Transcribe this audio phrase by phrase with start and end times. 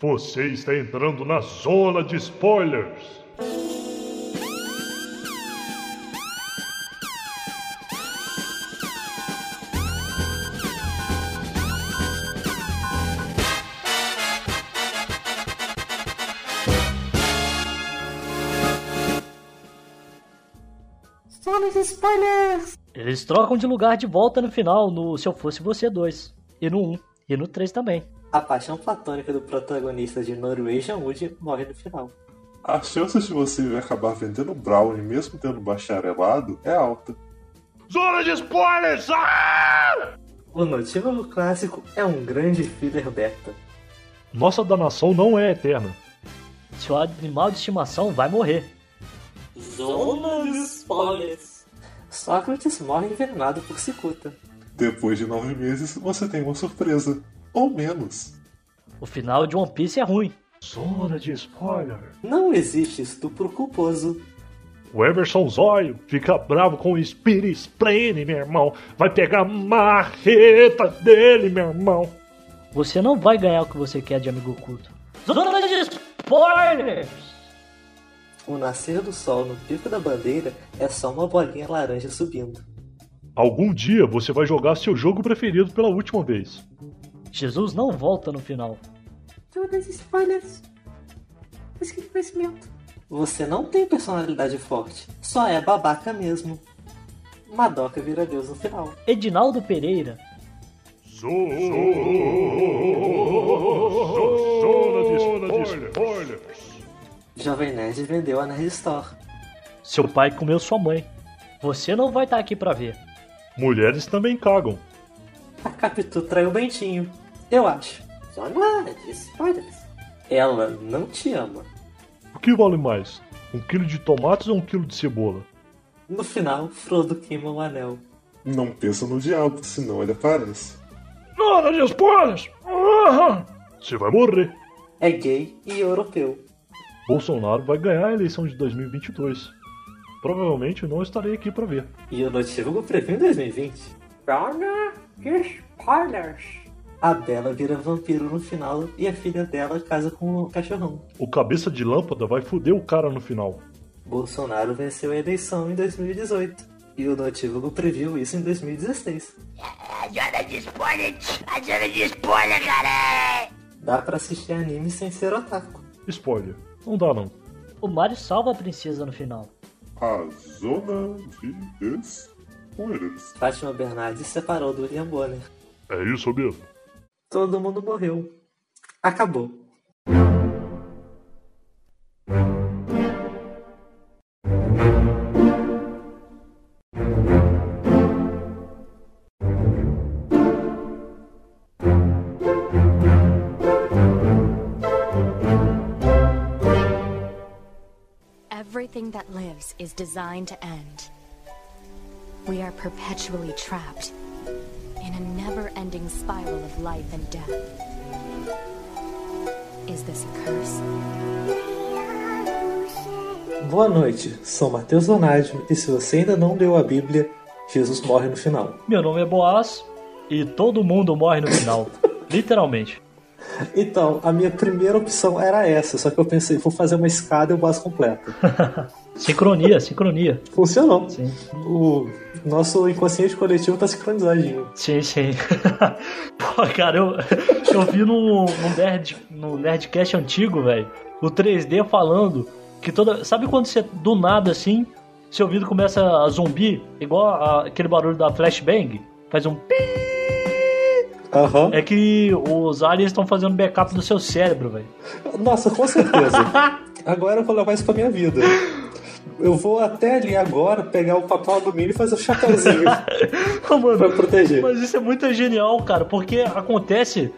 [0.00, 3.02] Você está entrando na zona de spoilers.
[21.42, 22.78] Zona de spoilers!
[22.94, 26.32] Eles trocam de lugar de volta no final, no Se Eu Fosse Você 2.
[26.60, 26.98] E no 1.
[27.30, 28.04] E no 3 também.
[28.30, 32.10] A paixão platônica do protagonista de Norwegian Wood morre no final.
[32.62, 37.16] A chance de você acabar vendendo brownie mesmo tendo bacharelado é alta.
[37.90, 39.08] Zona de spoilers!
[39.08, 40.18] Ah!
[40.52, 43.54] O notívago clássico é um grande filler beta.
[44.32, 45.94] Nossa danação não é eterna.
[46.78, 48.64] Seu animal de estimação vai morrer.
[49.58, 51.66] Zona de spoilers!
[52.10, 54.34] Sócrates morre envenenado por cicuta.
[54.74, 57.22] Depois de nove meses, você tem uma surpresa.
[57.58, 58.34] Ou menos.
[59.00, 60.32] O final de One Piece é ruim.
[60.64, 62.12] Zona de spoiler.
[62.22, 64.22] Não existe estupro culposo.
[64.94, 68.72] O Emerson Zóio fica bravo com o Spirit Splane, meu irmão.
[68.96, 72.08] Vai pegar a marreta dele, meu irmão.
[72.72, 74.92] Você não vai ganhar o que você quer de amigo oculto.
[75.26, 75.90] Zona de
[76.20, 77.08] spoilers!
[78.46, 82.64] O nascer do sol no pico da bandeira é só uma bolinha laranja subindo.
[83.34, 86.64] Algum dia você vai jogar seu jogo preferido pela última vez.
[87.38, 88.76] Jesus não volta no final.
[89.52, 90.60] Todas spoilers.
[92.12, 92.68] Conhecimento.
[93.08, 96.60] Você não tem personalidade forte, só é babaca mesmo.
[97.54, 98.92] Madoka vira Deus no final.
[99.06, 100.18] Edinaldo Pereira.
[101.06, 101.54] Zona
[105.04, 105.16] de
[105.86, 106.78] spoilers.
[107.36, 109.06] Jovem Nerd vendeu a Nerd Store.
[109.82, 111.06] Seu pai comeu sua mãe.
[111.62, 112.96] Você não vai estar aqui pra ver.
[113.56, 114.78] Mulheres também cagam.
[115.64, 117.10] A Capitu traiu o Bentinho.
[117.50, 118.02] Eu acho.
[118.34, 119.76] Zona de spoilers.
[120.30, 121.64] Ela não te ama.
[122.34, 123.22] O que vale mais?
[123.54, 125.42] Um quilo de tomates ou um quilo de cebola?
[126.08, 127.98] No final, Frodo queima o anel.
[128.44, 130.76] Não pensa no diabo, senão ele aparece.
[131.36, 132.50] Zona de spoilers!
[132.66, 133.44] Ah!
[133.80, 134.54] Você vai morrer.
[135.00, 136.38] É gay e europeu.
[137.06, 139.48] Bolsonaro vai ganhar a eleição de 2022.
[140.20, 141.86] Provavelmente não estarei aqui pra ver.
[142.10, 143.80] E o notívago prevê em 2020.
[144.26, 146.67] Zona de spoilers.
[147.00, 151.00] A Bela vira vampiro no final e a filha dela casa com o cachorrão.
[151.16, 153.60] O cabeça de lâmpada vai foder o cara no final.
[154.04, 156.78] Bolsonaro venceu a eleição em 2018.
[156.96, 159.36] E o notívago previu isso em 2016.
[160.12, 161.14] Zona de spoiler!
[161.46, 163.48] A zona de spoiler, cara!
[163.80, 165.80] Dá pra assistir anime sem ser otaku.
[166.08, 166.56] Spoiler.
[166.84, 167.30] Não dá não.
[167.80, 169.48] O Mario salva a princesa no final.
[170.00, 170.26] A
[170.58, 173.32] zona de spoilers.
[173.36, 175.42] Fátima Bernardes se separou do William Bonner.
[175.88, 176.60] É isso mesmo.
[177.30, 178.32] Todo mundo morreu.
[179.02, 179.52] Acabou.
[198.50, 201.10] Everything that lives is designed to end.
[202.46, 204.12] We are perpetually trapped
[205.08, 207.48] in a never ending spiral of life and death.
[209.88, 210.82] Is this a curse?
[213.70, 217.30] Boa noite, sou Matheus Donádio e se você ainda não leu a Bíblia,
[217.72, 218.74] Jesus morre no final.
[218.86, 219.82] Meu nome é Boaz
[220.28, 221.88] e todo mundo morre no final.
[222.30, 223.00] Literalmente.
[223.74, 227.52] Então, a minha primeira opção era essa, só que eu pensei, vou fazer uma escada
[227.52, 228.34] e o base completo.
[229.18, 230.40] Sincronia, sincronia.
[230.52, 231.08] Funcionou.
[231.10, 231.30] Sim.
[231.54, 232.08] O
[232.44, 234.66] nosso inconsciente coletivo tá sincronizadinho.
[234.74, 235.30] Sim, sim.
[236.38, 237.12] Pô, cara, eu,
[237.72, 238.46] eu vi no,
[238.76, 240.86] Nerd, no Nerdcast antigo, velho,
[241.20, 242.48] o 3D falando
[242.80, 243.24] que toda.
[243.24, 244.86] Sabe quando você, do nada assim,
[245.30, 249.00] seu ouvido começa a zumbi, igual a- aquele barulho da flashbang?
[249.30, 249.74] Faz um pi.
[251.32, 251.70] Aham.
[251.72, 254.86] É que os aliens estão fazendo backup do seu cérebro, velho.
[255.38, 256.38] Nossa, com certeza.
[257.04, 258.40] Agora eu vou levar isso pra minha vida.
[259.38, 262.84] Eu vou até ali agora pegar o papel alumínio e fazer o chapeuzinho
[263.70, 264.62] Ô, mano, pra proteger.
[264.62, 267.32] Mas isso é muito genial, cara, porque acontece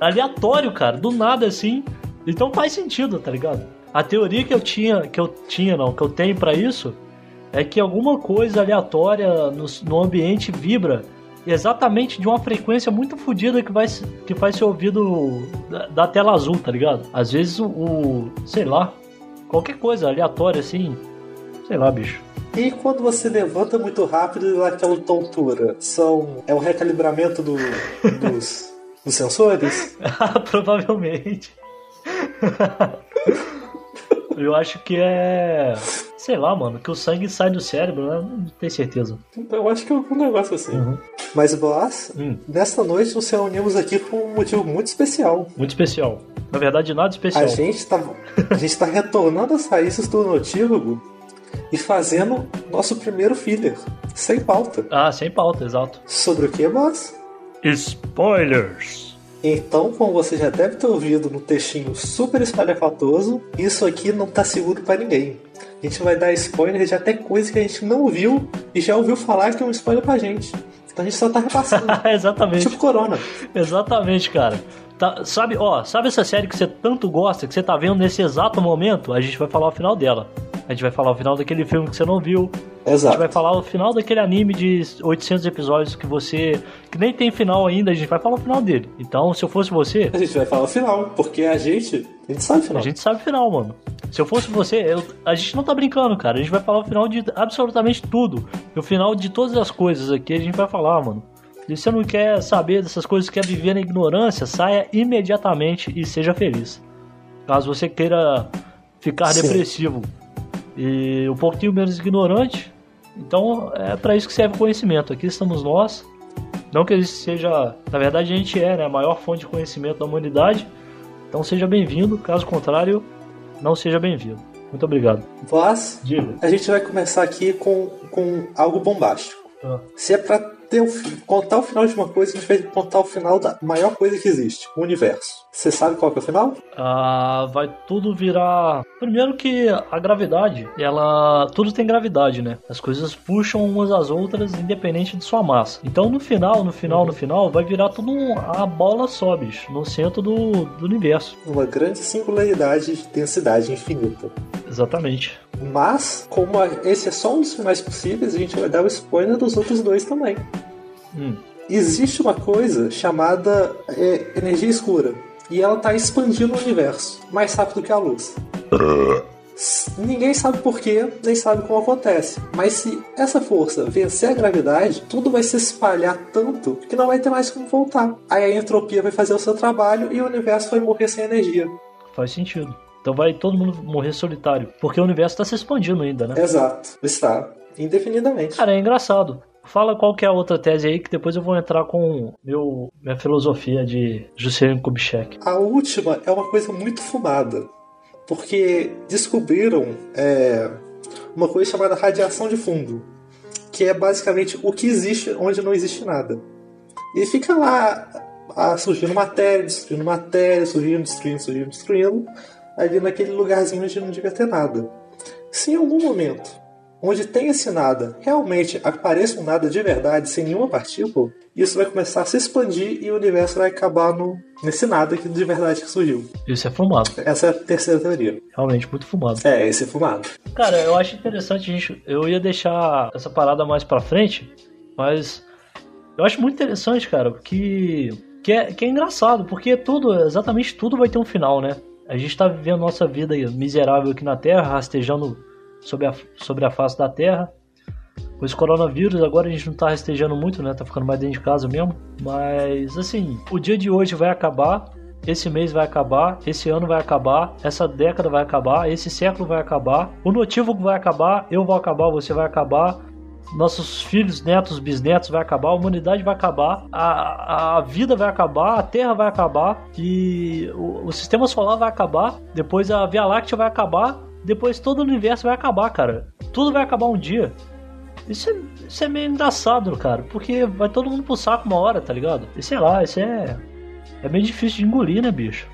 [0.00, 1.84] aleatório, cara, do nada assim.
[2.26, 3.66] Então faz sentido, tá ligado?
[3.94, 6.94] A teoria que eu tinha, que eu tinha, não, que eu tenho pra isso
[7.52, 11.02] é que alguma coisa aleatória no, no ambiente vibra
[11.46, 13.86] exatamente de uma frequência muito fodida que vai
[14.26, 17.08] que faz ser ouvido da, da tela azul, tá ligado?
[17.12, 18.92] Às vezes o, o sei lá,
[19.48, 20.96] qualquer coisa aleatória assim,
[21.66, 22.20] sei lá, bicho.
[22.56, 25.76] E quando você levanta muito rápido e dá aquela tontura?
[25.78, 27.56] São, é o recalibramento do-
[28.20, 28.72] dos,
[29.04, 29.96] dos sensores?
[30.50, 31.52] Provavelmente.
[34.36, 35.74] Eu acho que é.
[36.18, 38.16] Sei lá, mano, que o sangue sai do cérebro, né?
[38.20, 39.18] Não tenho certeza.
[39.50, 40.72] Eu acho que é um negócio assim.
[41.34, 42.36] Mas, Boas, Hum.
[42.46, 45.48] nesta noite nos reunimos aqui por um motivo muito especial.
[45.56, 46.20] Muito especial.
[46.52, 47.44] Na verdade, nada especial.
[47.44, 47.98] A gente tá,
[48.50, 51.00] a gente tá retornando as raízes do notívago
[51.72, 53.76] e fazendo nosso primeiro filler,
[54.14, 54.86] sem pauta.
[54.90, 56.00] Ah, sem pauta, exato.
[56.06, 57.14] Sobre o que, Boss?
[57.62, 59.16] Spoilers!
[59.42, 64.42] Então, como você já deve ter ouvido no textinho super espalhafatoso, isso aqui não tá
[64.42, 65.38] seguro pra ninguém.
[65.82, 68.96] A gente vai dar spoiler de até coisa que a gente não viu e já
[68.96, 70.52] ouviu falar que é um spoiler pra gente.
[70.90, 71.86] Então a gente só tá repassando.
[72.08, 72.66] Exatamente.
[72.66, 73.18] tipo Corona.
[73.54, 74.58] Exatamente, cara.
[74.98, 78.22] Tá, sabe, ó, sabe essa série que você tanto gosta, que você tá vendo nesse
[78.22, 79.12] exato momento?
[79.12, 80.30] A gente vai falar o final dela.
[80.68, 82.50] A gente vai falar o final daquele filme que você não viu.
[82.84, 83.18] A gente Exato.
[83.18, 86.60] vai falar o final daquele anime de 800 episódios que você.
[86.90, 88.88] que nem tem final ainda, a gente vai falar o final dele.
[88.98, 92.06] Então, se eu fosse você, A gente vai falar o final, porque a gente.
[92.28, 92.80] A gente sabe o final.
[92.80, 93.74] a gente sabe o final, mano.
[94.10, 96.38] Se eu fosse você, eu- a gente não tá brincando, cara.
[96.38, 98.48] A gente vai falar o final de absolutamente tudo.
[98.74, 101.22] E o final de todas as coisas aqui a gente vai falar, mano.
[101.68, 106.32] Se você não quer saber dessas coisas, quer viver na ignorância, saia imediatamente e seja
[106.32, 106.80] feliz.
[107.46, 108.48] Caso você queira
[109.00, 109.42] ficar Sim.
[109.42, 110.02] depressivo
[110.76, 112.72] e um pouquinho menos ignorante,
[113.16, 115.12] então é pra isso que serve o conhecimento.
[115.12, 116.04] Aqui estamos nós.
[116.72, 117.74] Não que ele seja.
[117.90, 120.66] Na verdade, a gente é né, a maior fonte de conhecimento da humanidade.
[121.28, 122.18] Então seja bem-vindo.
[122.18, 123.02] Caso contrário,
[123.60, 124.40] não seja bem-vindo.
[124.70, 125.24] Muito obrigado.
[125.44, 126.34] Voz, Diga.
[126.42, 129.48] a gente vai começar aqui com, com algo bombástico.
[129.64, 129.78] Ah.
[129.96, 130.86] Se é pra ter o
[131.26, 134.18] contar o final de uma coisa, a gente vai contar o final da maior coisa
[134.18, 135.44] que existe, o universo.
[135.52, 136.54] Você sabe qual que é o final?
[136.76, 138.82] Ah, vai tudo virar.
[138.98, 141.46] Primeiro que a gravidade, ela.
[141.54, 142.58] Tudo tem gravidade, né?
[142.68, 145.80] As coisas puxam umas às outras, independente de sua massa.
[145.84, 149.72] Então no final, no final, no final, vai virar tudo um- a bola só, bicho,
[149.72, 151.36] no centro do, do universo.
[151.46, 154.30] Uma grande singularidade de densidade infinita.
[154.68, 155.38] Exatamente.
[155.72, 158.86] Mas, como a- esse é só um dos finais possíveis, a gente vai dar o
[158.86, 160.36] spoiler dos outros dois também.
[161.16, 161.36] Hum.
[161.68, 165.12] Existe uma coisa chamada é, energia escura.
[165.50, 168.34] E ela está expandindo o universo mais rápido que a luz.
[169.56, 172.40] S- Ninguém sabe porquê, nem sabe como acontece.
[172.54, 177.18] Mas se essa força vencer a gravidade, tudo vai se espalhar tanto que não vai
[177.18, 178.14] ter mais como voltar.
[178.28, 181.66] Aí a entropia vai fazer o seu trabalho e o universo vai morrer sem energia.
[182.14, 182.74] Faz sentido.
[183.00, 184.68] Então vai todo mundo morrer solitário.
[184.80, 186.34] Porque o universo tá se expandindo ainda, né?
[186.42, 186.98] Exato.
[187.02, 187.48] Está.
[187.78, 188.56] Indefinidamente.
[188.56, 189.42] Cara, é engraçado.
[189.66, 192.92] Fala qual que é a outra tese aí, que depois eu vou entrar com meu,
[193.02, 195.38] minha filosofia de Juscelino Kubitschek.
[195.42, 197.68] A última é uma coisa muito fumada,
[198.26, 200.70] porque descobriram é,
[201.34, 203.02] uma coisa chamada radiação de fundo,
[203.72, 206.40] que é basicamente o que existe onde não existe nada.
[207.16, 208.08] E fica lá
[208.54, 212.26] ah, surgindo matéria, destruindo matéria, surgindo, destruindo, surgindo, destruindo,
[212.76, 214.88] ali naquele lugarzinho onde não devia ter nada.
[215.50, 216.50] Se em algum momento,
[217.02, 221.86] onde tem esse nada, realmente apareça um nada de verdade, sem nenhuma partícula, isso vai
[221.86, 225.80] começar a se expandir e o universo vai acabar no, nesse nada que de verdade
[225.80, 226.28] que surgiu.
[226.46, 227.10] Isso é fumado.
[227.24, 228.40] Essa é a terceira teoria.
[228.54, 229.40] Realmente muito fumado.
[229.44, 230.28] É, esse é fumado.
[230.54, 232.02] Cara, eu acho interessante gente.
[232.06, 234.52] Eu ia deixar essa parada mais pra frente,
[234.96, 235.42] mas
[236.18, 238.10] eu acho muito interessante, cara, que.
[238.42, 241.78] Que é, que é engraçado, porque tudo, exatamente tudo vai ter um final, né?
[242.08, 245.36] A gente tá vivendo nossa vida miserável aqui na Terra, rastejando
[245.80, 247.52] sobre a, sobre a face da Terra.
[248.42, 250.74] Esse coronavírus, agora a gente não tá rastejando muito, né?
[250.74, 251.94] Tá ficando mais dentro de casa mesmo.
[252.20, 254.90] Mas, assim, o dia de hoje vai acabar.
[255.26, 259.60] Esse mês vai acabar, esse ano vai acabar, essa década vai acabar, esse século vai
[259.60, 263.00] acabar, o notívago vai acabar, eu vou acabar, você vai acabar,
[263.54, 268.78] nossos filhos, netos, bisnetos vai acabar, a humanidade vai acabar, a, a vida vai acabar,
[268.78, 273.56] a Terra vai acabar e o, o sistema solar vai acabar, depois a Via Láctea
[273.56, 276.28] vai acabar, depois todo o universo vai acabar, cara.
[276.52, 277.52] Tudo vai acabar um dia.
[278.28, 278.56] Isso é,
[278.88, 282.48] isso é meio engraçado, cara, porque vai todo mundo pro saco uma hora, tá ligado?
[282.56, 283.56] E sei lá, isso é.
[284.22, 285.68] É meio difícil de engolir, né, bicho?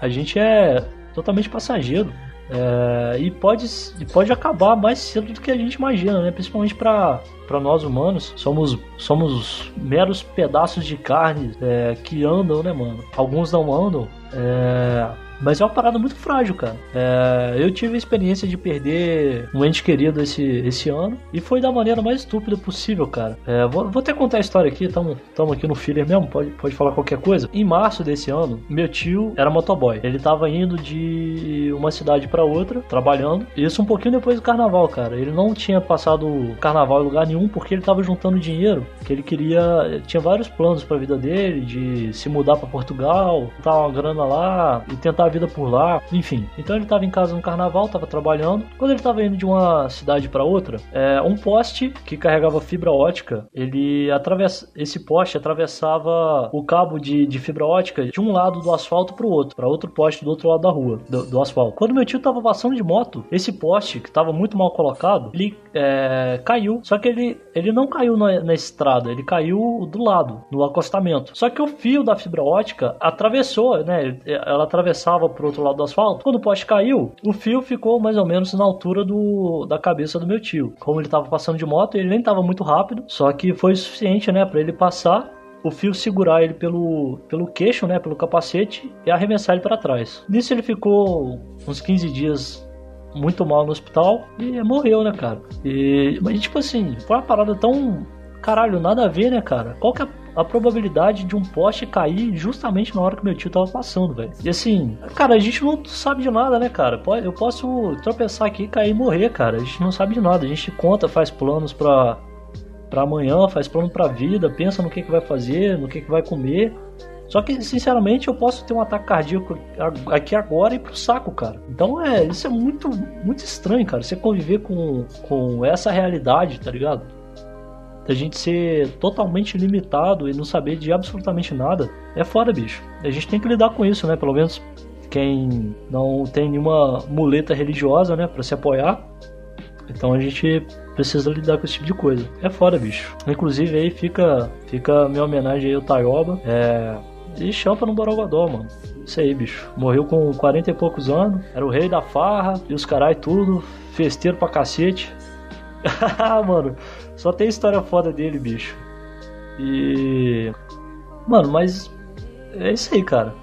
[0.00, 2.12] A gente é totalmente passageiro.
[2.50, 3.66] É, e, pode,
[4.12, 6.30] pode acabar mais cedo do que a gente imagina, né?
[6.30, 7.22] Principalmente para
[7.62, 8.32] nós humanos.
[8.36, 13.02] Somos, somos meros pedaços de carne é, que andam, né, mano?
[13.16, 14.08] Alguns não andam.
[14.32, 15.08] É,
[15.44, 16.76] mas é uma parada muito frágil, cara.
[16.94, 21.60] É, eu tive a experiência de perder um ente querido esse, esse ano e foi
[21.60, 23.38] da maneira mais estúpida possível, cara.
[23.46, 25.18] É, vou, vou até contar a história aqui, estamos
[25.52, 27.48] aqui no filler mesmo, pode, pode falar qualquer coisa.
[27.52, 30.00] Em março desse ano, meu tio era motoboy.
[30.02, 33.46] Ele tava indo de uma cidade para outra, trabalhando.
[33.54, 35.16] Isso um pouquinho depois do carnaval, cara.
[35.16, 39.22] Ele não tinha passado carnaval em lugar nenhum porque ele tava juntando dinheiro, que ele
[39.22, 40.02] queria.
[40.06, 44.84] Tinha vários planos pra vida dele, de se mudar para Portugal, botar uma grana lá
[44.90, 46.48] e tentar vida por lá, enfim.
[46.56, 48.64] Então ele tava em casa no carnaval, tava trabalhando.
[48.78, 52.90] Quando ele tava indo de uma cidade para outra, é, um poste que carregava fibra
[52.90, 58.60] ótica, ele atravessa esse poste atravessava o cabo de, de fibra ótica de um lado
[58.60, 61.40] do asfalto para o outro, para outro poste do outro lado da rua, do, do,
[61.40, 61.76] asfalto.
[61.76, 65.56] Quando meu tio tava passando de moto, esse poste que tava muito mal colocado, ele
[65.72, 66.80] é, caiu.
[66.82, 71.36] Só que ele, ele não caiu na, na estrada, ele caiu do lado, no acostamento.
[71.36, 74.18] Só que o fio da fibra ótica atravessou, né?
[74.24, 76.22] Ela atravessava pro outro lado do asfalto.
[76.22, 80.18] Quando o poste caiu, o fio ficou mais ou menos na altura do, da cabeça
[80.18, 80.74] do meu tio.
[80.78, 84.30] Como ele tava passando de moto, ele nem tava muito rápido, só que foi suficiente,
[84.30, 85.30] né, para ele passar
[85.62, 90.22] o fio segurar ele pelo, pelo queixo, né, pelo capacete e arremessar ele para trás.
[90.28, 92.68] Nisso ele ficou uns 15 dias
[93.14, 95.40] muito mal no hospital e morreu, né, cara?
[95.64, 98.06] E, mas tipo assim, foi uma parada tão
[98.44, 99.74] caralho, nada a ver, né, cara?
[99.80, 103.50] Qual que é a probabilidade de um poste cair justamente na hora que meu tio
[103.50, 104.32] tava passando, velho.
[104.44, 107.00] E assim, cara, a gente não sabe de nada, né, cara?
[107.22, 109.56] Eu posso tropeçar aqui, cair e morrer, cara.
[109.56, 110.44] A gente não sabe de nada.
[110.44, 112.18] A gente conta, faz planos pra,
[112.90, 116.10] pra amanhã, faz plano pra vida, pensa no que, que vai fazer, no que, que
[116.10, 116.74] vai comer.
[117.28, 119.56] Só que, sinceramente, eu posso ter um ataque cardíaco
[120.06, 121.62] aqui agora e pro saco, cara.
[121.70, 122.90] Então é, isso é muito,
[123.24, 124.02] muito estranho, cara.
[124.02, 127.23] Você conviver com, com essa realidade, tá ligado?
[128.06, 132.82] Da gente ser totalmente limitado e não saber de absolutamente nada, é foda, bicho.
[133.02, 134.16] A gente tem que lidar com isso, né?
[134.16, 134.62] Pelo menos
[135.10, 139.00] quem não tem nenhuma muleta religiosa, né, para se apoiar.
[139.88, 142.28] Então a gente precisa lidar com esse tipo de coisa.
[142.42, 143.16] É foda, bicho.
[143.26, 146.40] Inclusive aí fica, fica minha homenagem aí ao Taioba.
[146.44, 146.96] É,
[147.38, 148.66] e champa no Borogodó, mano.
[149.04, 149.70] Isso aí, bicho.
[149.76, 151.44] Morreu com 40 e poucos anos.
[151.54, 153.62] Era o rei da farra e os carai tudo.
[153.92, 155.14] Festeiro pra cacete.
[156.46, 156.74] mano,
[157.16, 158.76] só tem história foda dele, bicho.
[159.58, 160.52] E.
[161.26, 161.90] Mano, mas.
[162.56, 163.34] É isso aí, cara.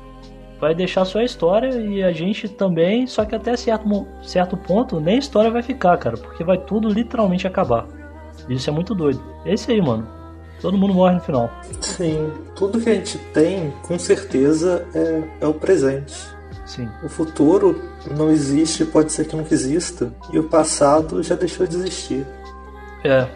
[0.60, 5.18] Vai deixar sua história e a gente também, só que até certo, certo ponto nem
[5.18, 7.88] história vai ficar, cara, porque vai tudo literalmente acabar.
[8.48, 9.22] Isso é muito doido.
[9.44, 10.08] É isso aí, mano.
[10.62, 11.50] Todo mundo morre no final.
[11.80, 16.14] Sim, tudo que a gente tem, com certeza, é, é o presente.
[16.68, 16.88] Sim.
[17.04, 17.82] O futuro
[18.16, 22.26] não existe, pode ser que nunca exista, e o passado já deixou de existir.
[23.04, 23.28] É.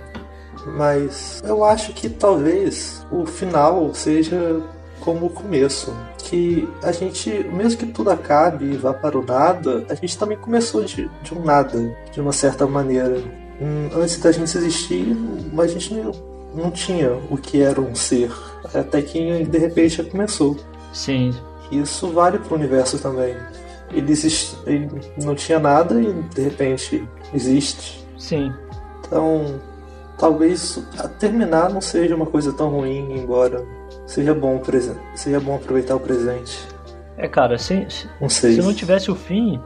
[0.65, 4.62] Mas eu acho que talvez o final seja
[5.00, 5.93] como o começo.
[6.17, 10.38] Que a gente, mesmo que tudo acabe e vá para o nada, a gente também
[10.38, 13.21] começou de, de um nada, de uma certa maneira.
[13.62, 15.15] Hum, antes da gente existir,
[15.57, 15.93] a gente
[16.55, 18.31] não, tinha o que era um ser.
[18.74, 20.57] Até que de repente começou.
[20.91, 21.33] Sim.
[21.71, 23.35] Isso vale para o universo também.
[23.91, 24.89] Ele, existe, ele
[25.24, 28.03] não tinha nada e de repente existe.
[28.17, 28.51] Sim.
[29.05, 29.59] Então,
[30.17, 30.84] talvez
[31.19, 33.65] terminar não seja uma coisa tão ruim, embora
[34.05, 34.62] seja bom,
[35.15, 36.67] seja bom aproveitar o presente.
[37.17, 37.88] É, cara, se,
[38.19, 39.60] não se não tivesse o fim,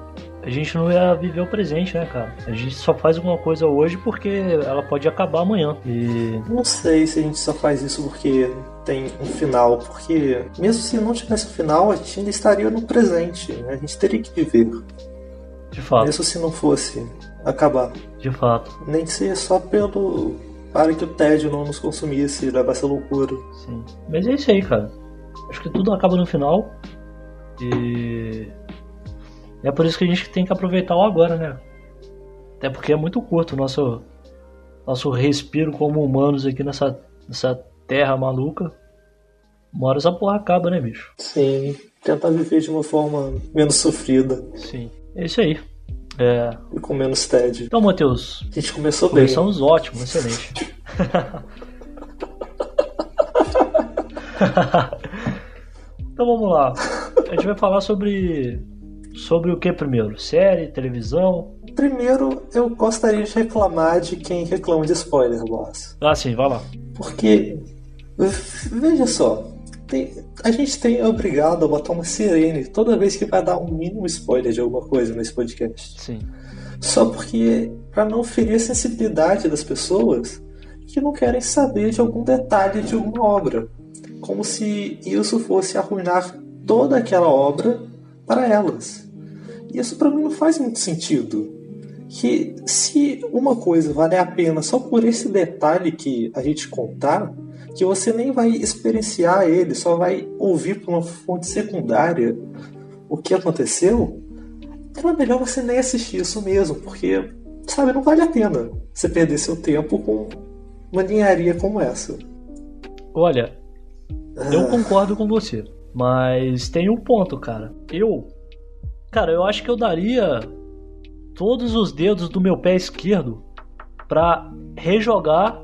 [0.44, 2.34] a gente não ia viver o presente, né, cara?
[2.48, 5.75] A gente só faz alguma coisa hoje porque ela pode acabar amanhã.
[5.86, 6.41] E.
[6.48, 8.50] Não sei se a gente só faz isso porque
[8.86, 12.82] tem um final, porque mesmo se não tivesse um final, a gente ainda estaria no
[12.84, 13.51] presente.
[13.51, 13.74] Né?
[13.74, 14.70] A gente teria que viver.
[15.72, 16.06] De fato.
[16.06, 17.06] Mesmo se não fosse
[17.46, 17.91] acabar.
[18.17, 18.72] De fato.
[18.88, 20.36] Nem que seja só pelo.
[20.72, 23.36] para que o tédio não nos consumisse e levasse a loucura.
[23.65, 23.84] Sim.
[24.10, 24.91] Mas é isso aí, cara.
[25.50, 26.69] Acho que tudo acaba no final.
[27.62, 28.48] E.
[29.63, 31.58] É por isso que a gente tem que aproveitar o agora, né?
[32.58, 34.01] Até porque é muito curto o nosso,
[34.86, 37.55] nosso respiro como humanos aqui nessa, nessa
[37.88, 38.72] terra maluca.
[39.74, 41.13] Uma hora essa porra acaba, né, bicho?
[41.17, 41.75] Sim.
[42.03, 44.43] Tentar viver de uma forma menos sofrida.
[44.55, 44.89] Sim.
[45.15, 45.60] É isso aí.
[46.20, 46.50] É...
[46.74, 47.66] E com menos tédio.
[47.66, 48.46] Então, Matheus.
[48.52, 49.24] A gente começou bem.
[49.24, 50.76] Começamos ótimo, excelente.
[56.12, 56.74] então vamos lá.
[57.28, 58.62] A gente vai falar sobre.
[59.16, 60.20] Sobre o que primeiro?
[60.20, 61.56] Série, televisão?
[61.76, 65.98] Primeiro, eu gostaria de reclamar de quem reclama de spoiler, boss.
[66.02, 66.62] Ah, sim, vai lá.
[66.96, 67.60] Porque.
[68.18, 69.46] Veja só,
[69.89, 73.72] tem, a gente tem obrigado a botar uma sirene toda vez que vai dar um
[73.72, 76.00] mínimo spoiler de alguma coisa nesse podcast.
[76.00, 76.19] Sim.
[76.79, 80.41] Só porque para não ferir a sensibilidade das pessoas
[80.88, 83.67] que não querem saber de algum detalhe de alguma obra,
[84.22, 87.81] como se isso fosse arruinar toda aquela obra
[88.25, 89.10] para elas.
[89.72, 91.58] E isso para mim não faz muito sentido.
[92.08, 97.31] Que se uma coisa vale a pena só por esse detalhe que a gente contar,
[97.80, 102.38] que você nem vai experienciar ele, só vai ouvir por uma fonte secundária
[103.08, 104.22] o que aconteceu,
[104.92, 107.32] então é melhor você nem assistir isso mesmo, porque,
[107.68, 110.28] sabe, não vale a pena você perder seu tempo com
[110.92, 112.20] uma ninharia como essa.
[113.14, 113.58] Olha,
[114.38, 114.54] ah.
[114.54, 117.74] eu concordo com você, mas tem um ponto, cara.
[117.92, 118.28] Eu
[119.10, 120.40] Cara, eu acho que eu daria
[121.34, 123.42] todos os dedos do meu pé esquerdo
[124.08, 125.64] pra rejogar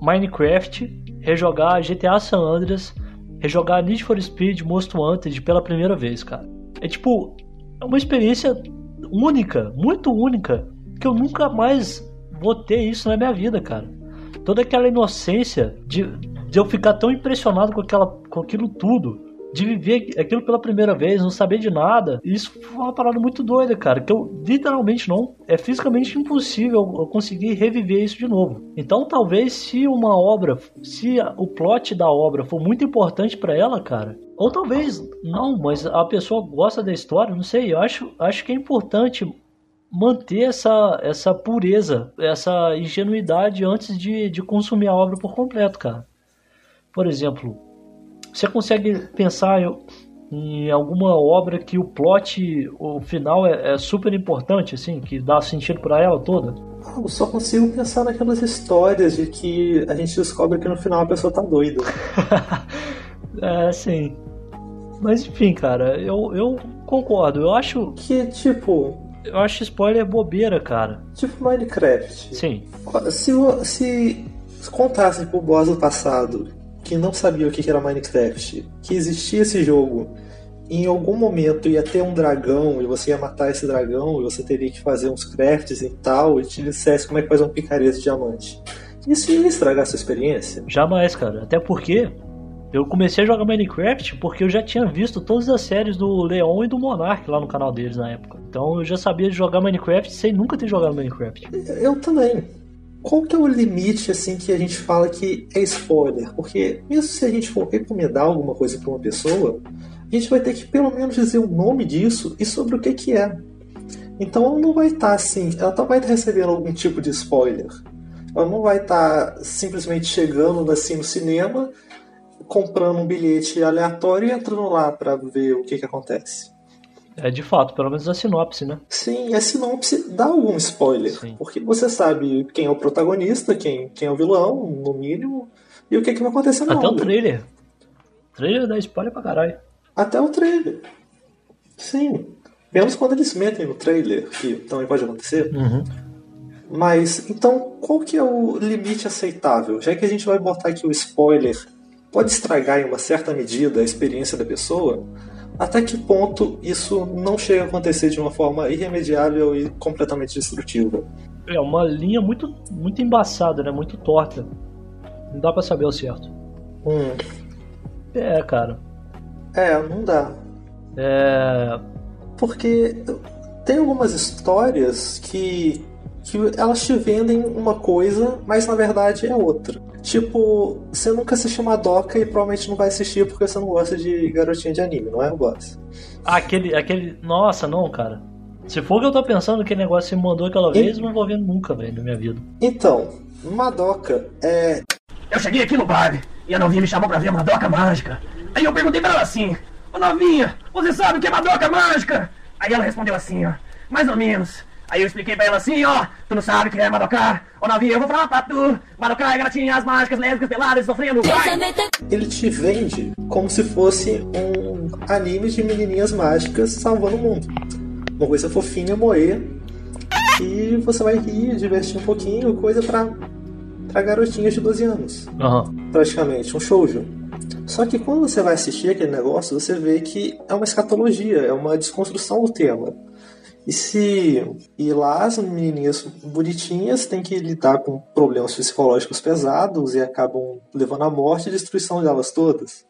[0.00, 0.86] Minecraft,
[1.20, 2.94] rejogar GTA San Andreas,
[3.40, 6.48] rejogar Need for Speed Most Wanted pela primeira vez, cara.
[6.80, 7.36] É tipo,
[7.80, 8.54] é uma experiência
[9.10, 10.66] única, muito única,
[11.00, 12.06] que eu nunca mais
[12.40, 13.88] vou ter isso na minha vida, cara.
[14.44, 16.04] Toda aquela inocência de,
[16.48, 20.94] de eu ficar tão impressionado com, aquela, com aquilo tudo, de viver aquilo pela primeira
[20.94, 22.20] vez, não saber de nada.
[22.24, 24.00] Isso foi uma parada muito doida, cara.
[24.00, 25.34] Que eu literalmente não.
[25.46, 28.72] É fisicamente impossível eu conseguir reviver isso de novo.
[28.76, 33.80] Então, talvez se uma obra, se o plot da obra for muito importante para ela,
[33.80, 34.18] cara.
[34.36, 37.72] Ou talvez não, mas a pessoa gosta da história, não sei.
[37.72, 39.26] Eu acho, acho que é importante
[39.92, 46.06] manter essa, essa pureza, essa ingenuidade antes de, de consumir a obra por completo, cara.
[46.92, 47.69] Por exemplo,
[48.32, 49.60] você consegue pensar
[50.30, 55.40] em, alguma obra que o plot, o final é, é super importante, assim, que dá
[55.40, 56.54] sentido para ela toda?
[56.96, 61.06] Eu só consigo pensar naquelas histórias de que a gente descobre que no final a
[61.06, 61.82] pessoa tá doida.
[63.42, 64.16] é, sim.
[65.00, 67.40] Mas enfim, cara, eu, eu concordo.
[67.40, 67.92] Eu acho.
[67.92, 68.96] Que tipo.
[69.24, 71.02] Eu acho spoiler bobeira, cara.
[71.14, 72.34] Tipo Minecraft.
[72.34, 72.64] Sim.
[73.10, 73.32] Se,
[73.64, 76.59] se contassem pro boss do passado
[76.90, 80.10] que não sabia o que era Minecraft, que existia esse jogo,
[80.68, 84.42] em algum momento ia ter um dragão e você ia matar esse dragão e você
[84.42, 87.48] teria que fazer uns crafts e tal, e te dissesse como é que faz um
[87.48, 88.60] picareta de diamante.
[89.06, 90.64] Isso ia estragar a sua experiência?
[90.66, 91.44] Jamais, cara.
[91.44, 92.10] Até porque
[92.72, 96.64] eu comecei a jogar Minecraft porque eu já tinha visto todas as séries do Leon
[96.64, 98.36] e do Monark lá no canal deles na época.
[98.48, 101.48] Então eu já sabia jogar Minecraft sem nunca ter jogado Minecraft.
[101.80, 102.42] Eu também.
[103.02, 106.34] Qual que é o limite assim que a gente fala que é spoiler?
[106.34, 109.60] Porque mesmo se a gente for recomendar alguma coisa para uma pessoa,
[110.10, 112.92] a gente vai ter que pelo menos dizer o nome disso e sobre o que
[112.92, 113.38] que é.
[114.18, 117.08] Então ela não vai estar tá, assim, ela não vai tá recebendo algum tipo de
[117.10, 117.68] spoiler.
[118.36, 121.70] Ela não vai estar tá simplesmente chegando assim no cinema,
[122.46, 126.50] comprando um bilhete aleatório e entrando lá para ver o que que acontece.
[127.16, 128.78] É de fato, pelo menos a sinopse, né?
[128.88, 131.12] Sim, a sinopse dá algum spoiler.
[131.12, 131.34] Sim.
[131.36, 135.48] Porque você sabe quem é o protagonista, quem, quem é o vilão, no mínimo,
[135.90, 137.02] e o que, que vai acontecer na Até obra.
[137.02, 137.42] o trailer.
[138.32, 139.56] O trailer dá spoiler pra caralho.
[139.94, 140.80] Até o trailer.
[141.76, 142.26] Sim.
[142.72, 145.52] Menos quando eles metem no trailer, que também pode acontecer.
[145.54, 145.82] Uhum.
[146.70, 149.80] Mas, então, qual que é o limite aceitável?
[149.82, 151.56] Já que a gente vai botar aqui o spoiler
[152.12, 155.04] pode estragar em uma certa medida a experiência da pessoa,
[155.60, 161.04] até que ponto isso não chega a acontecer de uma forma irremediável e completamente destrutiva?
[161.46, 163.70] É uma linha muito, muito embaçada, né?
[163.70, 164.46] Muito torta.
[165.30, 166.30] Não dá para saber o certo.
[166.86, 167.14] Hum.
[168.14, 168.78] É, cara.
[169.54, 170.32] É, não dá.
[170.96, 171.78] É.
[172.38, 172.96] Porque
[173.66, 175.84] tem algumas histórias que,
[176.30, 179.80] que elas te vendem uma coisa, mas na verdade é outra.
[180.00, 184.30] Tipo, você nunca assistiu Madoka e provavelmente não vai assistir porque você não gosta de
[184.30, 185.78] garotinha de anime, não é, Boss?
[186.24, 187.18] Aquele, aquele.
[187.22, 188.22] Nossa, não, cara.
[188.68, 191.02] Se for o que eu tô pensando, aquele negócio que me mandou aquela vez, e...
[191.02, 192.40] não vou ver nunca, velho, na minha vida.
[192.60, 193.08] Então,
[193.42, 194.82] Madoka é.
[195.30, 198.20] Eu cheguei aqui no bar e a novinha me chamou pra ver a Madoka Mágica.
[198.54, 199.56] Aí eu perguntei pra ela assim:
[199.92, 202.30] Ô novinha, você sabe o que é Madoka Mágica?
[202.60, 203.54] Aí ela respondeu assim, ó,
[203.88, 204.64] mais ou menos.
[204.90, 207.40] Aí eu expliquei pra ela assim, ó, tu não sabe o que é Madoka?
[207.60, 208.76] Ô novinha, eu vou falar pra tu.
[208.98, 211.22] Madoka é gatinhas mágicas, lésbicas, peladas, sofrendo.
[211.22, 211.74] Vai.
[212.10, 217.46] Ele te vende como se fosse um anime de menininhas mágicas salvando o mundo.
[218.18, 219.40] Uma coisa fofinha, moer.
[220.40, 223.08] E você vai rir, divertir um pouquinho, coisa pra,
[223.92, 225.26] pra garotinhas de 12 anos.
[225.38, 225.90] Uhum.
[225.92, 227.04] Praticamente, um shoujo.
[227.66, 231.52] Só que quando você vai assistir aquele negócio, você vê que é uma escatologia, é
[231.52, 232.92] uma desconstrução do tema.
[233.66, 234.44] E se
[234.78, 241.04] e lá as menininhas bonitinhas têm que lidar com problemas psicológicos pesados e acabam levando
[241.04, 242.84] à morte e destruição delas todas.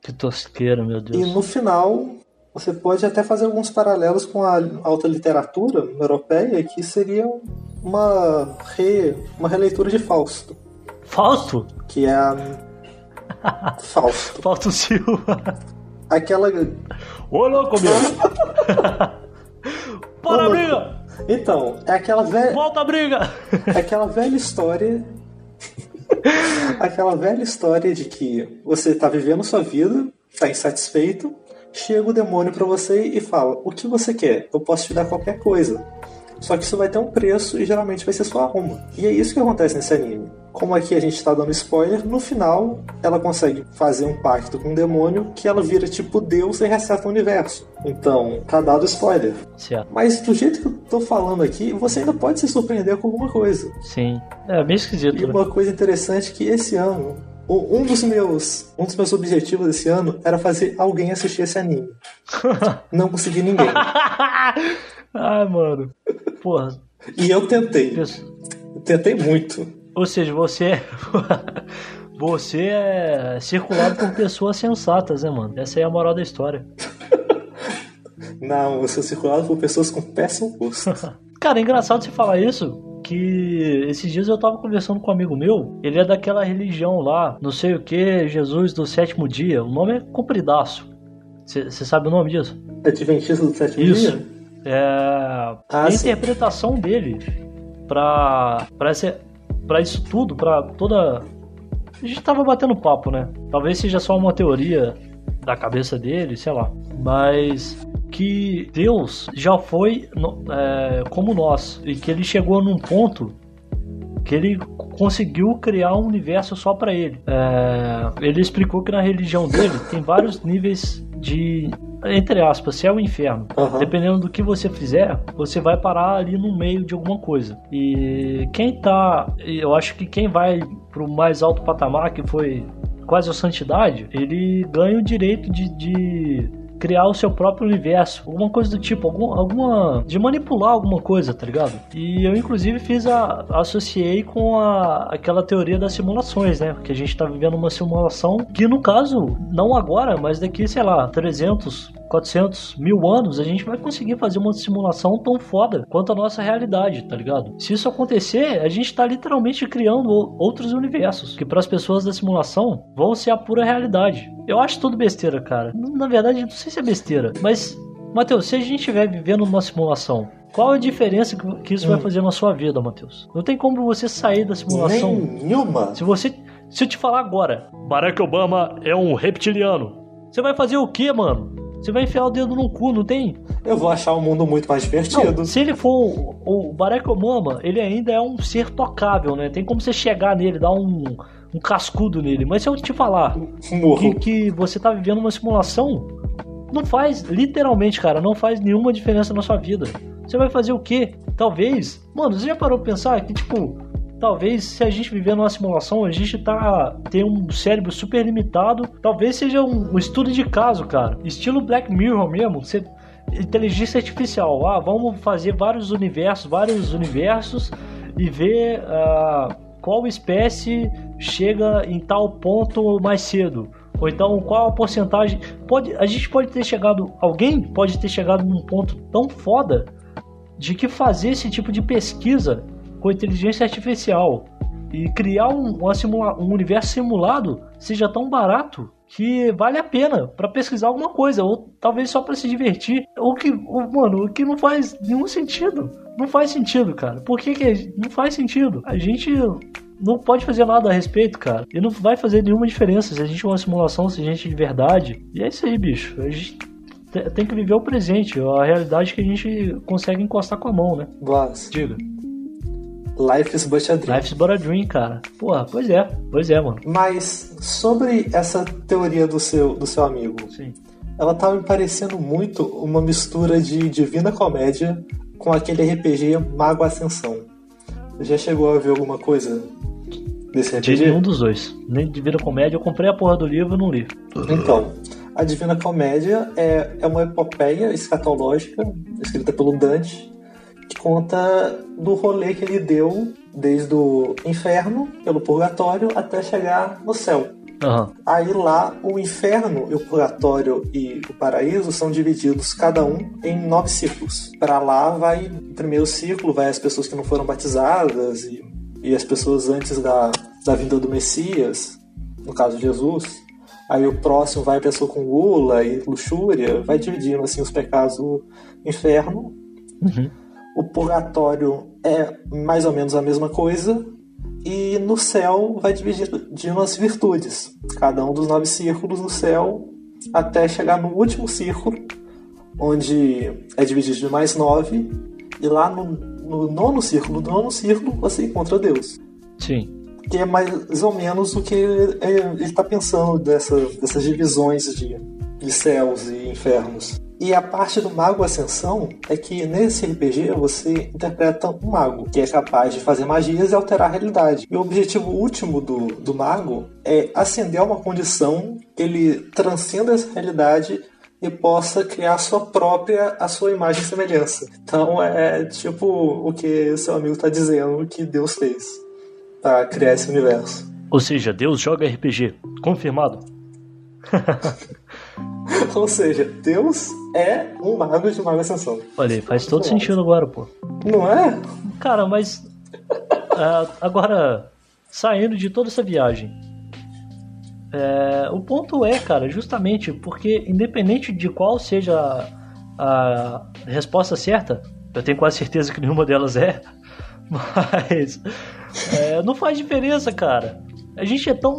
[0.00, 1.16] Que tosqueira, meu Deus.
[1.16, 2.06] E no final,
[2.54, 7.26] você pode até fazer alguns paralelos com a alta literatura europeia, que seria
[7.82, 10.56] uma, re, uma releitura de Fausto.
[11.02, 11.66] Fausto?
[11.88, 12.36] Que é a.
[13.80, 14.40] Fausto.
[14.40, 15.58] Fausto Silva.
[16.08, 16.48] Aquela.
[17.30, 19.16] Ô, louco, meu!
[20.26, 20.96] Para a briga!
[21.28, 22.52] Então, é aquela velha.
[22.52, 23.30] Volta a briga!
[23.74, 25.04] É aquela velha história.
[26.78, 30.06] aquela velha história de que você tá vivendo sua vida,
[30.38, 31.34] tá insatisfeito,
[31.72, 34.48] chega o demônio para você e fala: O que você quer?
[34.52, 35.84] Eu posso te dar qualquer coisa.
[36.40, 38.84] Só que isso vai ter um preço e geralmente vai ser sua alma.
[38.96, 40.30] E é isso que acontece nesse anime.
[40.58, 44.70] Como aqui a gente tá dando spoiler, no final ela consegue fazer um pacto com
[44.70, 47.68] um demônio que ela vira tipo Deus e reseta o universo.
[47.84, 49.34] Então, tá dado spoiler.
[49.58, 49.86] Certo.
[49.92, 53.30] Mas do jeito que eu tô falando aqui, você ainda pode se surpreender com alguma
[53.30, 53.70] coisa.
[53.82, 54.18] Sim.
[54.48, 55.30] É meio E esquisito, né?
[55.32, 57.16] uma coisa interessante é que esse ano,
[57.46, 61.58] o- um dos meus, um dos meus objetivos esse ano era fazer alguém assistir esse
[61.58, 61.88] anime.
[62.90, 63.68] Não consegui ninguém.
[65.14, 65.90] Ai, mano.
[66.42, 66.68] Porra.
[67.16, 67.96] E eu tentei.
[67.98, 69.66] Eu tentei muito.
[69.96, 70.80] Ou seja, você.
[72.18, 75.52] Você é circulado por pessoas sensatas, né, mano?
[75.58, 76.66] Essa é a moral da história.
[78.40, 80.90] Não, eu sou circulado por pessoas com péssimo gosto.
[81.38, 82.82] Cara, é engraçado você falar isso.
[83.04, 85.78] Que esses dias eu tava conversando com um amigo meu.
[85.82, 89.62] Ele é daquela religião lá, não sei o que, Jesus do sétimo dia.
[89.62, 90.90] O nome é compridaço.
[91.44, 92.58] Você sabe o nome disso?
[92.84, 94.10] Adventista do sétimo Isso.
[94.10, 94.26] dia?
[94.64, 94.78] É,
[95.70, 96.08] Ah, a sim.
[96.08, 97.18] interpretação dele
[97.86, 98.90] pra, pra,
[99.66, 101.22] pra isso tudo, pra toda.
[102.02, 103.28] A gente tava batendo papo, né?
[103.50, 104.94] Talvez seja só uma teoria
[105.44, 106.70] da cabeça dele, sei lá.
[107.02, 110.08] Mas que Deus já foi
[110.50, 113.34] é, como nós e que ele chegou num ponto
[114.24, 114.58] que ele
[114.98, 117.18] conseguiu criar um universo só pra ele.
[117.26, 121.70] É, ele explicou que na religião dele tem vários níveis de
[122.10, 123.46] entre aspas, céu e inferno.
[123.56, 123.78] Aham.
[123.78, 127.58] Dependendo do que você fizer, você vai parar ali no meio de alguma coisa.
[127.70, 132.64] E quem tá, eu acho que quem vai pro mais alto patamar, que foi
[133.06, 138.50] quase a santidade, ele ganha o direito de, de criar o seu próprio universo, alguma
[138.50, 141.72] coisa do tipo, algum, alguma de manipular alguma coisa, tá ligado?
[141.94, 146.76] E eu inclusive fiz a associei com a, aquela teoria das simulações, né?
[146.82, 150.82] Que a gente tá vivendo uma simulação que no caso não agora, mas daqui, sei
[150.82, 156.12] lá, 300 400 mil anos, a gente vai conseguir fazer uma simulação tão foda quanto
[156.12, 157.54] a nossa realidade, tá ligado?
[157.58, 162.12] Se isso acontecer, a gente tá literalmente criando outros universos, que para as pessoas da
[162.12, 164.30] simulação vão ser a pura realidade.
[164.46, 165.72] Eu acho tudo besteira, cara.
[165.74, 167.76] Na verdade, não sei se é besteira, mas,
[168.14, 171.98] Matheus, se a gente estiver vivendo numa simulação, qual a diferença que- que isso vai
[172.00, 173.28] fazer na sua vida, Matheus?
[173.34, 175.14] Não tem como você sair da simulação.
[175.14, 175.94] Nenhuma.
[175.94, 176.34] Se você.
[176.70, 181.12] Se eu te falar agora, Barack Obama é um reptiliano, você vai fazer o que,
[181.12, 181.54] mano?
[181.80, 183.36] Você vai enfiar o dedo no cu, não tem?
[183.64, 185.38] Eu vou achar o mundo muito mais divertido.
[185.38, 185.90] Não, se ele for
[186.44, 189.48] o, o Barack Obama, ele ainda é um ser tocável, né?
[189.48, 191.04] Tem como você chegar nele, dar um,
[191.54, 192.44] um cascudo nele.
[192.44, 193.36] Mas se eu te falar
[193.98, 196.06] que, que você tá vivendo uma simulação,
[196.72, 199.86] não faz, literalmente, cara, não faz nenhuma diferença na sua vida.
[200.26, 201.14] Você vai fazer o quê?
[201.36, 202.04] Talvez.
[202.14, 203.78] Mano, você já parou pra pensar que, tipo,
[204.18, 206.96] talvez se a gente viver numa simulação, a gente tá.
[207.10, 208.86] tem um cérebro super limitado.
[209.00, 211.18] Talvez seja um, um estudo de caso, cara.
[211.24, 212.64] Estilo Black Mirror mesmo.
[212.64, 212.84] Você.
[213.32, 214.66] Inteligência artificial.
[214.66, 217.72] Ah, vamos fazer vários universos, vários universos
[218.16, 223.68] e ver ah, qual espécie chega em tal ponto mais cedo.
[224.00, 225.40] Ou então qual a porcentagem.
[225.66, 227.12] Pode, a gente pode ter chegado.
[227.20, 229.86] Alguém pode ter chegado num ponto tão foda
[230.56, 232.64] de que fazer esse tipo de pesquisa
[233.06, 234.44] com inteligência artificial
[234.92, 235.78] e criar um,
[236.38, 241.68] um universo simulado seja tão barato que vale a pena pra pesquisar alguma coisa, ou
[241.80, 243.04] talvez só pra se divertir.
[243.18, 245.90] O que, o- mano, o que não faz nenhum sentido.
[246.18, 247.20] Não faz sentido, cara.
[247.20, 248.80] Por que, que não faz sentido?
[248.84, 249.30] A gente
[250.00, 251.64] não pode fazer nada a respeito, cara.
[251.72, 254.46] E não vai fazer nenhuma diferença se a gente é uma simulação, se a gente
[254.48, 255.24] é de verdade.
[255.34, 256.20] E é isso aí, bicho.
[256.20, 256.58] A gente
[257.12, 260.72] te- tem que viver o presente, a realidade que a gente consegue encostar com a
[260.72, 261.06] mão, né?
[261.22, 261.70] Boas.
[261.70, 261.96] Diga.
[263.18, 264.16] Life is but a dream.
[264.16, 265.22] Life's but a dream, cara.
[265.38, 266.80] Porra, pois é, pois é, mano.
[266.84, 270.74] Mas sobre essa teoria do seu, do seu amigo, Sim.
[271.18, 275.02] ela tava me parecendo muito uma mistura de Divina Comédia
[275.38, 277.38] com aquele RPG Mago Ascensão.
[278.20, 279.62] Já chegou a ver alguma coisa
[280.52, 281.06] desse De RPG?
[281.06, 281.74] nenhum dos dois.
[281.88, 284.06] Nem de Vida Comédia, eu comprei a porra do livro e não li.
[284.50, 284.92] Então,
[285.34, 288.82] a Divina Comédia é, é uma epopeia escatológica
[289.22, 290.35] escrita pelo Dante
[290.88, 297.14] que conta do rolê que ele deu desde o inferno, pelo purgatório, até chegar no
[297.14, 297.48] céu.
[297.82, 298.12] Aham.
[298.24, 303.90] Aí lá, o inferno, o purgatório e o paraíso são divididos cada um em nove
[303.90, 304.50] círculos.
[304.58, 308.64] Para lá vai o primeiro círculo, vai as pessoas que não foram batizadas e,
[309.02, 310.30] e as pessoas antes da,
[310.64, 311.98] da vinda do Messias,
[312.44, 313.24] no caso Jesus.
[313.90, 318.16] Aí o próximo vai a pessoa com gula e luxúria, vai dividindo assim os pecados
[318.16, 318.44] do
[318.84, 319.54] inferno.
[320.02, 320.30] Uhum.
[320.76, 324.04] O purgatório é mais ou menos a mesma coisa.
[324.62, 327.72] E no céu vai dividindo as virtudes.
[327.96, 329.88] Cada um dos nove círculos no céu,
[330.34, 331.96] até chegar no último círculo,
[332.78, 335.08] onde é dividido de mais nove.
[335.62, 339.18] E lá no, no nono círculo, no nono círculo, você encontra Deus.
[339.58, 339.88] Sim.
[340.30, 345.16] que é mais ou menos o que ele, ele está pensando dessa, dessas divisões de,
[345.58, 347.18] de céus e infernos.
[347.38, 352.40] E a parte do Mago Ascensão é que nesse RPG você interpreta um mago que
[352.40, 354.66] é capaz de fazer magias e alterar a realidade.
[354.70, 360.14] E o objetivo último do, do mago é ascender a uma condição que ele transcenda
[360.14, 361.02] essa realidade
[361.42, 364.66] e possa criar a sua própria, a sua imagem e semelhança.
[364.82, 368.84] Então é tipo o que seu amigo está dizendo que Deus fez
[369.60, 370.90] para criar esse universo.
[371.10, 372.54] Ou seja, Deus joga RPG.
[372.82, 373.40] Confirmado.
[375.94, 379.00] Ou seja, Deus é um mago de Mago Ascensão.
[379.16, 380.66] Olha aí, faz todo sentido agora, pô.
[381.04, 381.60] Não é?
[381.98, 382.66] Cara, mas.
[383.56, 384.70] ah, agora,
[385.08, 386.50] saindo de toda essa viagem.
[387.92, 392.46] é, o ponto é, cara, justamente porque, independente de qual seja a,
[392.98, 394.82] a resposta certa,
[395.14, 396.80] eu tenho quase certeza que nenhuma delas é,
[397.50, 398.40] mas.
[399.18, 400.82] é, não faz diferença, cara.
[401.16, 401.74] A gente é tão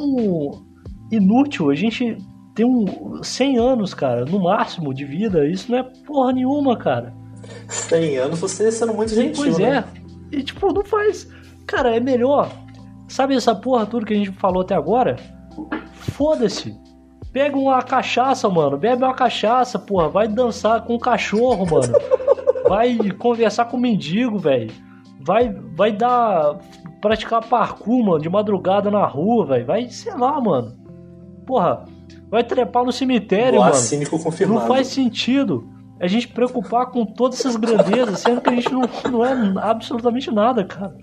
[1.12, 2.18] inútil, a gente
[2.58, 5.48] tem um 100 anos, cara, no máximo de vida.
[5.48, 7.14] Isso não é porra nenhuma, cara.
[7.70, 9.86] 100 anos você sendo muito gentil, Pois né?
[10.32, 10.36] é.
[10.36, 11.30] E tipo, não faz.
[11.68, 12.52] Cara, é melhor.
[13.08, 15.18] Sabe essa porra tudo que a gente falou até agora?
[15.94, 16.76] Foda-se.
[17.32, 18.76] Pega uma cachaça, mano.
[18.76, 20.10] Bebe uma cachaça, porra.
[20.10, 21.94] Vai dançar com um cachorro, mano.
[22.68, 24.72] Vai conversar com um mendigo, velho.
[25.22, 26.58] Vai, vai dar.
[27.00, 29.66] praticar parkour, mano, de madrugada na rua, velho.
[29.66, 30.76] Vai, sei lá, mano.
[31.46, 31.86] Porra,
[32.30, 33.76] vai trepar no cemitério, Boa, mano.
[33.76, 34.60] cínico confirmado.
[34.60, 35.68] Não faz sentido
[36.00, 40.30] a gente preocupar com todas essas grandezas, sendo que a gente não, não é absolutamente
[40.32, 40.96] nada, cara.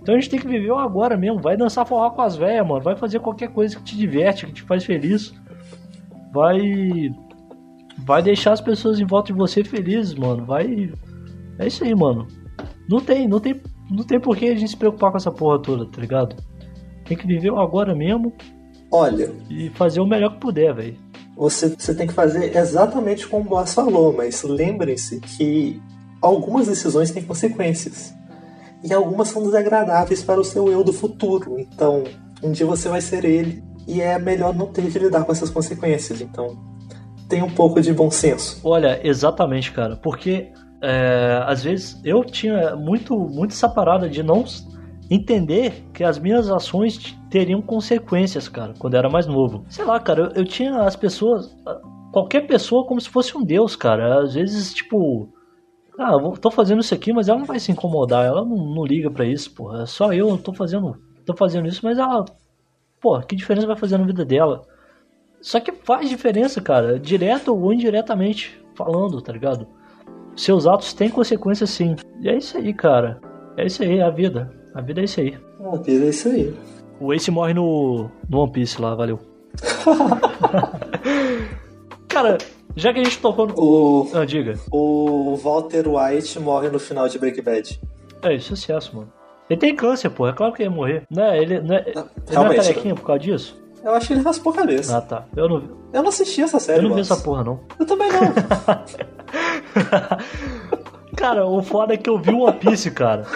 [0.00, 1.40] Então a gente tem que viver o agora mesmo.
[1.40, 2.82] Vai dançar forró com as velhas, mano.
[2.82, 5.32] Vai fazer qualquer coisa que te diverte, que te faz feliz.
[6.32, 6.60] Vai.
[8.04, 10.44] Vai deixar as pessoas em volta de você felizes, mano.
[10.44, 10.92] Vai.
[11.58, 12.26] É isso aí, mano.
[12.88, 15.60] Não tem, não tem, não tem por que a gente se preocupar com essa porra
[15.60, 16.34] toda, tá ligado?
[17.04, 18.32] Tem que viver o agora mesmo
[18.92, 20.96] Olha, e fazer o melhor que puder, velho.
[21.34, 25.80] você, você tem que fazer exatamente como o Boas falou, mas lembrem-se que
[26.20, 28.14] algumas decisões têm consequências.
[28.84, 31.58] E algumas são desagradáveis para o seu eu do futuro.
[31.58, 32.04] Então,
[32.42, 33.62] um dia você vai ser ele.
[33.86, 36.20] E é melhor não ter de lidar com essas consequências.
[36.20, 36.58] Então,
[37.28, 38.60] tenha um pouco de bom senso.
[38.64, 39.96] Olha, exatamente, cara.
[39.96, 40.52] Porque
[40.82, 44.44] é, às vezes eu tinha muito, muito essa parada de não
[45.10, 49.64] entender que as minhas ações teriam consequências, cara, quando eu era mais novo.
[49.68, 51.56] Sei lá, cara, eu, eu tinha as pessoas.
[52.12, 54.22] Qualquer pessoa como se fosse um deus, cara.
[54.22, 55.28] Às vezes, tipo.
[55.98, 58.84] Ah, eu tô fazendo isso aqui, mas ela não vai se incomodar, ela não, não
[58.84, 59.82] liga pra isso, porra.
[59.82, 62.24] É só eu, eu tô fazendo, tô fazendo isso, mas ela.
[63.00, 64.62] Pô, que diferença vai fazer na vida dela?
[65.40, 69.66] Só que faz diferença, cara, direto ou indiretamente falando, tá ligado?
[70.36, 71.96] Seus atos têm consequências sim.
[72.20, 73.20] E é isso aí, cara.
[73.56, 74.61] É isso aí, é a vida.
[74.74, 75.38] A vida é isso aí.
[75.64, 76.54] A vida é isso aí.
[77.00, 79.18] O Ace morre no, no One Piece lá, valeu.
[82.08, 82.38] cara,
[82.76, 83.54] já que a gente tocou no.
[83.58, 84.54] O, Ah, diga.
[84.70, 87.80] o Walter White morre no final de Breaking Bad.
[88.22, 89.12] É, sucesso, mano.
[89.50, 90.26] Ele tem câncer, pô.
[90.28, 91.02] É claro que ele ia morrer.
[91.10, 92.04] Não é, ele, não é, ele
[92.34, 93.60] não é carequinha por causa disso?
[93.84, 94.96] Eu acho que ele raspou a cabeça.
[94.96, 95.24] Ah, tá.
[95.36, 96.78] Eu não, Eu não assisti essa série.
[96.78, 97.60] eu não vi essa porra, não.
[97.78, 98.20] Eu também não.
[101.16, 103.26] Cara, o foda é que eu vi One Piece, cara.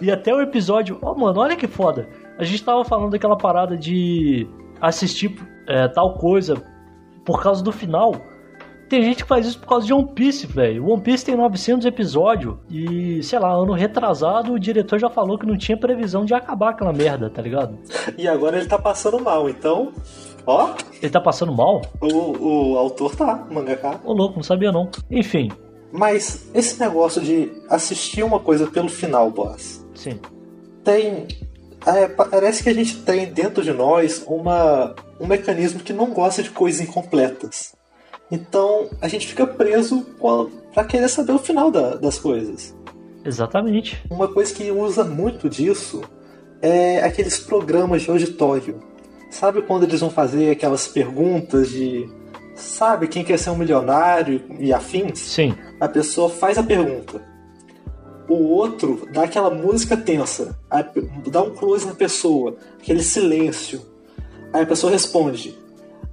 [0.00, 0.98] E até o episódio.
[1.02, 2.08] Ó, mano, olha que foda.
[2.38, 4.48] A gente tava falando daquela parada de
[4.80, 5.34] assistir
[5.68, 6.62] é, tal coisa
[7.24, 8.14] por causa do final.
[8.88, 10.86] Tem gente que faz isso por causa de One Piece, velho.
[10.86, 15.46] One Piece tem 900 episódios e, sei lá, ano retrasado o diretor já falou que
[15.46, 17.78] não tinha previsão de acabar aquela merda, tá ligado?
[18.18, 19.48] e agora ele tá passando mal.
[19.48, 19.92] Então,
[20.46, 21.80] ó, Ele tá passando mal?
[22.00, 24.00] o, o autor tá, o mangaka.
[24.04, 24.90] Ô louco, não sabia não.
[25.10, 25.50] Enfim,
[25.90, 30.20] Mas esse negócio de assistir uma coisa pelo final, boss, sim.
[30.84, 31.26] tem.
[31.86, 36.42] é, parece que a gente tem dentro de nós uma, um mecanismo que não gosta
[36.42, 37.74] de coisas incompletas.
[38.30, 42.74] Então a gente fica preso com a- pra querer saber o final da- das coisas.
[43.24, 44.02] Exatamente.
[44.10, 46.02] Uma coisa que usa muito disso
[46.62, 48.80] é aqueles programas de auditório.
[49.30, 52.08] Sabe quando eles vão fazer aquelas perguntas de.
[52.54, 55.18] Sabe quem quer ser um milionário e afins?
[55.18, 55.54] Sim.
[55.80, 57.20] A pessoa faz a pergunta.
[58.28, 60.58] O outro dá aquela música tensa,
[61.30, 63.82] dá um close na pessoa, aquele silêncio.
[64.52, 65.58] Aí a pessoa responde.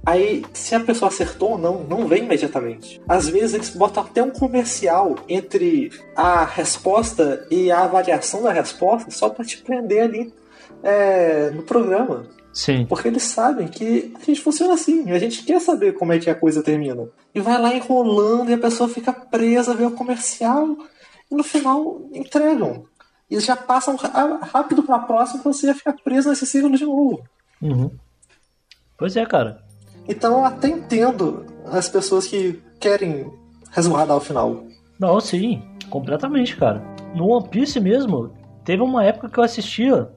[0.04, 3.00] Aí, se a pessoa acertou ou não, não vem imediatamente.
[3.08, 9.12] Às vezes eles botam até um comercial entre a resposta e a avaliação da resposta
[9.12, 10.34] só pra te prender ali
[10.82, 12.26] é, no programa.
[12.52, 12.84] Sim.
[12.86, 16.28] Porque eles sabem que a gente funciona assim, a gente quer saber como é que
[16.28, 17.08] a coisa termina.
[17.32, 20.76] E vai lá enrolando e a pessoa fica presa, vê o comercial
[21.32, 22.84] e no final entregam.
[23.28, 26.84] E eles já passam rápido pra próxima pra você já ficar preso nesse ciclo de
[26.84, 27.24] novo.
[27.60, 27.90] Uhum.
[28.98, 29.64] Pois é, cara.
[30.06, 33.32] Então eu até entendo as pessoas que querem
[33.70, 34.64] resguardar o final.
[34.98, 36.82] Não, sim, completamente, cara.
[37.14, 40.10] No One Piece mesmo, teve uma época que eu assistia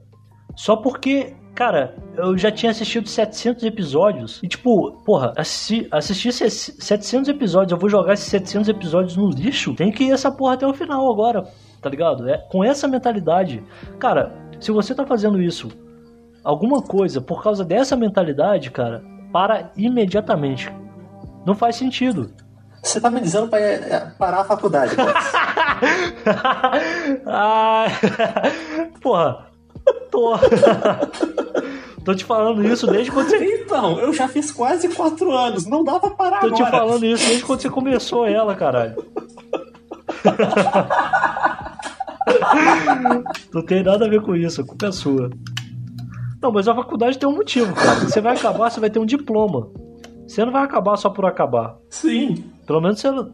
[0.54, 4.40] só porque, cara, eu já tinha assistido 700 episódios.
[4.42, 9.28] E tipo, porra, assisti, assisti se- 700 episódios, eu vou jogar esses 700 episódios no
[9.30, 9.74] lixo?
[9.74, 11.44] Tem que ir essa porra até o final agora,
[11.82, 12.28] tá ligado?
[12.28, 13.62] É, com essa mentalidade.
[13.98, 15.68] Cara, se você tá fazendo isso,
[16.44, 20.70] alguma coisa, por causa dessa mentalidade, cara, para imediatamente.
[21.44, 22.30] Não faz sentido.
[22.82, 24.94] Você tá me dizendo pra é, parar a faculdade,
[27.26, 27.86] ah,
[29.02, 29.46] porra,
[30.10, 30.34] tô.
[32.04, 33.62] tô te falando isso desde quando você.
[33.62, 36.64] Então, eu já fiz quase quatro anos, não dá pra parar Tô agora.
[36.64, 38.96] te falando isso desde quando você começou ela, caralho.
[43.52, 45.30] Não tem nada a ver com isso, a culpa é sua.
[46.42, 48.00] Não, mas a faculdade tem um motivo, cara.
[48.00, 49.68] Você vai acabar, você vai ter um diploma.
[50.26, 51.76] Você não vai acabar só por acabar.
[51.88, 52.44] Sim.
[52.66, 53.30] Pelo menos você não-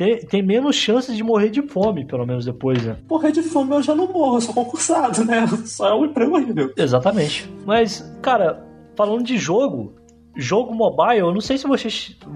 [0.00, 2.96] tem, tem menos chances de morrer de fome, pelo menos depois, né?
[3.06, 5.46] Morrer de fome eu já não morro, eu sou concursado, né?
[5.66, 6.72] Só é um emprego horrível.
[6.74, 7.46] Exatamente.
[7.66, 8.64] Mas, cara,
[8.96, 9.92] falando de jogo,
[10.34, 11.88] jogo mobile, eu não sei se você,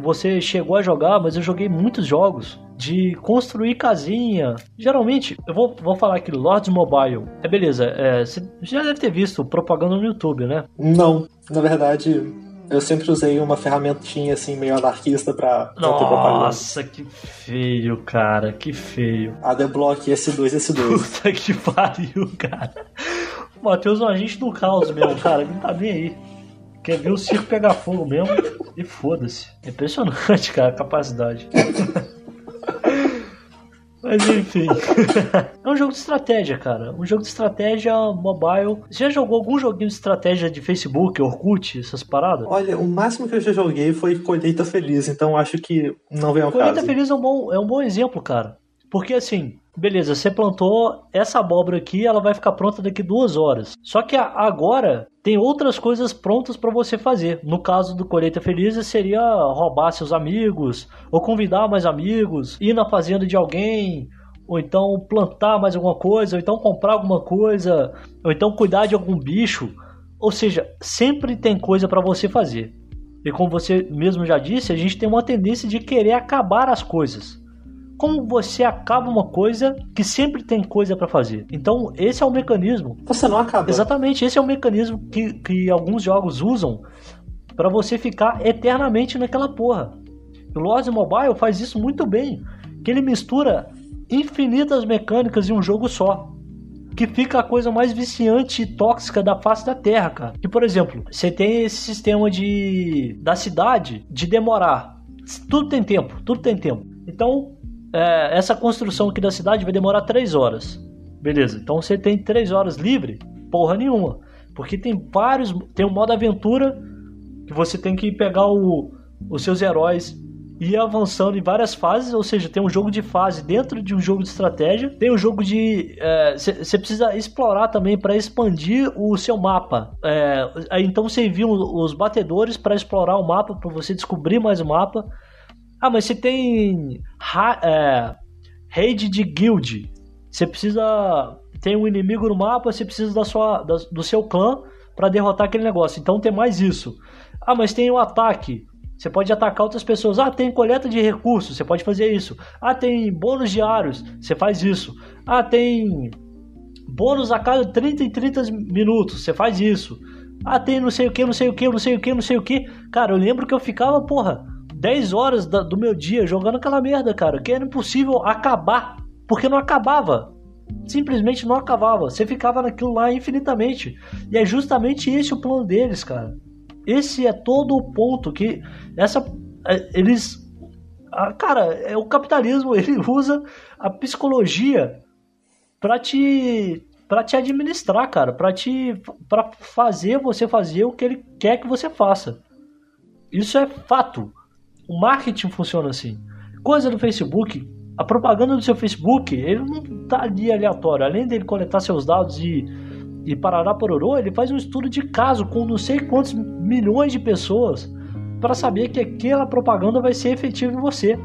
[0.02, 4.56] você chegou a jogar, mas eu joguei muitos jogos de construir casinha.
[4.76, 7.24] Geralmente, eu vou, vou falar aqui, Lords Mobile.
[7.42, 10.64] É beleza, é, você já deve ter visto propaganda no YouTube, né?
[10.78, 12.30] Não, na verdade,
[12.74, 16.44] eu sempre usei uma ferramentinha assim, meio anarquista pra, pra ter propaganda.
[16.46, 19.36] Nossa, que feio, cara, que feio.
[19.42, 20.98] ADBlock S2, S2.
[20.98, 22.86] Puta que pariu, cara.
[23.60, 25.42] O Matheus é um agente do caos mesmo, cara.
[25.42, 26.16] Ele não tá nem aí.
[26.82, 28.28] Quer ver o circo pegar fogo mesmo
[28.76, 29.46] e foda-se.
[29.62, 31.48] É Impressionante, cara, a capacidade.
[34.18, 34.66] Mas enfim.
[35.64, 36.92] é um jogo de estratégia, cara.
[36.92, 38.78] Um jogo de estratégia mobile.
[38.90, 42.46] Você já jogou algum joguinho de estratégia de Facebook, Orkut, essas paradas?
[42.48, 46.42] Olha, o máximo que eu já joguei foi Colheita Feliz, então acho que não vem
[46.42, 46.86] ao Colheita caso.
[46.86, 48.56] Feliz é um, bom, é um bom exemplo, cara.
[48.90, 53.74] Porque assim, beleza, você plantou essa abóbora aqui, ela vai ficar pronta daqui duas horas.
[53.82, 57.40] Só que agora tem outras coisas prontas pra você fazer.
[57.42, 62.88] No caso do Colheita Feliz, seria roubar seus amigos, ou convidar mais amigos, ir na
[62.88, 64.08] fazenda de alguém,
[64.46, 67.92] ou então plantar mais alguma coisa, ou então comprar alguma coisa,
[68.24, 69.74] ou então cuidar de algum bicho.
[70.20, 72.72] Ou seja, sempre tem coisa pra você fazer.
[73.24, 76.82] E como você mesmo já disse, a gente tem uma tendência de querer acabar as
[76.82, 77.42] coisas.
[77.96, 81.46] Como você acaba uma coisa que sempre tem coisa pra fazer.
[81.52, 82.96] Então, esse é o mecanismo.
[83.04, 83.70] Você não acaba.
[83.70, 86.82] Exatamente, esse é o mecanismo que, que alguns jogos usam
[87.56, 89.92] pra você ficar eternamente naquela porra.
[90.54, 92.42] O Lords Mobile faz isso muito bem,
[92.84, 93.68] que ele mistura
[94.10, 96.30] infinitas mecânicas em um jogo só.
[96.96, 100.32] Que fica a coisa mais viciante e tóxica da face da Terra, cara.
[100.40, 105.00] Que, por exemplo, você tem esse sistema de da cidade de demorar.
[105.50, 106.86] Tudo tem tempo, tudo tem tempo.
[107.08, 107.53] Então,
[107.94, 110.82] é, essa construção aqui da cidade vai demorar 3 horas.
[111.20, 113.20] Beleza, então você tem 3 horas livre?
[113.52, 114.18] Porra nenhuma.
[114.54, 115.54] Porque tem vários.
[115.74, 116.76] Tem um modo aventura
[117.46, 118.92] que você tem que pegar o,
[119.30, 120.16] os seus heróis
[120.60, 123.94] e ir avançando em várias fases, ou seja, tem um jogo de fase dentro de
[123.94, 125.96] um jogo de estratégia, tem um jogo de.
[126.36, 129.96] Você precisa explorar também para expandir o seu mapa.
[130.04, 134.64] É, então você envia os batedores para explorar o mapa, para você descobrir mais o
[134.64, 135.06] mapa.
[135.84, 136.98] Ah, mas você tem
[137.62, 138.14] é,
[138.70, 139.92] raid de guild.
[140.30, 141.38] Você precisa.
[141.60, 144.62] Tem um inimigo no mapa, você precisa da sua, da- do seu clã
[144.96, 146.00] para derrotar aquele negócio.
[146.00, 146.96] Então tem mais isso.
[147.46, 148.64] Ah, mas tem o ataque.
[148.96, 150.18] Você pode atacar outras pessoas.
[150.18, 151.54] Ah, tem coleta de recursos.
[151.54, 152.34] Você pode fazer isso.
[152.62, 154.02] Ah, tem bônus diários.
[154.18, 154.94] Você faz isso.
[155.26, 156.10] Ah, tem
[156.88, 159.22] bônus a cada 30 e 30 minutos.
[159.22, 159.98] Você faz isso.
[160.46, 162.22] Ah, tem não sei o que, não sei o que, não sei o que, não
[162.22, 162.60] sei o que.
[162.90, 167.14] Cara, eu lembro que eu ficava, porra, 10 horas do meu dia jogando aquela merda,
[167.14, 167.40] cara.
[167.40, 168.96] Que era impossível acabar.
[169.26, 170.32] Porque não acabava.
[170.86, 172.04] Simplesmente não acabava.
[172.04, 173.96] Você ficava naquilo lá infinitamente.
[174.30, 176.36] E é justamente esse o plano deles, cara.
[176.86, 178.60] Esse é todo o ponto que
[178.96, 179.24] essa
[179.66, 180.44] é, eles
[181.38, 183.42] cara, é o capitalismo, ele usa
[183.78, 185.02] a psicologia
[185.80, 191.24] pra te para te administrar, cara, pra te para fazer você fazer o que ele
[191.38, 192.42] quer que você faça.
[193.30, 194.32] Isso é fato.
[194.88, 196.18] O marketing funciona assim.
[196.62, 201.04] Coisa do Facebook, a propaganda do seu Facebook, ele não tá ali aleatório.
[201.04, 202.64] Além dele coletar seus dados e,
[203.24, 207.18] e parará pororô, ele faz um estudo de caso com não sei quantos milhões de
[207.18, 207.92] pessoas
[208.40, 211.18] para saber que aquela propaganda vai ser efetiva em você.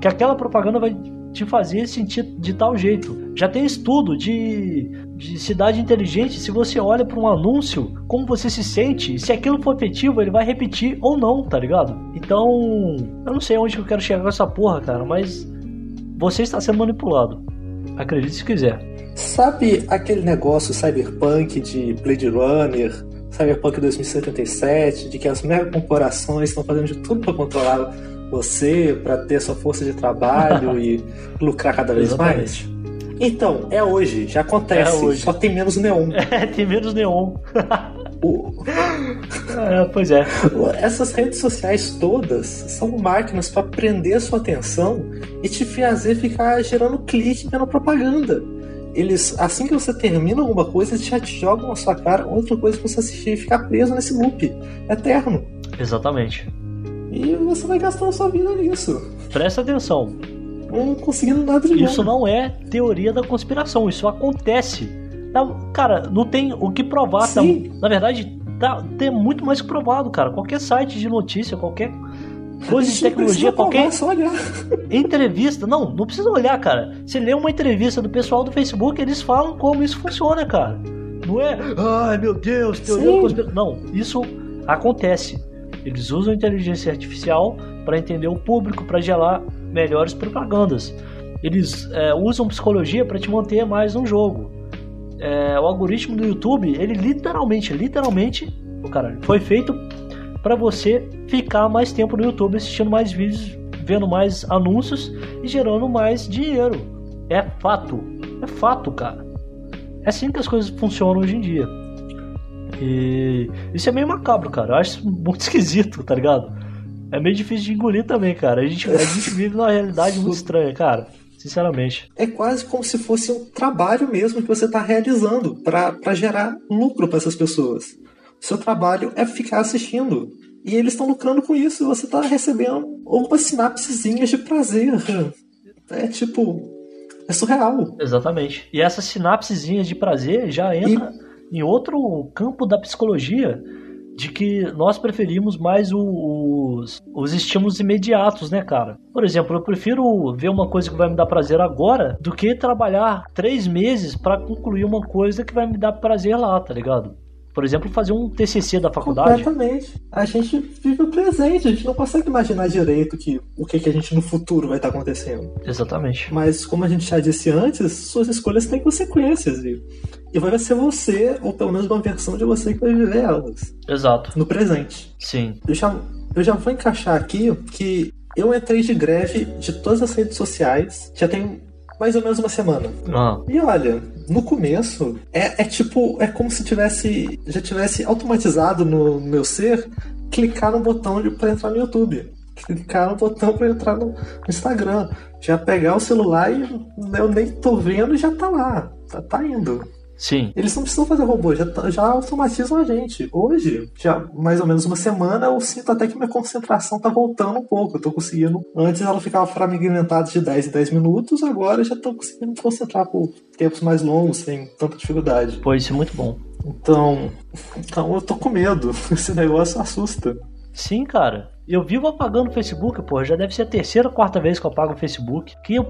[0.00, 0.96] Que aquela propaganda vai
[1.32, 3.32] te fazer sentir de tal jeito.
[3.34, 8.50] Já tem estudo de, de cidade inteligente, se você olha para um anúncio, como você
[8.50, 11.98] se sente, se aquilo for efetivo, ele vai repetir ou não, tá ligado?
[12.14, 15.48] Então, eu não sei onde que eu quero chegar com essa porra, cara, mas
[16.18, 17.42] você está sendo manipulado.
[17.96, 18.78] Acredite se quiser.
[19.14, 22.92] Sabe aquele negócio cyberpunk de Blade Runner,
[23.30, 27.94] Cyberpunk 2077, de que as mega corporações estão fazendo de tudo para controlar
[28.30, 31.02] você, para ter sua força de trabalho e
[31.40, 32.68] lucrar cada vez mais?
[33.18, 35.22] Então, é hoje, já acontece, É hoje.
[35.22, 36.10] só tem menos neon.
[36.30, 37.34] É, tem menos neon.
[38.22, 38.52] O-
[39.56, 40.26] É, pois é.
[40.80, 45.04] essas redes sociais todas são máquinas para prender sua atenção
[45.42, 48.42] e te fazer ficar gerando clique vendo propaganda.
[48.94, 52.56] Eles, assim que você termina alguma coisa, eles já te jogam na sua cara outra
[52.56, 54.50] coisa pra você assistir e ficar preso nesse loop
[54.88, 55.44] eterno.
[55.78, 56.48] Exatamente.
[57.12, 59.00] E você vai gastando sua vida nisso.
[59.32, 60.14] Presta atenção.
[60.70, 62.20] Não conseguindo nada de Isso bom.
[62.20, 64.88] não é teoria da conspiração, isso acontece.
[65.32, 67.32] Tá, cara, não tem o que provar.
[67.32, 67.42] tá-
[67.80, 70.30] na verdade, tá, tem muito mais que provado, cara.
[70.30, 71.92] Qualquer site de notícia, qualquer
[72.70, 74.32] coisa de tecnologia, provar, qualquer olhar.
[74.90, 75.66] entrevista.
[75.66, 76.94] Não, não precisa olhar, cara.
[77.06, 80.78] Você lê uma entrevista do pessoal do Facebook, eles falam como isso funciona, cara.
[81.26, 83.14] Não é, ai meu Deus, teoria Sim.
[83.16, 83.54] da conspiração.
[83.54, 84.22] Não, isso
[84.66, 85.38] acontece.
[85.84, 89.42] Eles usam inteligência artificial para entender o público, para gerar
[89.76, 90.94] melhores propagandas.
[91.42, 94.50] Eles é, usam psicologia para te manter mais no jogo.
[95.20, 98.48] É, o algoritmo do YouTube, ele literalmente, literalmente,
[98.82, 99.74] o cara, foi feito
[100.42, 105.12] para você ficar mais tempo no YouTube assistindo mais vídeos, vendo mais anúncios
[105.42, 106.80] e gerando mais dinheiro.
[107.28, 108.02] É fato.
[108.42, 109.24] É fato, cara.
[110.04, 111.68] É assim que as coisas funcionam hoje em dia.
[112.80, 114.72] E isso é meio macabro, cara.
[114.72, 116.52] Eu acho muito esquisito, tá ligado?
[117.10, 118.62] É meio difícil de engolir também, cara.
[118.62, 121.06] A gente, a gente vive numa realidade muito estranha, cara.
[121.38, 122.10] Sinceramente.
[122.16, 127.06] É quase como se fosse um trabalho mesmo que você está realizando para gerar lucro
[127.06, 127.96] para essas pessoas.
[128.40, 130.28] O seu trabalho é ficar assistindo.
[130.64, 134.92] E eles estão lucrando com isso e você está recebendo algumas sinapsezinhas de prazer.
[135.90, 136.74] É tipo.
[137.28, 137.96] É surreal.
[138.00, 138.68] Exatamente.
[138.72, 141.12] E essas sinapsezinhas de prazer já entra
[141.52, 143.62] em outro campo da psicologia
[144.16, 148.96] de que nós preferimos mais os, os estímulos imediatos, né, cara?
[149.12, 152.54] Por exemplo, eu prefiro ver uma coisa que vai me dar prazer agora do que
[152.54, 157.14] trabalhar três meses pra concluir uma coisa que vai me dar prazer lá, tá ligado?
[157.56, 159.42] Por exemplo, fazer um TCC da faculdade.
[159.42, 159.94] Completamente.
[160.12, 163.88] A gente vive o presente, a gente não consegue imaginar direito que, o que, que
[163.88, 165.50] a gente no futuro vai estar acontecendo.
[165.64, 166.34] Exatamente.
[166.34, 169.64] Mas como a gente já disse antes, suas escolhas têm consequências.
[169.64, 169.82] E,
[170.34, 173.74] e vai ser você, ou pelo menos uma versão de você que vai viver elas.
[173.88, 174.38] Exato.
[174.38, 175.16] No presente.
[175.18, 175.58] Sim.
[175.66, 175.98] Eu já,
[176.34, 181.10] eu já vou encaixar aqui que eu entrei de greve de todas as redes sociais,
[181.14, 181.62] já tem
[181.98, 182.88] mais ou menos uma semana.
[183.14, 188.84] Ah, E olha, no começo, é, é tipo, é como se tivesse, já tivesse automatizado
[188.84, 189.88] no meu ser
[190.30, 192.30] clicar no botão de- pra entrar no YouTube.
[192.66, 194.16] Clicar no botão pra entrar no, no
[194.48, 195.08] Instagram.
[195.40, 196.62] Já pegar o celular e
[197.18, 198.90] eu nem tô vendo e já tá lá.
[199.10, 199.86] Tá, tá indo.
[200.16, 200.52] Sim.
[200.56, 203.28] Eles não precisam fazer robô, já, tá- já automatizam a gente.
[203.32, 207.58] Hoje, já mais ou menos uma semana, eu sinto até que minha concentração tá voltando
[207.58, 207.96] um pouco.
[207.96, 208.60] Eu tô conseguindo.
[208.76, 212.56] Antes ela ficava fragmentada de 10 em 10 minutos, agora eu já tô conseguindo me
[212.56, 215.58] concentrar por tempos mais longos, sem tanta dificuldade.
[215.58, 216.38] Pô, isso é muito bom.
[216.64, 217.30] Então.
[217.76, 218.90] Então eu tô com medo.
[219.12, 220.36] Esse negócio assusta.
[220.72, 221.50] Sim, cara.
[221.68, 223.24] Eu vivo apagando o Facebook, porra.
[223.24, 225.54] Já deve ser a terceira ou quarta vez que eu apago o Facebook.
[225.64, 225.84] Que eu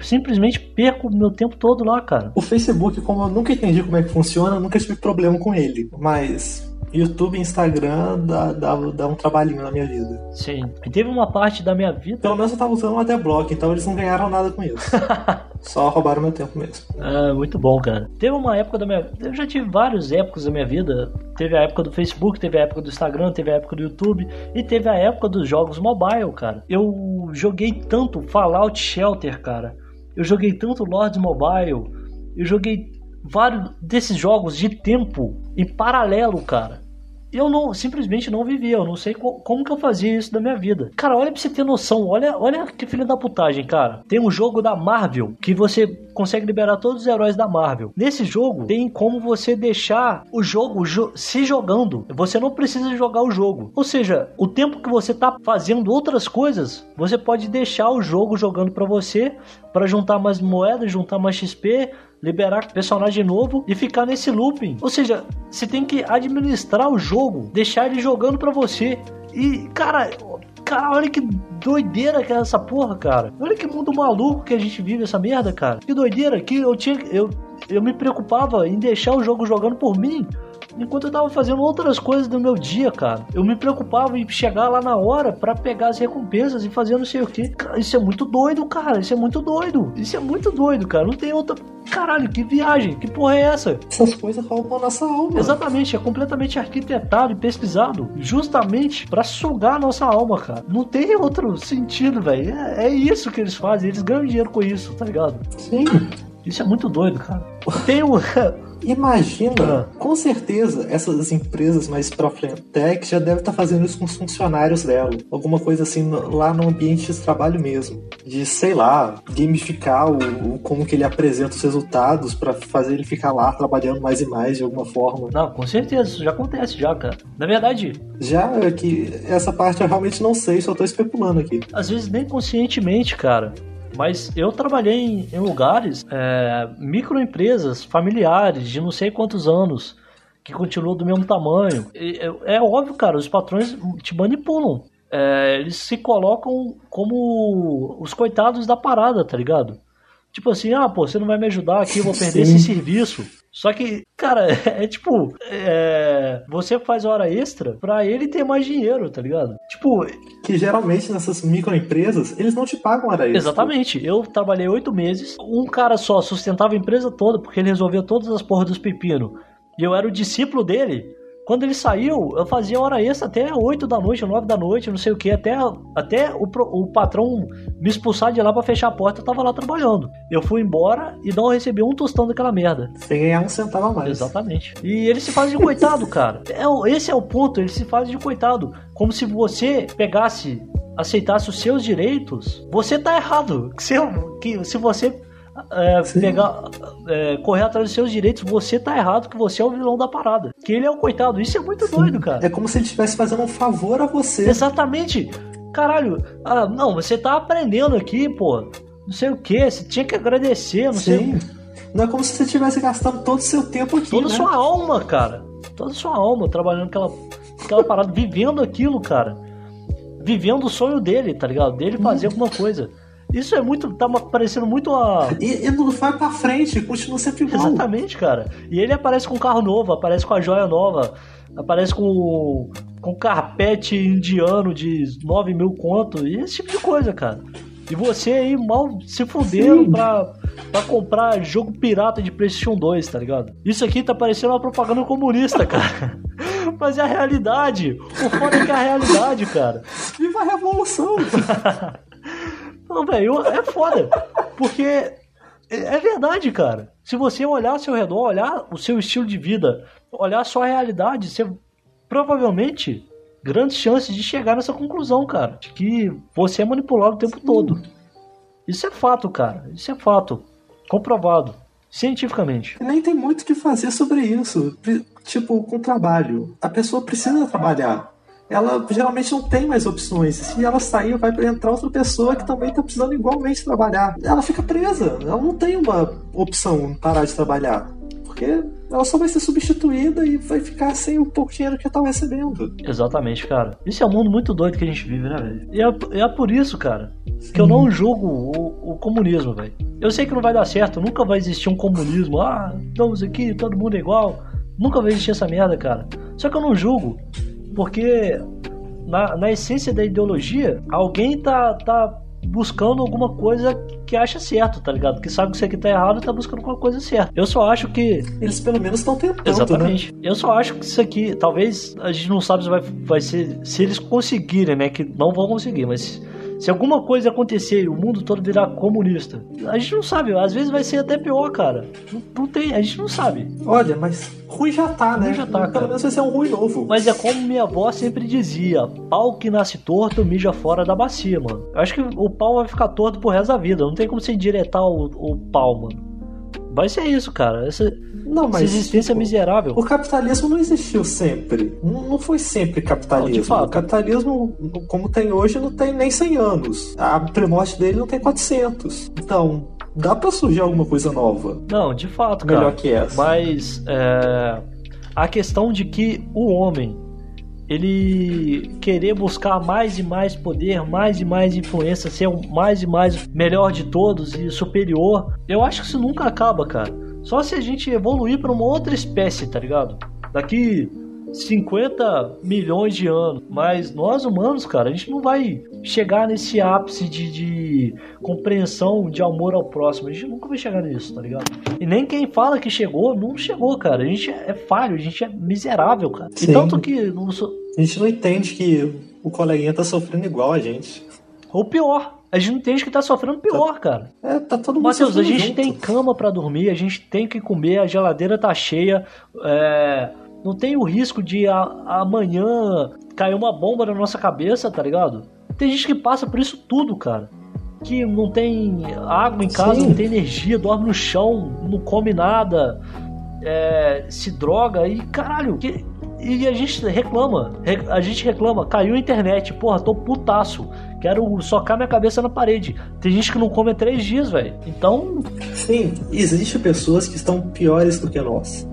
[0.00, 2.30] simplesmente perco o meu tempo todo lá, cara.
[2.36, 5.52] O Facebook, como eu nunca entendi como é que funciona, eu nunca tive problema com
[5.52, 5.90] ele.
[5.98, 10.20] Mas YouTube e Instagram dá, dá, dá um trabalhinho na minha vida.
[10.32, 10.62] Sim.
[10.84, 12.18] E teve uma parte da minha vida.
[12.18, 14.90] Pelo menos eu tava usando um adblock, então eles não ganharam nada com isso.
[15.66, 16.86] Só roubaram meu tempo mesmo.
[16.96, 18.08] É, muito bom, cara.
[18.18, 21.12] Teve uma época da minha Eu já tive várias épocas da minha vida.
[21.36, 24.26] Teve a época do Facebook, teve a época do Instagram, teve a época do YouTube
[24.54, 26.62] e teve a época dos jogos mobile, cara.
[26.68, 29.76] Eu joguei tanto Fallout Shelter, cara.
[30.16, 31.90] Eu joguei tanto Lords Mobile.
[32.36, 32.92] Eu joguei
[33.22, 36.85] vários desses jogos de tempo em paralelo, cara.
[37.36, 40.40] Eu não, simplesmente não vivia, eu não sei co- como que eu fazia isso da
[40.40, 40.90] minha vida.
[40.96, 44.02] Cara, olha pra você ter noção, olha, olha que filho da putagem, cara.
[44.08, 47.92] Tem um jogo da Marvel que você consegue liberar todos os heróis da Marvel.
[47.96, 52.06] Nesse jogo tem como você deixar o jogo jo- se jogando.
[52.14, 53.70] Você não precisa jogar o jogo.
[53.74, 58.36] Ou seja, o tempo que você tá fazendo outras coisas, você pode deixar o jogo
[58.36, 59.32] jogando pra você
[59.72, 61.90] para juntar mais moedas, juntar mais XP,
[62.26, 64.76] liberar personagem novo e ficar nesse looping.
[64.82, 68.98] Ou seja, você tem que administrar o jogo, deixar ele jogando pra você.
[69.32, 70.10] E, cara,
[70.64, 71.20] Cara, olha que
[71.64, 73.32] doideira que é essa porra, cara.
[73.38, 75.78] Olha que mundo maluco que a gente vive essa merda, cara.
[75.78, 76.98] Que doideira que eu tinha.
[77.12, 77.30] Eu,
[77.68, 80.26] eu me preocupava em deixar o jogo jogando por mim.
[80.78, 83.26] Enquanto eu tava fazendo outras coisas do meu dia, cara.
[83.32, 87.04] Eu me preocupava em chegar lá na hora pra pegar as recompensas e fazer não
[87.04, 87.52] sei o que.
[87.76, 89.00] Isso é muito doido, cara.
[89.00, 89.92] Isso é muito doido.
[89.96, 91.04] Isso é muito doido, cara.
[91.04, 91.56] Não tem outra.
[91.90, 92.94] Caralho, que viagem.
[92.96, 93.78] Que porra é essa?
[93.90, 95.38] Essas coisas roubam a nossa alma.
[95.38, 100.64] Exatamente, é completamente arquitetado e pesquisado justamente pra sugar a nossa alma, cara.
[100.68, 102.54] Não tem outro sentido, velho.
[102.54, 105.38] É, é isso que eles fazem, eles ganham dinheiro com isso, tá ligado?
[105.56, 105.84] Sim.
[106.44, 107.44] Isso é muito doido, cara.
[107.84, 108.12] Tem um.
[108.82, 114.16] Imagina, com certeza, essas empresas mais profit tech já devem estar fazendo isso com os
[114.16, 115.10] funcionários dela.
[115.30, 118.02] Alguma coisa assim lá no ambiente de trabalho mesmo.
[118.24, 120.16] De, sei lá, gamificar o,
[120.54, 124.26] o- como que ele apresenta os resultados pra fazer ele ficar lá trabalhando mais e
[124.26, 125.28] mais de alguma forma.
[125.32, 127.16] Não, com certeza, isso já acontece já, cara.
[127.38, 131.60] Na verdade, Já é que essa parte eu realmente não sei, só tô especulando aqui.
[131.72, 133.52] às vezes nem conscientemente, cara.
[133.96, 139.96] Mas eu trabalhei em, em lugares, é, microempresas familiares de não sei quantos anos,
[140.44, 141.86] que continuam do mesmo tamanho.
[141.94, 144.84] E, é, é óbvio, cara, os patrões te manipulam.
[145.10, 149.80] É, eles se colocam como os coitados da parada, tá ligado?
[150.36, 152.56] Tipo assim, ah, pô, você não vai me ajudar aqui, eu vou perder Sim.
[152.56, 153.24] esse serviço.
[153.50, 159.08] Só que, cara, é tipo, é, você faz hora extra pra ele ter mais dinheiro,
[159.10, 159.56] tá ligado?
[159.70, 160.04] Tipo,
[160.44, 163.38] Que geralmente nessas microempresas, eles não te pagam hora extra.
[163.38, 164.04] Exatamente.
[164.04, 165.36] Eu trabalhei oito meses.
[165.40, 169.30] Um cara só sustentava a empresa toda porque ele resolvia todas as porras dos pepinos.
[169.78, 171.15] E eu era o discípulo dele.
[171.46, 174.96] Quando ele saiu, eu fazia hora extra até 8 da noite, 9 da noite, não
[174.96, 175.56] sei o que, até,
[175.94, 177.46] até o, o patrão
[177.80, 180.10] me expulsar de lá pra fechar a porta, eu tava lá trabalhando.
[180.28, 182.90] Eu fui embora e não recebi um tostão daquela merda.
[182.96, 184.10] Sem ganhar um centavo a mais.
[184.10, 184.74] Exatamente.
[184.82, 186.42] E ele se faz de coitado, cara.
[186.50, 188.72] É, esse é o ponto, ele se faz de coitado.
[188.92, 190.60] Como se você pegasse,
[190.96, 193.70] aceitasse os seus direitos, você tá errado.
[193.78, 193.94] Se,
[194.42, 195.22] que, se você
[195.70, 196.64] é, pegar,
[197.08, 200.08] é, correr atrás dos seus direitos, você tá errado, que você é o vilão da
[200.08, 200.54] parada.
[200.64, 201.40] Que ele é o coitado.
[201.40, 202.44] Isso é muito doido, cara.
[202.44, 204.48] É como se ele estivesse fazendo um favor a você.
[204.48, 205.30] Exatamente.
[205.72, 208.70] Caralho, ah, não, você tá aprendendo aqui, pô.
[209.06, 211.38] Não sei o que, você tinha que agradecer, não sei Sim.
[211.94, 214.34] Não é como se você estivesse gastando todo o seu tempo aqui, toda né?
[214.34, 215.44] sua alma, cara.
[215.74, 217.10] Toda sua alma trabalhando aquela,
[217.62, 219.36] aquela parada, vivendo aquilo, cara.
[220.22, 221.76] Vivendo o sonho dele, tá ligado?
[221.76, 222.90] Dele fazer alguma coisa.
[223.32, 223.92] Isso é muito.
[223.94, 225.28] Tá parecendo muito a.
[225.40, 227.68] E, e não vai pra frente, continua sempre igual.
[227.68, 228.50] Exatamente, cara.
[228.70, 231.14] E ele aparece com um carro novo, aparece com a joia nova,
[231.56, 232.70] aparece com,
[233.00, 237.40] com carpete indiano de 9 mil conto, e esse tipo de coisa, cara.
[237.90, 240.32] E você aí mal se fudendo pra,
[240.72, 243.52] pra comprar jogo pirata de PlayStation 2, tá ligado?
[243.64, 246.18] Isso aqui tá parecendo uma propaganda comunista, cara.
[246.80, 247.96] Mas é a realidade.
[248.00, 249.82] O foda é que é a realidade, cara.
[250.18, 251.16] Viva a revolução!
[252.96, 254.08] Não, velho, é foda.
[254.56, 255.18] Porque é
[255.70, 256.92] é verdade, cara.
[257.04, 260.66] Se você olhar ao seu redor, olhar o seu estilo de vida, olhar a sua
[260.66, 261.48] realidade, você
[262.08, 263.04] provavelmente
[263.42, 267.80] grandes chances de chegar nessa conclusão, cara, de que você é manipulado o tempo todo.
[268.66, 269.68] Isso é fato, cara.
[269.72, 270.42] Isso é fato.
[270.88, 271.54] Comprovado.
[271.88, 272.76] Cientificamente.
[272.80, 274.76] E nem tem muito o que fazer sobre isso.
[275.24, 276.56] Tipo, com trabalho.
[276.60, 278.12] A pessoa precisa trabalhar.
[278.48, 280.36] Ela geralmente não tem mais opções.
[280.36, 284.16] Se ela sair, vai entrar outra pessoa que também tá precisando igualmente trabalhar.
[284.22, 285.18] Ela fica presa.
[285.20, 287.90] Ela não tem uma opção parar de trabalhar.
[288.24, 291.92] Porque ela só vai ser substituída e vai ficar sem o pouco dinheiro que ela
[291.92, 292.74] tá recebendo.
[292.84, 293.78] Exatamente, cara.
[293.84, 295.68] Isso é um mundo muito doido que a gente vive, né, velho?
[295.72, 297.12] E é, é por isso, cara,
[297.52, 299.72] que eu não julgo o, o comunismo, velho.
[300.00, 302.40] Eu sei que não vai dar certo, nunca vai existir um comunismo.
[302.40, 304.44] Ah, estamos aqui, todo mundo é igual.
[304.78, 306.06] Nunca vai existir essa merda, cara.
[306.36, 307.18] Só que eu não julgo,
[307.76, 308.40] porque
[309.06, 313.74] na, na essência da ideologia, alguém tá, tá buscando alguma coisa
[314.06, 315.20] que acha certo, tá ligado?
[315.20, 317.30] Que sabe que isso aqui tá errado e tá buscando alguma coisa certa.
[317.34, 319.50] Eu só acho que Eles pelo menos estão tentando, né?
[319.50, 320.14] Exatamente.
[320.22, 323.58] Eu só acho que isso aqui, talvez a gente não sabe se vai, vai ser.
[323.64, 324.88] Se eles conseguirem, né?
[324.88, 326.22] Que não vão conseguir, mas
[326.58, 330.36] se alguma coisa acontecer e o mundo todo virar comunista, a gente não sabe.
[330.36, 331.84] Às vezes vai ser até pior, cara.
[332.12, 333.48] Não, não tem, a gente não sabe.
[333.64, 335.26] Olha, mas ruim já tá, né?
[335.26, 335.70] Ruim já tá, cara.
[335.70, 336.86] Pelo menos vai ser um ruim novo.
[336.86, 341.38] Mas é como minha avó sempre dizia: pau que nasce torto mija fora da bacia,
[341.38, 341.66] mano.
[341.74, 343.84] Eu acho que o pau vai ficar torto pro resto da vida.
[343.84, 346.15] Não tem como você endireitar o, o pau, mano.
[346.76, 347.66] Vai ser isso, cara.
[347.66, 347.90] Essa,
[348.26, 349.72] Não, essa mas existência tipo, miserável.
[349.74, 351.76] O capitalismo não existiu sempre.
[351.82, 353.56] Não não foi sempre capitalismo.
[353.56, 353.64] Não.
[353.64, 354.56] O capitalismo,
[354.86, 356.94] como tem hoje, não tem nem 100 anos.
[356.98, 359.10] A primórdia dele não tem 400.
[359.18, 361.62] Então, dá pra surgir alguma coisa nova.
[361.70, 362.60] Não, de fato, cara.
[362.60, 363.16] Melhor que essa.
[363.16, 364.60] Mas é,
[365.14, 366.94] a questão de que o homem
[367.68, 372.86] ele querer buscar mais e mais poder, mais e mais influência, ser o mais e
[372.86, 376.92] mais melhor de todos e superior, eu acho que isso nunca acaba, cara.
[377.22, 379.98] Só se a gente evoluir para uma outra espécie, tá ligado?
[380.32, 380.88] Daqui
[381.44, 383.42] 50 milhões de anos.
[383.48, 389.22] Mas nós humanos, cara, a gente não vai chegar nesse ápice de, de, compreensão, de
[389.22, 390.08] amor ao próximo.
[390.08, 391.44] A gente nunca vai chegar nisso, tá ligado?
[391.80, 394.02] E nem quem fala que chegou, não chegou, cara.
[394.02, 396.30] A gente é falho, a gente é miserável, cara.
[396.34, 396.50] Sim.
[396.50, 397.02] E tanto que.
[397.02, 397.28] Não.
[397.28, 401.04] A gente não entende que o coleguinha tá sofrendo igual a gente.
[401.52, 402.16] Ou pior.
[402.30, 404.10] A gente não entende que tá sofrendo pior, cara.
[404.22, 405.54] É, tá todo mundo Matheus, a gente junto.
[405.54, 409.06] tem cama pra dormir, a gente tem que comer, a geladeira tá cheia,
[409.44, 410.10] é,
[410.44, 415.22] não tem o risco de a- amanhã cair uma bomba na nossa cabeça, tá ligado?
[415.56, 417.28] Tem gente que passa por isso tudo, cara.
[417.82, 419.88] Que não tem água em casa, Sim.
[419.88, 422.80] não tem energia, dorme no chão, não come nada,
[423.42, 425.56] é, se droga e caralho.
[425.58, 425.84] que-
[426.18, 430.68] e a gente reclama, re- a gente reclama, caiu a internet, porra, tô putaço.
[431.00, 432.74] Quero socar minha cabeça na parede.
[433.00, 434.54] Tem gente que não come há três dias, velho.
[434.66, 435.20] Então,
[435.54, 438.66] Sim, existem pessoas que estão piores do que nós.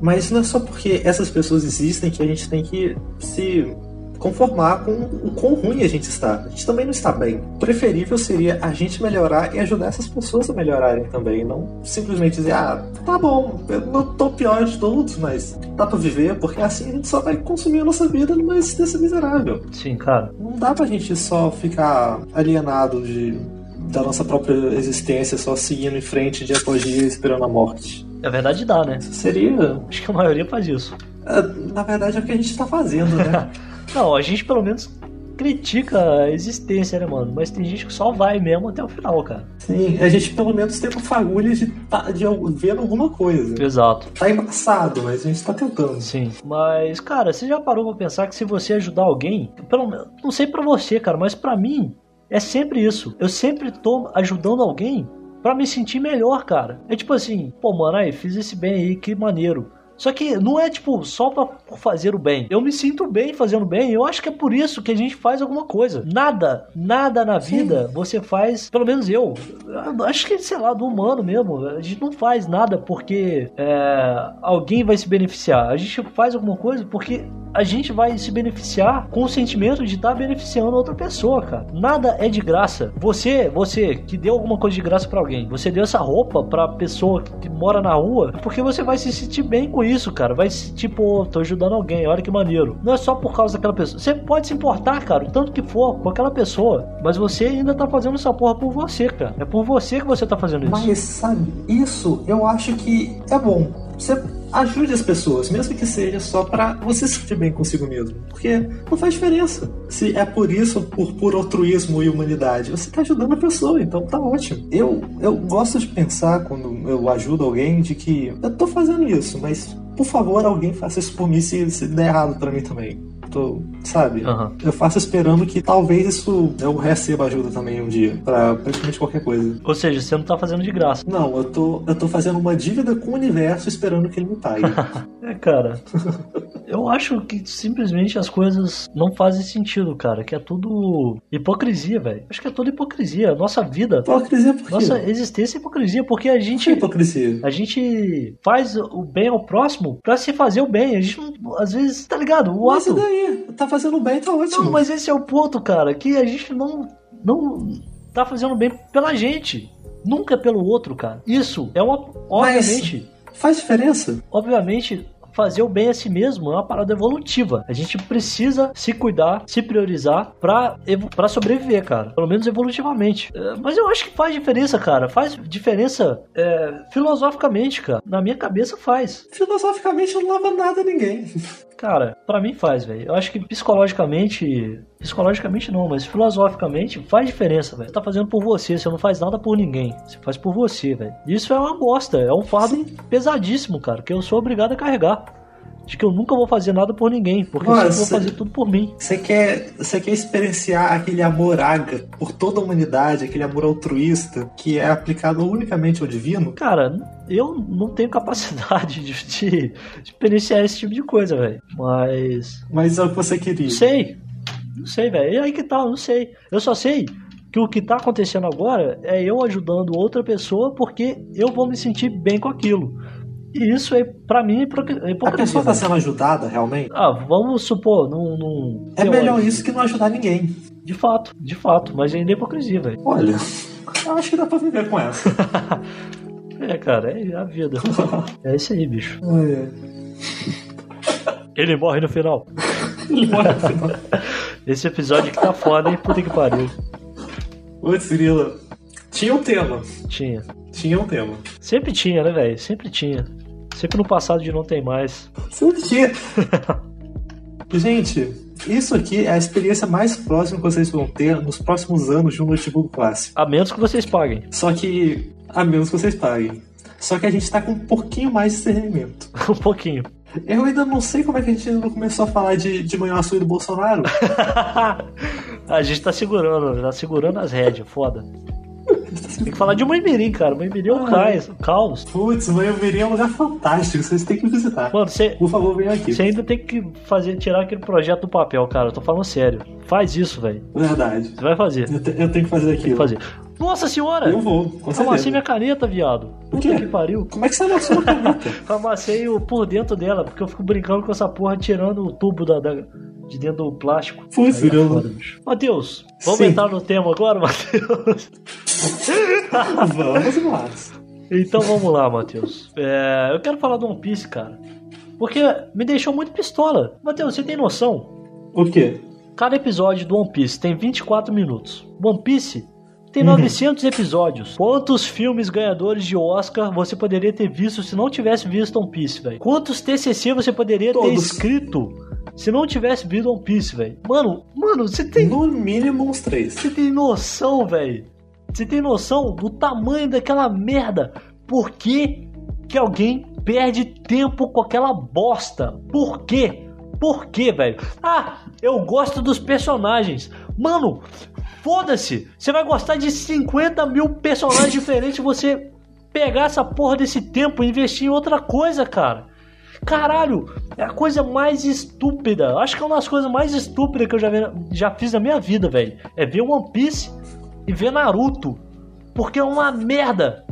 [0.00, 3.66] Mas não é só porque essas pessoas existem que a gente tem que se
[4.18, 6.44] conformar com o quão ruim a gente está.
[6.46, 7.40] A gente também não está bem.
[7.58, 11.44] Preferível seria a gente melhorar e ajudar essas pessoas a melhorarem também.
[11.44, 15.98] Não simplesmente dizer, ah, tá bom, eu não tô pior de todos, mas dá pra
[15.98, 19.62] viver, porque assim a gente só vai consumir a nossa vida numa existência miserável.
[19.72, 20.32] sim, cara.
[20.38, 23.38] Não dá pra gente só ficar alienado de,
[23.90, 28.05] da nossa própria existência, só seguindo em frente de e esperando a morte.
[28.20, 29.00] Na verdade dá, né?
[29.00, 29.80] Seria.
[29.88, 30.96] Acho que a maioria faz isso.
[31.26, 31.42] é,
[31.72, 33.50] Na verdade é o que a gente tá fazendo, né?
[33.94, 34.90] Não, a gente pelo menos
[35.36, 37.30] critica a existência, né, mano?
[37.34, 39.44] Mas tem gente que só vai mesmo até o final, cara.
[39.58, 43.62] Sim, a gente pelo menos tem uma fagulha de, tá- de ver alguma coisa.
[43.62, 44.06] Exato.
[44.18, 46.00] Tá embaçado, mas a gente tá tentando.
[46.00, 46.32] Sim.
[46.44, 50.30] Mas, cara, você já parou pra pensar que se você ajudar alguém, pelo menos, não
[50.30, 51.94] sei pra você, cara, mas pra mim
[52.30, 53.14] é sempre isso.
[53.20, 55.06] Eu sempre tô ajudando alguém
[55.46, 56.80] pra me sentir melhor, cara.
[56.88, 59.70] É tipo assim, pô, mano, aí, fiz esse bem aí, que maneiro.
[59.96, 62.46] Só que não é tipo só pra fazer o bem.
[62.48, 63.92] Eu me sinto bem fazendo bem.
[63.92, 66.04] Eu acho que é por isso que a gente faz alguma coisa.
[66.06, 69.34] Nada, nada na vida você faz, pelo menos eu.
[69.66, 71.66] eu acho que, sei lá, do humano mesmo.
[71.66, 75.68] A gente não faz nada porque é, alguém vai se beneficiar.
[75.68, 79.94] A gente faz alguma coisa porque a gente vai se beneficiar com o sentimento de
[79.94, 81.66] estar beneficiando outra pessoa, cara.
[81.72, 82.92] Nada é de graça.
[82.96, 86.68] Você, você que deu alguma coisa de graça pra alguém, você deu essa roupa pra
[86.68, 90.34] pessoa que mora na rua, porque você vai se sentir bem com isso, cara.
[90.34, 92.78] Vai se tipo, tô ajudando alguém, olha que maneiro.
[92.82, 93.98] Não é só por causa daquela pessoa.
[93.98, 97.74] Você pode se importar, cara, o tanto que for com aquela pessoa, mas você ainda
[97.74, 99.34] tá fazendo essa porra por você, cara.
[99.38, 100.72] É por você que você tá fazendo isso.
[100.72, 103.68] Mas, sabe, isso eu acho que é bom.
[103.98, 104.22] Você
[104.60, 108.16] ajude as pessoas, mesmo que seja só pra você se sentir bem consigo mesmo.
[108.28, 108.58] Porque
[108.90, 109.70] não faz diferença.
[109.88, 114.06] Se é por isso, por, por altruísmo e humanidade, você tá ajudando a pessoa, então
[114.06, 114.68] tá ótimo.
[114.70, 119.38] Eu, eu gosto de pensar, quando eu ajudo alguém, de que eu tô fazendo isso,
[119.40, 123.00] mas por favor, alguém faça isso por mim se, se der errado pra mim também.
[123.36, 124.22] Tô, sabe?
[124.24, 124.52] Aham.
[124.64, 129.22] Eu faço esperando que talvez isso eu receba ajuda também um dia, pra praticamente qualquer
[129.22, 129.60] coisa.
[129.62, 131.04] Ou seja, você não tá fazendo de graça.
[131.06, 134.36] Não, eu tô, eu tô fazendo uma dívida com o universo esperando que ele me
[134.36, 134.62] pague.
[135.26, 135.80] É, cara.
[136.68, 140.22] Eu acho que simplesmente as coisas não fazem sentido, cara.
[140.22, 142.22] Que é tudo hipocrisia, velho.
[142.30, 143.34] Acho que é tudo hipocrisia.
[143.34, 144.70] Nossa vida, hipocrisia por quê?
[144.72, 146.70] nossa existência é hipocrisia, porque a Que gente.
[146.70, 147.40] hipocrisia?
[147.42, 150.94] A gente faz o bem ao próximo pra se fazer o bem.
[150.96, 151.18] A gente
[151.58, 152.52] às vezes, tá ligado?
[152.52, 152.94] O Mas ato.
[152.94, 153.25] daí?
[153.56, 154.64] Tá fazendo bem, tá ótimo.
[154.64, 155.94] Não, mas esse é o ponto, cara.
[155.94, 156.88] Que a gente não,
[157.24, 157.80] não
[158.12, 159.70] tá fazendo bem pela gente.
[160.04, 161.22] Nunca pelo outro, cara.
[161.26, 162.10] Isso é uma.
[162.30, 163.10] Obviamente.
[163.32, 164.22] Faz diferença?
[164.30, 165.06] obviamente,
[165.36, 167.62] fazer o bem a si mesmo é uma parada evolutiva.
[167.68, 170.78] A gente precisa se cuidar, se priorizar pra,
[171.14, 172.10] pra sobreviver, cara.
[172.10, 173.30] Pelo menos evolutivamente.
[173.34, 175.10] É, mas eu acho que faz diferença, cara.
[175.10, 178.02] Faz diferença é, filosoficamente, cara.
[178.06, 179.28] Na minha cabeça faz.
[179.30, 181.26] Filosoficamente não lava nada a ninguém.
[181.76, 183.08] Cara, pra mim faz, velho.
[183.08, 184.80] Eu acho que psicologicamente.
[184.98, 187.88] Psicologicamente não, mas filosoficamente faz diferença, velho.
[187.88, 189.94] Você tá fazendo por você, você não faz nada por ninguém.
[190.06, 191.12] Você faz por você, velho.
[191.26, 195.24] Isso é uma bosta, é um fardo pesadíssimo, cara, que eu sou obrigado a carregar.
[195.86, 197.92] De que eu nunca vou fazer nada por ninguém, porque eu Nossa.
[197.92, 198.92] sempre vou fazer tudo por mim.
[198.98, 204.50] Você quer, você quer experienciar aquele amor ágape por toda a humanidade, aquele amor altruísta
[204.56, 206.52] que é aplicado unicamente ao divino?
[206.52, 206.92] Cara,
[207.28, 209.72] eu não tenho capacidade de, de, de
[210.04, 211.60] experienciar esse tipo de coisa, velho.
[211.76, 212.64] Mas.
[212.70, 213.66] Mas é o que você queria.
[213.66, 214.16] Não sei.
[214.76, 215.32] Não sei, velho.
[215.32, 215.88] E aí que tal?
[215.88, 216.32] Não sei.
[216.50, 217.06] Eu só sei
[217.52, 221.76] que o que tá acontecendo agora é eu ajudando outra pessoa porque eu vou me
[221.76, 222.98] sentir bem com aquilo.
[223.58, 225.36] E isso é, pra mim, é é A hipocrisia.
[225.36, 225.82] pessoa tá velho.
[225.82, 226.90] sendo ajudada realmente?
[226.92, 228.36] Ah, vamos supor, num.
[228.36, 230.54] num É melhor isso que não ajudar ninguém.
[230.84, 233.00] De fato, de fato, mas ainda é hipocrisia, velho.
[233.04, 233.34] Olha,
[234.04, 235.30] eu acho que dá pra viver com essa.
[236.58, 237.78] É, cara, é a vida.
[238.42, 239.20] É isso aí, bicho.
[241.54, 242.46] Ele morre no final.
[243.08, 243.90] Ele morre no final.
[244.66, 245.98] Esse episódio que tá foda, hein?
[246.02, 246.68] Puta que pariu.
[247.82, 248.56] Oi, Cirila.
[249.10, 249.82] Tinha um tema.
[250.08, 250.42] Tinha.
[250.72, 251.34] Tinha um tema.
[251.60, 252.58] Sempre tinha, né, velho?
[252.58, 253.24] Sempre tinha.
[253.76, 255.30] Sempre no passado de não tem mais.
[255.50, 256.12] Sempre tinha.
[257.74, 258.32] Gente,
[258.66, 262.42] isso aqui é a experiência mais próxima que vocês vão ter nos próximos anos de
[262.42, 263.38] um notebook clássico.
[263.38, 264.44] A menos que vocês paguem.
[264.50, 266.62] Só que, a menos que vocês paguem.
[266.98, 269.28] Só que a gente tá com um pouquinho mais de discernimento.
[269.50, 270.04] um pouquinho.
[270.46, 272.82] Eu ainda não sei como é que a gente ainda não começou a falar de,
[272.82, 274.04] de manhuaçu e do Bolsonaro.
[275.68, 278.24] a gente tá segurando, tá segurando as rédeas, foda.
[279.20, 280.54] Tem que falar de Moimirim, cara.
[280.54, 281.50] Moimirim é um caos.
[281.62, 282.04] caos.
[282.04, 284.90] Putz, Manhumirim é um lugar fantástico, vocês têm que visitar.
[284.92, 286.12] Mano, você Por favor, venham aqui.
[286.14, 288.88] você ainda tem que fazer, tirar aquele projeto do papel, cara.
[288.88, 289.60] Eu tô falando sério.
[289.86, 290.62] Faz isso, velho.
[290.74, 291.28] Verdade.
[291.34, 291.90] Você vai fazer.
[291.90, 292.90] Eu, te- eu tenho que fazer Tem aquilo.
[292.92, 293.18] que fazer.
[293.58, 294.28] Nossa senhora!
[294.28, 295.30] Eu vou, com Amassei certeza.
[295.30, 296.28] minha caneta, viado.
[296.50, 296.76] Puta quê?
[296.76, 297.26] que pariu.
[297.30, 298.50] Como é que você amassou a caneta?
[298.72, 302.44] Amassei o por dentro dela, porque eu fico brincando com essa porra, tirando o tubo
[302.44, 302.74] da, da-
[303.28, 304.24] de dentro do plástico.
[304.38, 304.44] Aí
[305.08, 305.40] é bicho.
[305.44, 306.44] Matheus, vamos Sim.
[306.46, 308.30] entrar no tema agora, Matheus?
[309.94, 310.68] Vamos lá.
[311.30, 312.70] Então vamos lá, Matheus.
[312.76, 314.58] É, eu quero falar do One Piece, cara.
[315.18, 315.40] Porque
[315.74, 316.98] me deixou muito pistola.
[317.02, 318.50] Matheus, você tem noção?
[318.54, 319.00] O quê?
[319.34, 321.86] Cada episódio do One Piece tem 24 minutos.
[322.02, 322.66] One Piece
[323.16, 323.30] tem Uhum.
[323.38, 324.56] 900 episódios.
[324.58, 329.22] Quantos filmes ganhadores de Oscar você poderia ter visto se não tivesse visto One Piece,
[329.22, 329.38] velho?
[329.38, 331.24] Quantos TCC você poderia ter Todos.
[331.24, 331.88] escrito
[332.34, 333.96] se não tivesse visto One Piece, velho?
[334.06, 336.52] Mano, mano, você tem, No mínimo uns três.
[336.52, 338.04] você tem noção, velho?
[338.52, 341.14] Você tem noção do tamanho daquela merda?
[341.46, 342.28] Por que,
[342.68, 345.72] que alguém perde tempo com aquela bosta?
[345.90, 346.65] Por quê?
[347.00, 347.76] Por quê, velho?
[348.02, 350.30] Ah, eu gosto dos personagens.
[350.58, 351.02] Mano,
[351.62, 352.28] foda-se.
[352.38, 355.18] Você vai gostar de 50 mil personagens diferentes.
[355.18, 355.70] Você
[356.12, 359.26] pegar essa porra desse tempo e investir em outra coisa, cara.
[359.84, 362.56] Caralho, é a coisa mais estúpida.
[362.56, 365.20] Acho que é uma das coisas mais estúpidas que eu já, vi- já fiz na
[365.20, 365.98] minha vida, velho.
[366.16, 367.10] É ver One Piece
[367.68, 368.58] e ver Naruto.
[369.14, 370.45] Porque é uma merda.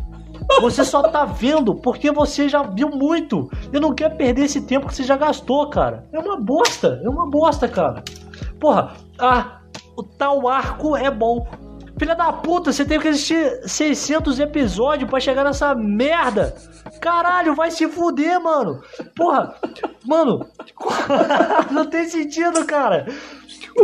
[0.61, 3.51] Você só tá vendo porque você já viu muito.
[3.72, 6.07] Eu não quero perder esse tempo que você já gastou, cara.
[6.12, 7.01] É uma bosta.
[7.05, 8.03] É uma bosta, cara.
[8.61, 9.59] Porra, ah,
[9.97, 11.47] o tal arco é bom.
[11.99, 16.55] Filha da puta, você teve que assistir 600 episódios pra chegar nessa merda.
[17.01, 18.80] Caralho, vai se fuder, mano.
[19.14, 19.55] Porra,
[20.05, 20.47] mano,
[21.70, 23.07] não tem sentido, cara.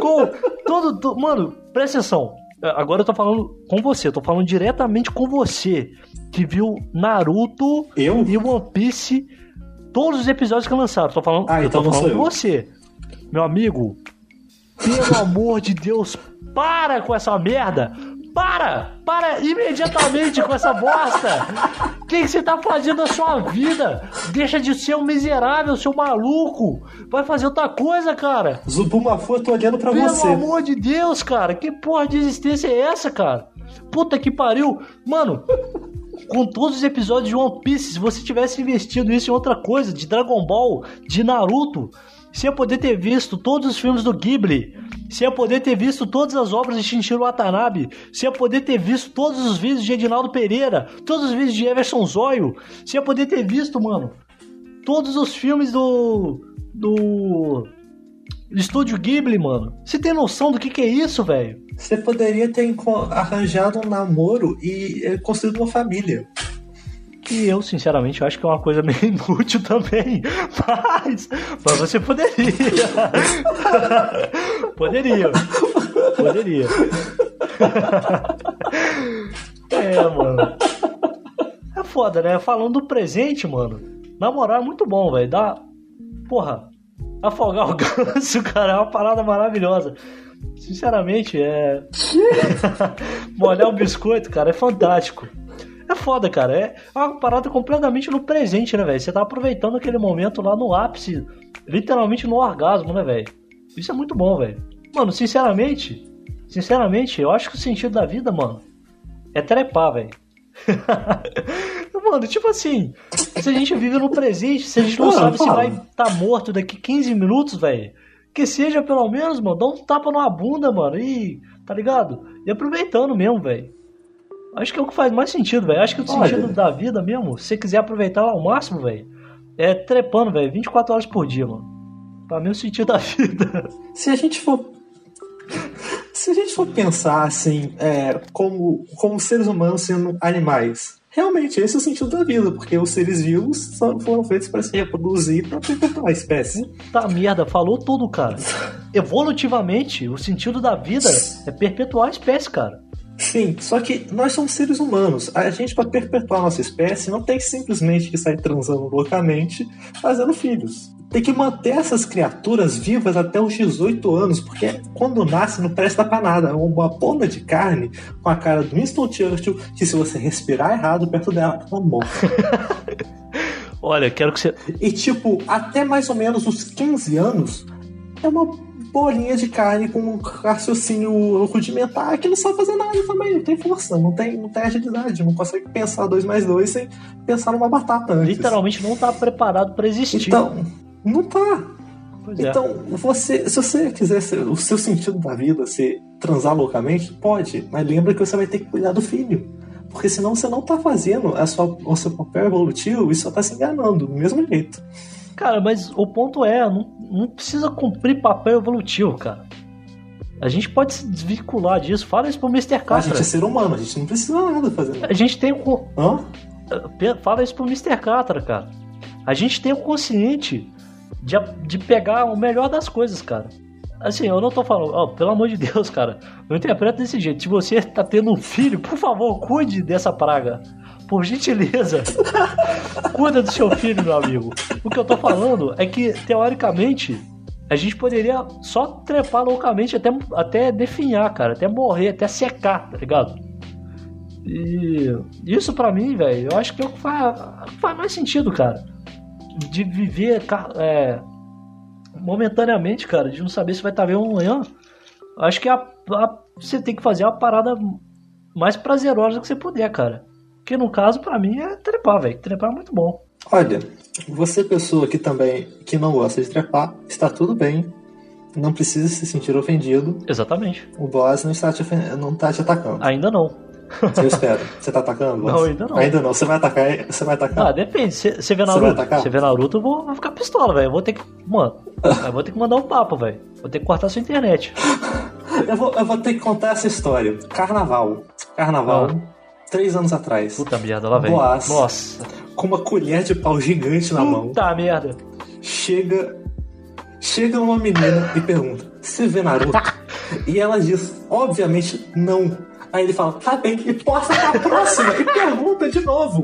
[0.01, 0.27] Com
[0.67, 2.35] todo, to- mano, presta atenção.
[2.63, 5.91] Agora eu tô falando com você, eu tô falando diretamente com você
[6.31, 8.23] que viu Naruto Eu?
[8.27, 9.27] e One Piece
[9.93, 11.09] todos os episódios que lançaram.
[11.13, 12.69] Tô falando, Ah, eu então tô falando com você.
[13.33, 13.97] Meu amigo,
[14.85, 16.17] pelo amor de Deus,
[16.55, 17.93] para com essa merda.
[18.35, 19.01] Para!
[19.05, 21.47] Para imediatamente com essa bosta!
[22.01, 24.09] O que, que você tá fazendo na sua vida?
[24.33, 26.83] Deixa de ser um miserável, seu maluco!
[27.09, 28.61] Vai fazer outra coisa, cara!
[28.69, 30.29] Zubumafu, eu tô olhando pra Pelo você.
[30.29, 31.55] amor de Deus, cara!
[31.55, 33.49] Que porra de existência é essa, cara?
[33.91, 34.81] Puta que pariu!
[35.07, 35.45] Mano,
[36.29, 39.93] com todos os episódios de One Piece, se você tivesse investido isso em outra coisa,
[39.93, 41.91] de Dragon Ball, de Naruto,
[42.33, 44.75] você ia poder ter visto todos os filmes do Ghibli,
[45.09, 48.79] você ia poder ter visto todas as obras de Shinichiro Watanabe, você ia poder ter
[48.79, 52.55] visto todos os vídeos de Edinaldo Pereira, todos os vídeos de Everson Zóio,
[52.85, 54.13] você ia poder ter visto, mano,
[54.85, 56.41] todos os filmes do.
[56.75, 57.67] do.
[58.51, 59.73] Estúdio Ghibli, mano.
[59.85, 61.57] Você tem noção do que, que é isso, velho?
[61.77, 62.75] Você poderia ter
[63.11, 66.27] arranjado um namoro e eh, construído uma família.
[67.31, 70.21] E eu, sinceramente, eu acho que é uma coisa meio inútil também.
[70.67, 71.29] Mas,
[71.65, 72.35] mas você poderia.
[74.77, 75.31] poderia.
[76.17, 76.67] Poderia.
[79.71, 80.57] é, mano.
[81.77, 82.41] É foda, né?
[82.41, 83.81] Falando do presente, mano.
[84.19, 85.31] Namorar é muito bom, velho.
[85.31, 85.57] Dá.
[86.29, 86.69] Porra.
[87.23, 89.95] Afogar o ganso, cara, é uma parada maravilhosa.
[90.57, 91.85] Sinceramente, é.
[93.37, 95.29] Molhar o biscoito, cara, é fantástico.
[95.91, 96.57] É foda, cara.
[96.57, 99.01] É uma parada completamente no presente, né, velho?
[99.01, 101.27] Você tá aproveitando aquele momento lá no ápice,
[101.67, 103.27] literalmente no orgasmo, né, velho?
[103.77, 104.63] Isso é muito bom, velho.
[104.95, 106.05] Mano, sinceramente,
[106.49, 108.61] sinceramente, eu acho que o sentido da vida, mano,
[109.35, 110.11] é trepar, velho.
[112.11, 115.39] mano, tipo assim, se a gente vive no presente, se a gente não Mano, sabe
[115.39, 117.93] se vai estar tá morto daqui 15 minutos, velho,
[118.35, 122.25] que seja pelo menos, mano, dá um tapa numa bunda, mano, e, tá ligado?
[122.47, 123.80] E aproveitando mesmo, velho.
[124.57, 125.81] Acho que é o que faz mais sentido, velho.
[125.81, 126.29] Acho que o Olha.
[126.29, 129.07] sentido da vida mesmo, se você quiser aproveitar ao máximo, velho,
[129.57, 131.65] é trepando, velho, 24 horas por dia, mano.
[132.27, 133.69] Pra mim, o sentido da vida.
[133.95, 134.71] Se a gente for.
[136.13, 141.75] Se a gente for pensar assim, é, como, como seres humanos sendo animais, realmente esse
[141.75, 145.49] é o sentido da vida, porque os seres vivos só foram feitos para se reproduzir
[145.49, 146.71] para perpetuar a espécie.
[146.93, 148.37] Tá merda, falou tudo, cara.
[148.93, 151.09] Evolutivamente, o sentido da vida
[151.47, 152.81] é perpetuar a espécie, cara.
[153.21, 155.31] Sim, só que nós somos seres humanos.
[155.35, 159.69] A gente, para perpetuar a nossa espécie, não tem simplesmente que sair transando loucamente
[160.01, 160.91] fazendo filhos.
[161.11, 166.03] Tem que manter essas criaturas vivas até os 18 anos, porque quando nasce não presta
[166.03, 166.49] pra nada.
[166.49, 167.91] É uma bomba de carne
[168.23, 172.09] com a cara do Winston Churchill, que se você respirar errado perto dela, ela morre.
[173.83, 174.55] Olha, quero que você.
[174.81, 177.67] E tipo, até mais ou menos os 15 anos,
[178.23, 183.35] é uma bolinha de carne com um raciocínio rudimentar que não sabe fazer nada também,
[183.35, 186.89] não tem força, não tem, não tem agilidade, não consegue pensar dois mais dois sem
[187.25, 188.37] pensar numa batata antes.
[188.37, 190.27] Literalmente não tá preparado pra existir.
[190.27, 190.65] Então,
[191.05, 191.63] não tá.
[192.25, 192.51] Pois é.
[192.51, 197.67] Então, você, se você quiser ser, o seu sentido da vida ser transar loucamente, pode,
[197.71, 199.59] mas lembra que você vai ter que cuidar do filho.
[199.89, 203.43] Porque senão você não tá fazendo a sua, o seu papel evolutivo e só tá
[203.43, 204.81] se enganando, do mesmo jeito.
[205.41, 209.47] Cara, mas o ponto é, não, não precisa cumprir papel evolutivo, cara.
[210.39, 212.07] A gente pode se desvincular disso.
[212.07, 212.75] Fala isso pro Mr.
[212.75, 213.03] A Catra.
[213.09, 215.03] gente é ser humano, a gente não precisa nada fazer.
[215.03, 215.87] A gente tem o.
[215.97, 216.19] Hã?
[217.23, 217.97] Fala isso pro Mr.
[217.97, 218.69] Catra, cara.
[219.27, 220.71] A gente tem o consciente
[221.23, 223.49] de, a- de pegar o melhor das coisas, cara.
[223.99, 226.19] Assim, eu não tô falando, ó, pelo amor de Deus, cara,
[226.51, 227.43] não interpreta desse jeito.
[227.43, 230.63] Se você tá tendo um filho, por favor, cuide dessa praga.
[231.11, 232.05] Por gentileza,
[233.13, 234.51] cuida do seu filho, meu amigo.
[234.85, 237.21] O que eu tô falando é que, teoricamente,
[237.69, 242.97] a gente poderia só trepar loucamente até, até definhar, cara, até morrer, até secar, tá
[242.97, 243.35] ligado?
[244.47, 245.13] E
[245.45, 247.41] isso pra mim, velho, eu acho que é o que faz,
[247.81, 248.81] faz mais sentido, cara.
[249.69, 250.41] De viver
[250.77, 251.21] é,
[252.21, 254.63] momentaneamente, cara, de não saber se vai estar vivo amanhã.
[255.41, 257.75] Acho que a- a- você tem que fazer a parada
[258.55, 260.30] mais prazerosa que você puder, cara.
[260.71, 262.39] Que no caso, pra mim, é trepar, velho.
[262.39, 263.25] Trepar é muito bom.
[263.51, 263.81] Olha,
[264.29, 267.93] você pessoa que também que não gosta de trepar, está tudo bem.
[268.55, 270.19] Não precisa se sentir ofendido.
[270.29, 270.89] Exatamente.
[270.97, 273.03] O boss não está te, ofen- não está te atacando.
[273.03, 273.51] Ainda não.
[274.17, 274.61] Eu espero.
[274.81, 275.43] Você tá atacando?
[275.43, 275.55] boss?
[275.55, 275.97] Não, ainda não.
[275.97, 276.33] Ainda não.
[276.33, 277.05] Você vai atacar?
[277.11, 277.67] Você vai atacar?
[277.67, 278.15] Ah, depende.
[278.15, 279.03] Você vê Naruto?
[279.23, 280.87] Você vê Naruto, eu vou, vou ficar pistola, velho.
[280.87, 281.23] Eu vou ter que.
[281.45, 281.79] Mano,
[282.25, 283.41] eu vou ter que mandar um papo, velho.
[283.61, 284.73] Vou ter que cortar sua internet.
[285.67, 287.37] Eu, vou, eu vou ter que contar essa história.
[287.49, 288.23] Carnaval.
[288.57, 289.09] Carnaval.
[289.11, 289.30] Ah.
[289.71, 290.57] Três anos atrás.
[290.57, 291.31] Puta merda, lá vem.
[291.31, 291.69] Boas.
[291.69, 292.25] Nossa.
[292.57, 294.49] Com uma colher de pau gigante na mão.
[294.49, 295.17] Puta merda.
[295.63, 296.37] Chega.
[297.21, 299.73] Chega uma menina e pergunta: Você vê Naruto?
[300.47, 302.57] e ela diz: Obviamente não.
[302.93, 306.43] Aí ele fala: Tá bem, e posta pra próxima e pergunta de novo.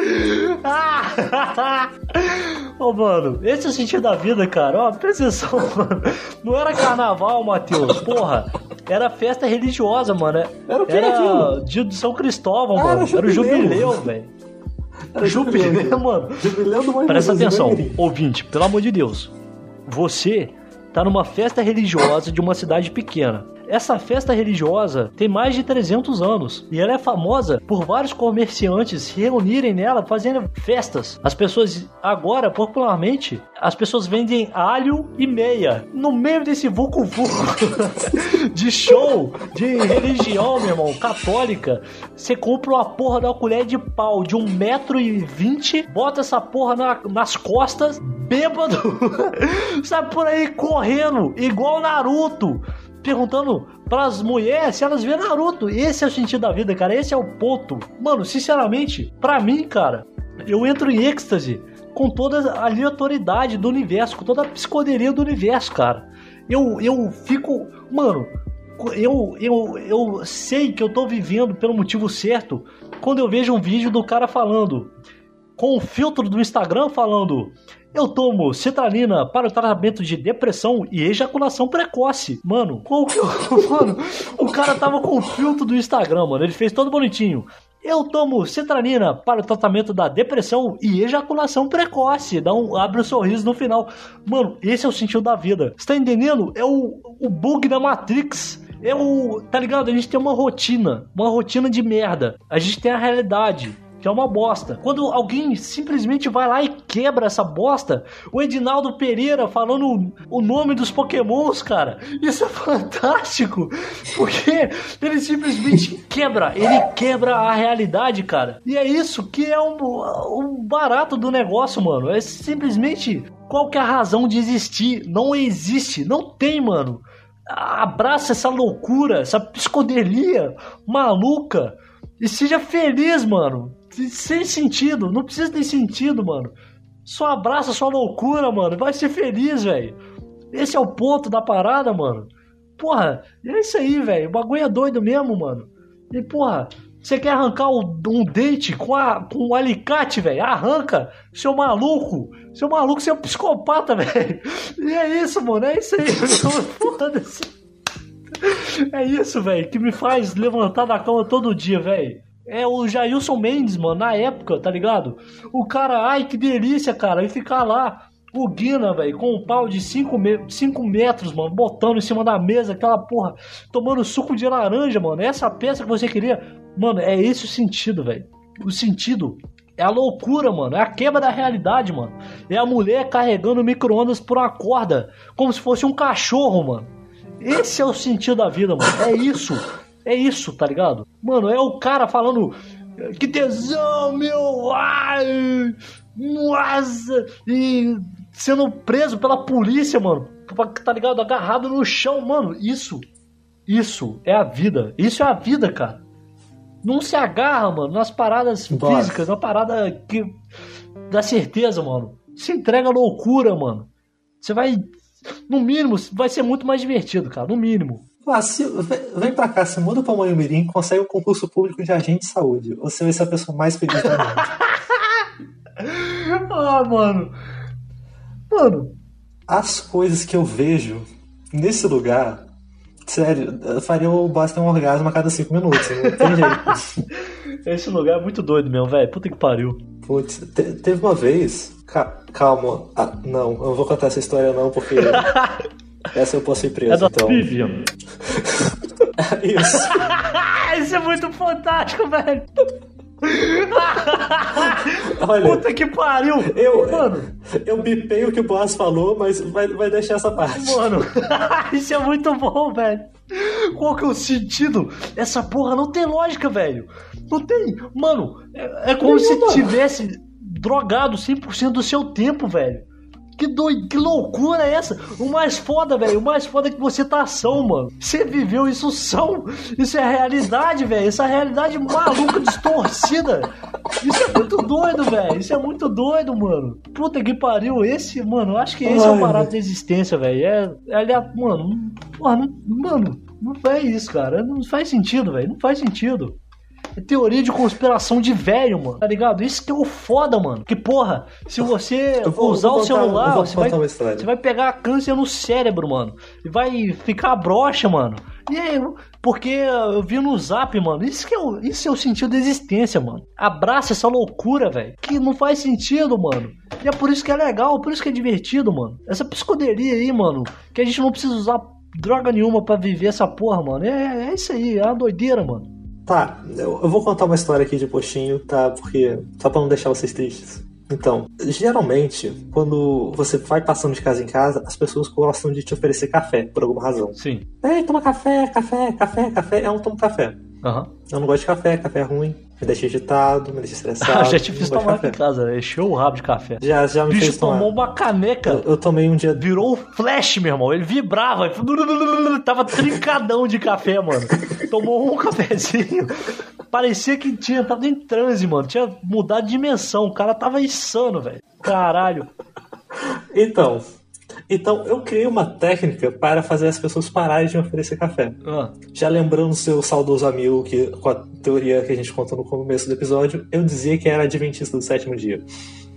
[2.78, 4.78] Ô, mano, esse é o sentido da vida, cara.
[4.78, 6.02] Ó, presta atenção, mano.
[6.42, 8.00] Não era carnaval, Matheus.
[8.00, 8.50] Porra.
[8.88, 10.42] Era festa religiosa, mano.
[10.68, 11.64] Era o quê, Era aquilo?
[11.64, 13.08] dia de São Cristóvão, Era mano.
[13.16, 13.62] Era o jubileu.
[13.62, 14.24] jubileu, velho.
[15.14, 16.28] Era Jubileu, mano.
[16.40, 19.30] Jubileu do Mãe Presta atenção, ouvinte, pelo amor de Deus.
[19.88, 20.50] Você
[20.92, 23.46] tá numa festa religiosa de uma cidade pequena.
[23.74, 29.02] Essa festa religiosa tem mais de 300 anos e ela é famosa por vários comerciantes
[29.02, 31.18] se reunirem nela fazendo festas.
[31.24, 37.32] As pessoas agora, popularmente, as pessoas vendem alho e meia no meio desse vucu vucu
[38.54, 41.82] de show de religião, meu irmão, católica.
[42.14, 46.40] Você compra uma porra da colher de pau de um metro e vinte, bota essa
[46.40, 48.76] porra na- nas costas, bêbado,
[49.82, 52.60] sai por aí correndo, igual Naruto,
[53.04, 55.68] perguntando pras mulheres se elas vêem Naruto.
[55.68, 56.94] Esse é o sentido da vida, cara.
[56.94, 57.78] Esse é o ponto.
[58.00, 60.06] Mano, sinceramente, pra mim, cara,
[60.46, 61.62] eu entro em êxtase
[61.94, 66.08] com toda a aleatoriedade do universo, com toda a psicodelia do universo, cara.
[66.48, 67.68] Eu, eu fico.
[67.92, 68.26] Mano,
[68.94, 72.64] eu, eu, eu sei que eu tô vivendo pelo motivo certo
[73.00, 74.90] quando eu vejo um vídeo do cara falando
[75.56, 77.52] com o filtro do Instagram falando
[77.94, 82.40] eu tomo citralina para o tratamento de depressão e ejaculação precoce.
[82.44, 83.24] Mano, qual que eu...
[83.70, 83.96] Mano,
[84.36, 86.44] o cara tava com o filtro do Instagram, mano.
[86.44, 87.46] Ele fez todo bonitinho.
[87.84, 92.40] Eu tomo citralina para o tratamento da depressão e ejaculação precoce.
[92.40, 93.88] Dá um, abre um sorriso no final.
[94.26, 95.74] Mano, esse é o sentido da vida.
[95.76, 96.52] Você tá entendendo?
[96.56, 98.60] É o, o bug da Matrix.
[98.82, 99.40] É o.
[99.50, 99.90] Tá ligado?
[99.90, 101.06] A gente tem uma rotina.
[101.14, 102.36] Uma rotina de merda.
[102.50, 103.76] A gente tem a realidade.
[104.04, 104.78] Que é uma bosta.
[104.82, 110.74] Quando alguém simplesmente vai lá e quebra essa bosta, o Edinaldo Pereira falando o nome
[110.74, 113.70] dos pokémons, cara, isso é fantástico,
[114.14, 114.68] porque
[115.00, 118.60] ele simplesmente quebra, ele quebra a realidade, cara.
[118.66, 122.10] E é isso que é um, um barato do negócio, mano.
[122.10, 125.02] É simplesmente qual que é a razão de existir?
[125.06, 127.00] Não existe, não tem, mano.
[127.48, 130.54] Abraça essa loucura, essa psicodelia
[130.86, 131.74] maluca
[132.20, 133.74] e seja feliz, mano.
[134.10, 136.52] Sem sentido, não precisa ter sentido, mano.
[137.04, 138.76] Só abraça sua loucura, mano.
[138.76, 139.96] Vai ser feliz, velho.
[140.52, 142.26] Esse é o ponto da parada, mano.
[142.78, 144.28] Porra, é isso aí, velho.
[144.28, 145.68] O bagulho é doido mesmo, mano.
[146.12, 146.68] E, porra,
[147.00, 150.42] você quer arrancar um dente com, a, com um alicate, velho?
[150.42, 152.30] Arranca, seu maluco.
[152.54, 154.40] Seu maluco, um psicopata, velho.
[154.78, 155.66] E é isso, mano.
[155.66, 156.06] É isso aí.
[158.92, 162.20] É isso, velho, que me faz levantar da cama todo dia, velho.
[162.46, 165.16] É o Jailson Mendes, mano, na época, tá ligado?
[165.52, 169.68] O cara, ai que delícia, cara, e ficar lá, o Guina, velho, com um pau
[169.68, 170.38] de 5 me
[170.90, 173.34] metros, mano, botando em cima da mesa, aquela porra,
[173.72, 175.22] tomando suco de laranja, mano.
[175.22, 176.42] Essa peça que você queria,
[176.76, 178.26] mano, é esse o sentido, velho.
[178.64, 179.38] O sentido
[179.76, 180.76] é a loucura, mano.
[180.76, 182.12] É a quebra da realidade, mano.
[182.50, 186.86] É a mulher carregando micro-ondas por uma corda, como se fosse um cachorro, mano.
[187.40, 189.02] Esse é o sentido da vida, mano.
[189.06, 189.54] É isso.
[190.04, 191.06] É isso, tá ligado?
[191.22, 192.54] Mano, é o cara falando.
[193.18, 194.72] Que tesão, meu!
[194.72, 195.74] Ai!
[196.16, 197.26] Nossa!
[197.46, 197.96] E
[198.32, 200.28] sendo preso pela polícia, mano.
[200.84, 201.20] Tá ligado?
[201.20, 202.54] Agarrado no chão, mano.
[202.60, 203.00] Isso.
[203.66, 204.94] Isso é a vida.
[204.98, 206.04] Isso é a vida, cara.
[206.84, 208.96] Não se agarra, mano, nas paradas Nossa.
[208.96, 210.22] físicas, na parada que.
[211.10, 212.18] dá certeza, mano.
[212.36, 213.88] Se entrega à loucura, mano.
[214.38, 214.76] Você vai
[215.48, 217.48] no mínimo, vai ser muito mais divertido, cara.
[217.48, 218.04] No mínimo.
[218.26, 218.64] Ah, se,
[219.16, 222.26] vem pra cá, se muda pra Manhumirim, consegue o um concurso público de agente de
[222.26, 222.74] saúde.
[222.76, 224.20] Você vai ser a pessoa mais feliz do mundo.
[226.50, 227.32] ah, mano.
[228.50, 228.96] Mano.
[229.46, 231.02] As coisas que eu vejo
[231.52, 232.46] nesse lugar,
[233.06, 235.90] sério, faria o Basta um orgasmo a cada cinco minutos.
[235.90, 237.04] Não tem jeito.
[237.66, 239.10] Esse lugar é muito doido mesmo, velho.
[239.10, 239.76] Puta que pariu.
[240.06, 241.74] Putz, te, teve uma vez.
[241.86, 242.86] Ca, calma.
[242.96, 244.96] Ah, não, eu não vou contar essa história não, porque.
[246.14, 246.92] essa eu posso ir preso.
[246.92, 247.28] É da então.
[247.28, 247.68] Vivian.
[249.42, 249.78] Isso.
[250.80, 252.42] Isso é muito fantástico, velho.
[255.26, 256.34] Olha, Puta que pariu!
[256.56, 257.22] Eu, mano,
[257.64, 260.74] eu bipei o que o Boas falou, mas vai, vai deixar essa parte.
[260.74, 260.98] Mano,
[261.72, 263.00] isso é muito bom, velho.
[263.78, 264.90] Qual que é o sentido?
[265.16, 266.86] Essa porra não tem lógica, velho.
[267.30, 267.76] Não tem.
[267.94, 272.82] Mano, é, é como se tivesse drogado 100% do seu tempo, velho.
[273.36, 274.98] Que doido, que loucura é essa?
[275.18, 277.88] O mais foda, velho, o mais foda é que você tá ação, mano.
[277.98, 279.44] Você viveu isso são.
[279.78, 281.08] Isso é realidade, velho.
[281.08, 283.50] Essa realidade maluca, distorcida.
[284.02, 285.38] Isso é muito doido, velho.
[285.38, 286.78] Isso é muito doido, mano.
[286.94, 287.84] Puta que pariu.
[287.84, 290.44] Esse, mano, eu acho que esse Ai, é o parado da existência, velho.
[290.44, 294.42] É, é, mano, porra, não, mano, não é isso, cara.
[294.42, 295.48] Não faz sentido, velho.
[295.48, 296.38] Não faz sentido.
[296.96, 298.98] É teoria de conspiração de velho, mano.
[298.98, 299.42] Tá ligado?
[299.42, 300.64] Isso que é o foda, mano.
[300.64, 305.26] Que porra, se você vou, usar o celular, você, vai, você vai pegar câncer no
[305.26, 306.14] cérebro, mano.
[306.44, 308.16] E vai ficar broxa, mano.
[308.50, 308.78] E aí,
[309.22, 311.02] porque eu vi no zap, mano.
[311.04, 313.22] Isso, que é o, isso é o sentido da existência, mano.
[313.36, 314.94] Abraça essa loucura, velho.
[315.00, 316.50] Que não faz sentido, mano.
[316.84, 318.98] E é por isso que é legal, por isso que é divertido, mano.
[319.08, 320.44] Essa psicodelia aí, mano.
[320.74, 321.58] Que a gente não precisa usar
[321.98, 323.84] droga nenhuma para viver essa porra, mano.
[323.84, 325.73] É, é isso aí, é uma doideira, mano.
[326.06, 328.70] Tá, eu, eu vou contar uma história aqui de postinho, tá?
[328.70, 329.18] Porque.
[329.40, 330.62] Só pra não deixar vocês tristes.
[330.90, 335.72] Então, geralmente, quando você vai passando de casa em casa, as pessoas gostam de te
[335.72, 337.12] oferecer café, por alguma razão.
[337.14, 337.40] Sim.
[337.62, 339.60] Ei, toma café, café, café, café.
[339.60, 340.36] Eu não tomo café.
[340.62, 340.86] Uhum.
[341.10, 342.34] Eu não gosto de café, café é ruim.
[342.60, 344.30] Me deixa agitado, me deixa estressado.
[344.30, 345.58] já te fiz tomar aqui em casa, né?
[345.58, 346.58] Encheu o rabo de café.
[346.62, 347.54] Já, já me Bicho fez tomar.
[347.58, 348.50] tomou uma caneca.
[348.50, 349.34] Eu, eu, tomei um dia.
[349.34, 350.72] Virou um flash, meu irmão.
[350.72, 351.50] Ele vibrava.
[352.44, 354.26] Tava trincadão de café, mano.
[354.70, 356.06] Tomou um cafezinho.
[356.70, 358.66] Parecia que tinha, tava em transe, mano.
[358.66, 360.04] Tinha mudado de dimensão.
[360.06, 361.40] O cara tava insano, velho.
[361.62, 362.28] Caralho.
[363.34, 363.80] Então,
[364.48, 368.34] então, eu criei uma técnica para fazer as pessoas pararem de me oferecer café.
[368.46, 368.72] Ah.
[368.92, 372.44] Já lembrando o seu saudoso amigo, que com a teoria que a gente contou no
[372.44, 375.42] começo do episódio, eu dizia que era adventista do sétimo dia.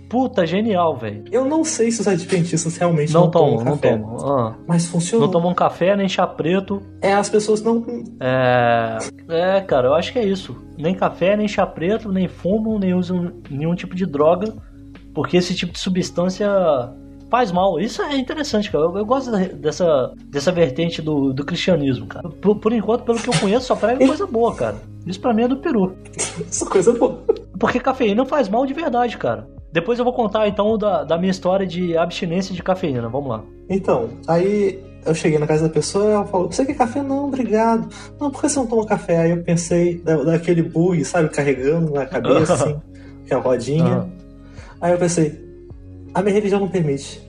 [0.08, 1.24] Puta, genial, velho.
[1.30, 3.96] Eu não sei se os adventistas realmente não, não tomam, tomam café.
[3.96, 4.38] Não tomam.
[4.38, 4.56] Ah.
[4.66, 5.26] Mas funciona.
[5.26, 6.80] Não tomam café, nem chá preto.
[7.02, 7.84] É, as pessoas não.
[8.18, 8.98] É.
[9.28, 10.56] É, cara, eu acho que é isso.
[10.78, 14.54] Nem café, nem chá preto, nem fumam, nem usam nenhum tipo de droga.
[15.14, 16.48] Porque esse tipo de substância
[17.30, 17.78] faz mal.
[17.80, 18.84] Isso é interessante, cara.
[18.84, 22.28] Eu, eu gosto dessa, dessa vertente do, do cristianismo, cara.
[22.28, 24.76] Por, por, enquanto, pelo que eu conheço, só prega coisa boa, cara.
[25.06, 25.94] Isso pra mim é do peru.
[26.50, 27.22] Isso é coisa boa.
[27.58, 29.48] Porque cafeína faz mal de verdade, cara.
[29.72, 33.08] Depois eu vou contar então da, da minha história de abstinência de cafeína.
[33.08, 33.42] Vamos lá.
[33.68, 37.02] Então, aí eu cheguei na casa da pessoa e ela falou: Você quer café?
[37.02, 37.88] Não, obrigado.
[38.18, 39.18] Não, por que você não toma café?
[39.18, 42.80] Aí eu pensei da- daquele bug, sabe, carregando na cabeça, assim,
[43.26, 43.84] que é uma rodinha.
[43.84, 44.08] Aham.
[44.80, 45.47] Aí eu pensei:
[46.14, 47.20] A minha religião não permite.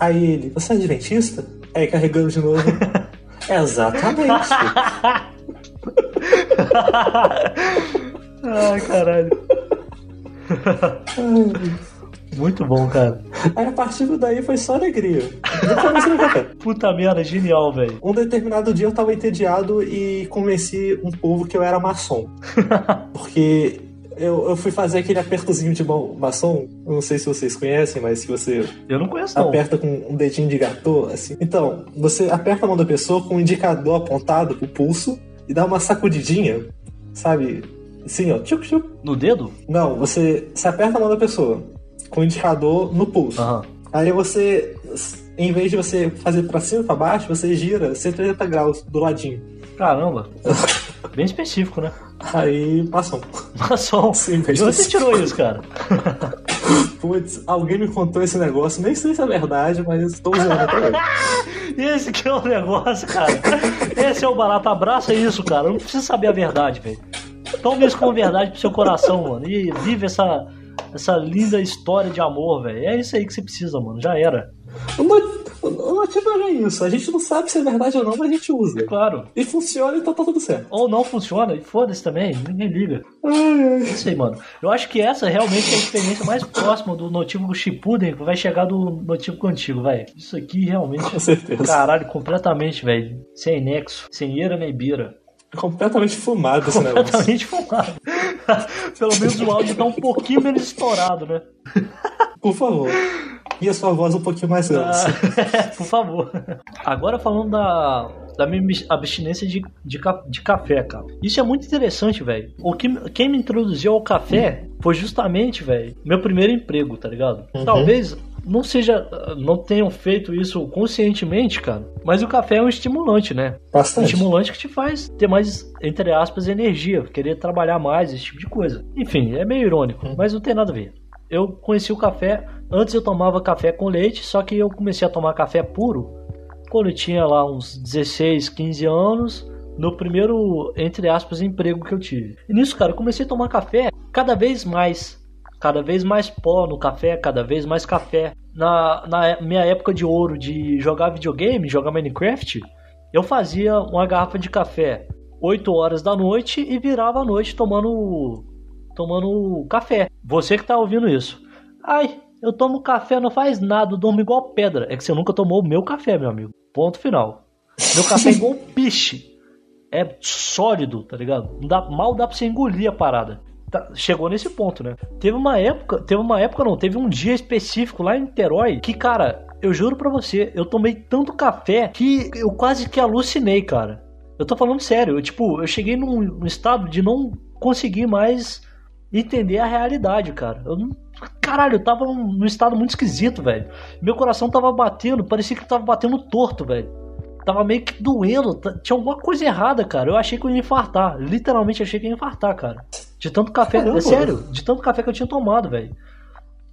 [0.00, 1.44] Aí ele: Você é adventista?
[1.74, 2.62] Aí carregando de novo.
[3.48, 4.48] Exatamente.
[8.42, 9.30] Ai, caralho.
[12.36, 13.22] Muito bom, cara.
[13.54, 15.22] Aí a partir daí foi só alegria.
[16.58, 17.98] Puta merda, genial, velho.
[18.02, 22.28] Um determinado dia eu tava entediado e convenci um povo que eu era maçom.
[23.12, 23.80] Porque
[24.16, 26.66] eu, eu fui fazer aquele apertozinho de mão maçom.
[26.86, 29.48] Não sei se vocês conhecem, mas que você Eu não conheço, não.
[29.48, 31.36] aperta com um dedinho de gato, assim.
[31.40, 35.64] Então, você aperta a mão da pessoa com o indicador apontado pro pulso e dá
[35.64, 36.66] uma sacudidinha,
[37.12, 37.62] sabe?
[38.04, 38.88] Assim, ó, tchuc, tchuc.
[39.02, 39.52] No dedo?
[39.68, 41.62] Não, você, você aperta a mão da pessoa
[42.08, 43.40] com o indicador no pulso.
[43.40, 43.62] Aham.
[43.92, 44.76] Aí você,
[45.38, 48.98] em vez de você fazer pra cima e pra baixo, você gira 180 graus do
[48.98, 49.40] ladinho.
[49.76, 50.28] Caramba.
[51.14, 51.92] Bem específico, né?
[52.34, 53.20] Aí passou.
[53.58, 54.12] Maçom.
[54.14, 55.60] Sim, De onde você tirou isso, cara?
[57.00, 60.76] Putz, alguém me contou esse negócio, nem sei se é verdade, mas estou usando até
[60.76, 60.96] hoje.
[61.78, 63.32] Esse que é o negócio, cara.
[63.96, 64.68] Esse é o barato.
[64.68, 65.66] Abraça isso, cara.
[65.66, 66.98] Eu não preciso saber a verdade, velho.
[67.62, 69.48] Tome isso como verdade pro seu coração, mano.
[69.48, 70.46] E vive essa,
[70.94, 72.78] essa linda história de amor, velho.
[72.78, 74.00] É isso aí que você precisa, mano.
[74.00, 74.50] Já era.
[74.98, 76.84] Mo- o motivo é isso.
[76.84, 78.84] A gente não sabe se é verdade ou não, mas a gente usa.
[78.84, 79.28] Claro.
[79.34, 80.66] E funciona, então tá tudo certo.
[80.70, 83.02] Ou não funciona, e foda-se também, ninguém liga.
[83.24, 83.82] Ai, ai.
[83.82, 84.38] É isso aí, mano.
[84.62, 88.36] Eu acho que essa realmente é a experiência mais próxima do notívago Shippuden que vai
[88.36, 90.06] chegar do notívago antigo, velho.
[90.16, 91.10] Isso aqui realmente.
[91.10, 91.64] Com certeza.
[91.64, 93.20] Caralho, completamente, velho.
[93.34, 95.16] Sem nexo, sem eira nem bira.
[95.56, 97.04] Completamente fumado esse negócio.
[97.04, 97.92] Completamente fumado.
[98.98, 101.42] Pelo menos o áudio tá um pouquinho menos estourado, né?
[102.46, 102.88] Por favor.
[103.60, 105.08] E a sua voz um pouquinho mais grossa.
[105.08, 106.30] Ah, por favor.
[106.84, 111.06] Agora falando da, da minha abstinência de, de, de café, cara.
[111.22, 112.52] Isso é muito interessante, velho.
[112.62, 117.46] O que quem me introduziu ao café foi justamente, velho, meu primeiro emprego, tá ligado?
[117.54, 117.64] Uhum.
[117.64, 121.82] Talvez não seja, não tenham feito isso conscientemente, cara.
[122.04, 123.56] Mas o café é um estimulante, né?
[123.68, 124.12] Um Bastante.
[124.12, 128.46] estimulante que te faz ter mais, entre aspas, energia, querer trabalhar mais, esse tipo de
[128.46, 128.84] coisa.
[128.96, 130.92] Enfim, é meio irônico, mas não tem nada a ver.
[131.28, 135.10] Eu conheci o café, antes eu tomava café com leite, só que eu comecei a
[135.10, 136.14] tomar café puro
[136.70, 141.98] quando eu tinha lá uns 16, 15 anos, no primeiro, entre aspas, emprego que eu
[141.98, 142.36] tive.
[142.48, 145.24] E nisso, cara, eu comecei a tomar café cada vez mais.
[145.60, 148.32] Cada vez mais pó no café, cada vez mais café.
[148.54, 152.60] Na, na minha época de ouro de jogar videogame, jogar Minecraft,
[153.12, 155.06] eu fazia uma garrafa de café
[155.40, 158.44] 8 horas da noite e virava a noite tomando
[158.96, 160.08] tomando café.
[160.24, 161.40] Você que tá ouvindo isso.
[161.84, 164.86] Ai, eu tomo café, não faz nada, eu durmo igual pedra.
[164.90, 166.50] É que você nunca tomou o meu café, meu amigo.
[166.72, 167.46] Ponto final.
[167.94, 169.36] Meu café é igual piche.
[169.92, 171.60] É sólido, tá ligado?
[171.68, 173.40] Dá, mal dá pra você engolir a parada.
[173.70, 174.96] Tá, chegou nesse ponto, né?
[175.20, 178.94] Teve uma época, teve uma época não, teve um dia específico lá em Niterói que,
[178.94, 184.04] cara, eu juro pra você, eu tomei tanto café que eu quase que alucinei, cara.
[184.38, 188.60] Eu tô falando sério, eu, tipo, eu cheguei num, num estado de não conseguir mais
[189.12, 190.62] entender a realidade, cara.
[190.64, 190.90] Eu não.
[191.40, 193.68] Caralho, eu tava num, estado muito esquisito, velho.
[194.02, 196.88] Meu coração tava batendo, parecia que tava batendo torto, velho.
[197.44, 200.10] Tava meio que doendo, tinha alguma coisa errada, cara.
[200.10, 201.16] Eu achei que eu ia infartar.
[201.16, 202.84] Literalmente achei que ia infartar, cara.
[203.18, 203.98] De tanto café, Caramba.
[203.98, 205.96] é sério, de tanto café que eu tinha tomado, velho.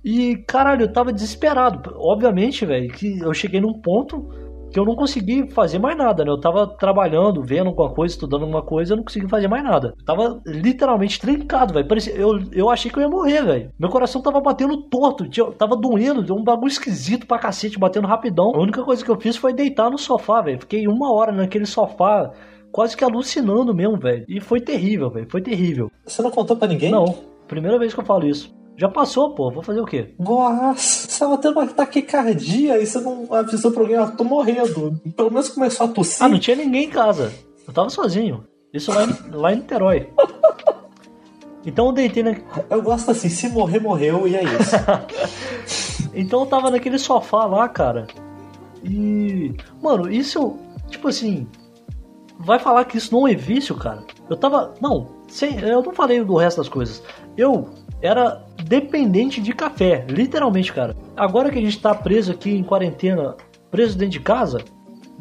[0.04, 1.94] E, caralho, eu tava desesperado.
[1.98, 4.28] Obviamente, velho, que eu cheguei num ponto
[4.74, 6.32] que eu não consegui fazer mais nada, né?
[6.32, 9.94] Eu tava trabalhando, vendo alguma coisa, estudando alguma coisa, eu não consegui fazer mais nada.
[9.98, 11.88] Eu tava literalmente trincado, velho.
[11.88, 13.70] Parecia- Eu, eu achei que eu ia morrer, velho.
[13.80, 18.08] Meu coração tava batendo torto, tinha- tava doendo, deu um bagulho esquisito pra cacete, batendo
[18.08, 18.52] rapidão.
[18.56, 20.60] A única coisa que eu fiz foi deitar no sofá, velho.
[20.60, 22.32] Fiquei uma hora naquele sofá,
[22.72, 24.26] quase que alucinando mesmo, velho.
[24.28, 25.28] E foi terrível, velho.
[25.30, 25.92] Foi terrível.
[26.06, 26.90] Você não contou pra ninguém?
[26.92, 27.06] Não,
[27.48, 28.52] primeira vez que eu falo isso.
[28.76, 29.52] Já passou, pô.
[29.52, 30.14] Vou fazer o quê?
[30.20, 35.00] Nossa, você tava tendo uma taquicardia e você não avisou pra alguém, ó, tô morrendo.
[35.16, 36.24] Pelo menos começou a tossir.
[36.24, 37.32] Ah, não tinha ninguém em casa.
[37.68, 38.46] Eu tava sozinho.
[38.74, 40.10] Isso lá em, lá em Niterói.
[41.66, 42.36] Então eu deitei na...
[42.70, 44.76] Eu gosto assim, se morrer, morreu e é isso.
[46.14, 48.08] Então eu tava naquele sofá lá, cara.
[48.84, 49.56] E.
[49.82, 50.58] Mano, isso.
[50.90, 51.48] Tipo assim.
[52.38, 54.04] Vai falar que isso não é vício, cara.
[54.30, 54.74] Eu tava.
[54.82, 57.02] Não, sem, eu não falei do resto das coisas.
[57.36, 57.70] Eu
[58.04, 60.94] era dependente de café, literalmente, cara.
[61.16, 63.36] Agora que a gente tá preso aqui em quarentena,
[63.72, 64.60] preso dentro de casa,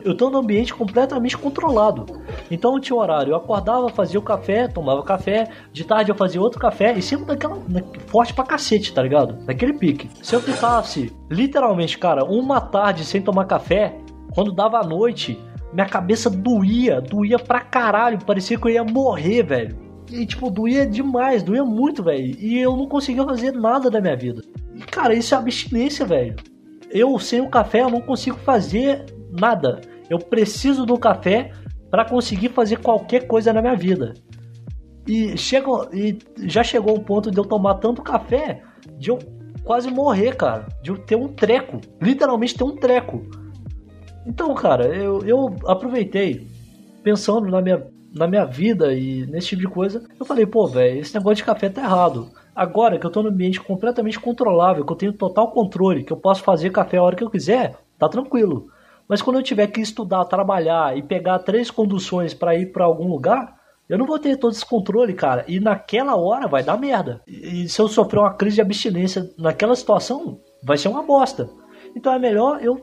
[0.05, 2.07] Eu tô num ambiente completamente controlado.
[2.51, 6.41] Então eu tinha horário, eu acordava, fazia o café, tomava café, de tarde eu fazia
[6.41, 7.59] outro café, e sempre daquela.
[8.07, 9.39] forte pra cacete, tá ligado?
[9.47, 10.11] Naquele pique.
[10.23, 13.97] Se eu ficasse, literalmente, cara, uma tarde sem tomar café,
[14.35, 15.39] quando dava a noite,
[15.73, 19.92] minha cabeça doía, doía pra caralho, parecia que eu ia morrer, velho.
[20.13, 22.37] E, tipo, doía demais, doía muito, velho.
[22.39, 24.43] E eu não conseguia fazer nada da minha vida.
[24.75, 26.37] E, cara, isso é abstinência, velho.
[26.91, 29.81] Eu, sem o café, eu não consigo fazer nada.
[30.11, 31.51] Eu preciso do café
[31.91, 34.15] para conseguir fazer qualquer coisa na minha vida.
[35.07, 38.63] E, chega, e já chegou o ponto de eu tomar tanto café
[38.99, 39.19] de eu
[39.65, 40.69] quase morrer, cara.
[40.83, 41.81] De eu ter um treco.
[42.01, 43.27] Literalmente ter um treco.
[44.27, 46.47] Então, cara, eu, eu aproveitei
[47.03, 47.85] pensando na minha,
[48.15, 50.03] na minha vida e nesse tipo de coisa.
[50.19, 52.31] Eu falei, pô, velho, esse negócio de café tá errado.
[52.55, 56.17] Agora que eu tô num ambiente completamente controlável, que eu tenho total controle, que eu
[56.17, 58.69] posso fazer café a hora que eu quiser, tá tranquilo.
[59.09, 63.09] Mas quando eu tiver que estudar, trabalhar e pegar três conduções para ir para algum
[63.09, 63.57] lugar,
[63.89, 65.45] eu não vou ter todo esse controle, cara.
[65.49, 67.21] E naquela hora vai dar merda.
[67.27, 71.51] E, se eu sofrer uma crise de abstinência naquela situação, vai ser uma bosta.
[71.97, 72.81] Então é melhor eu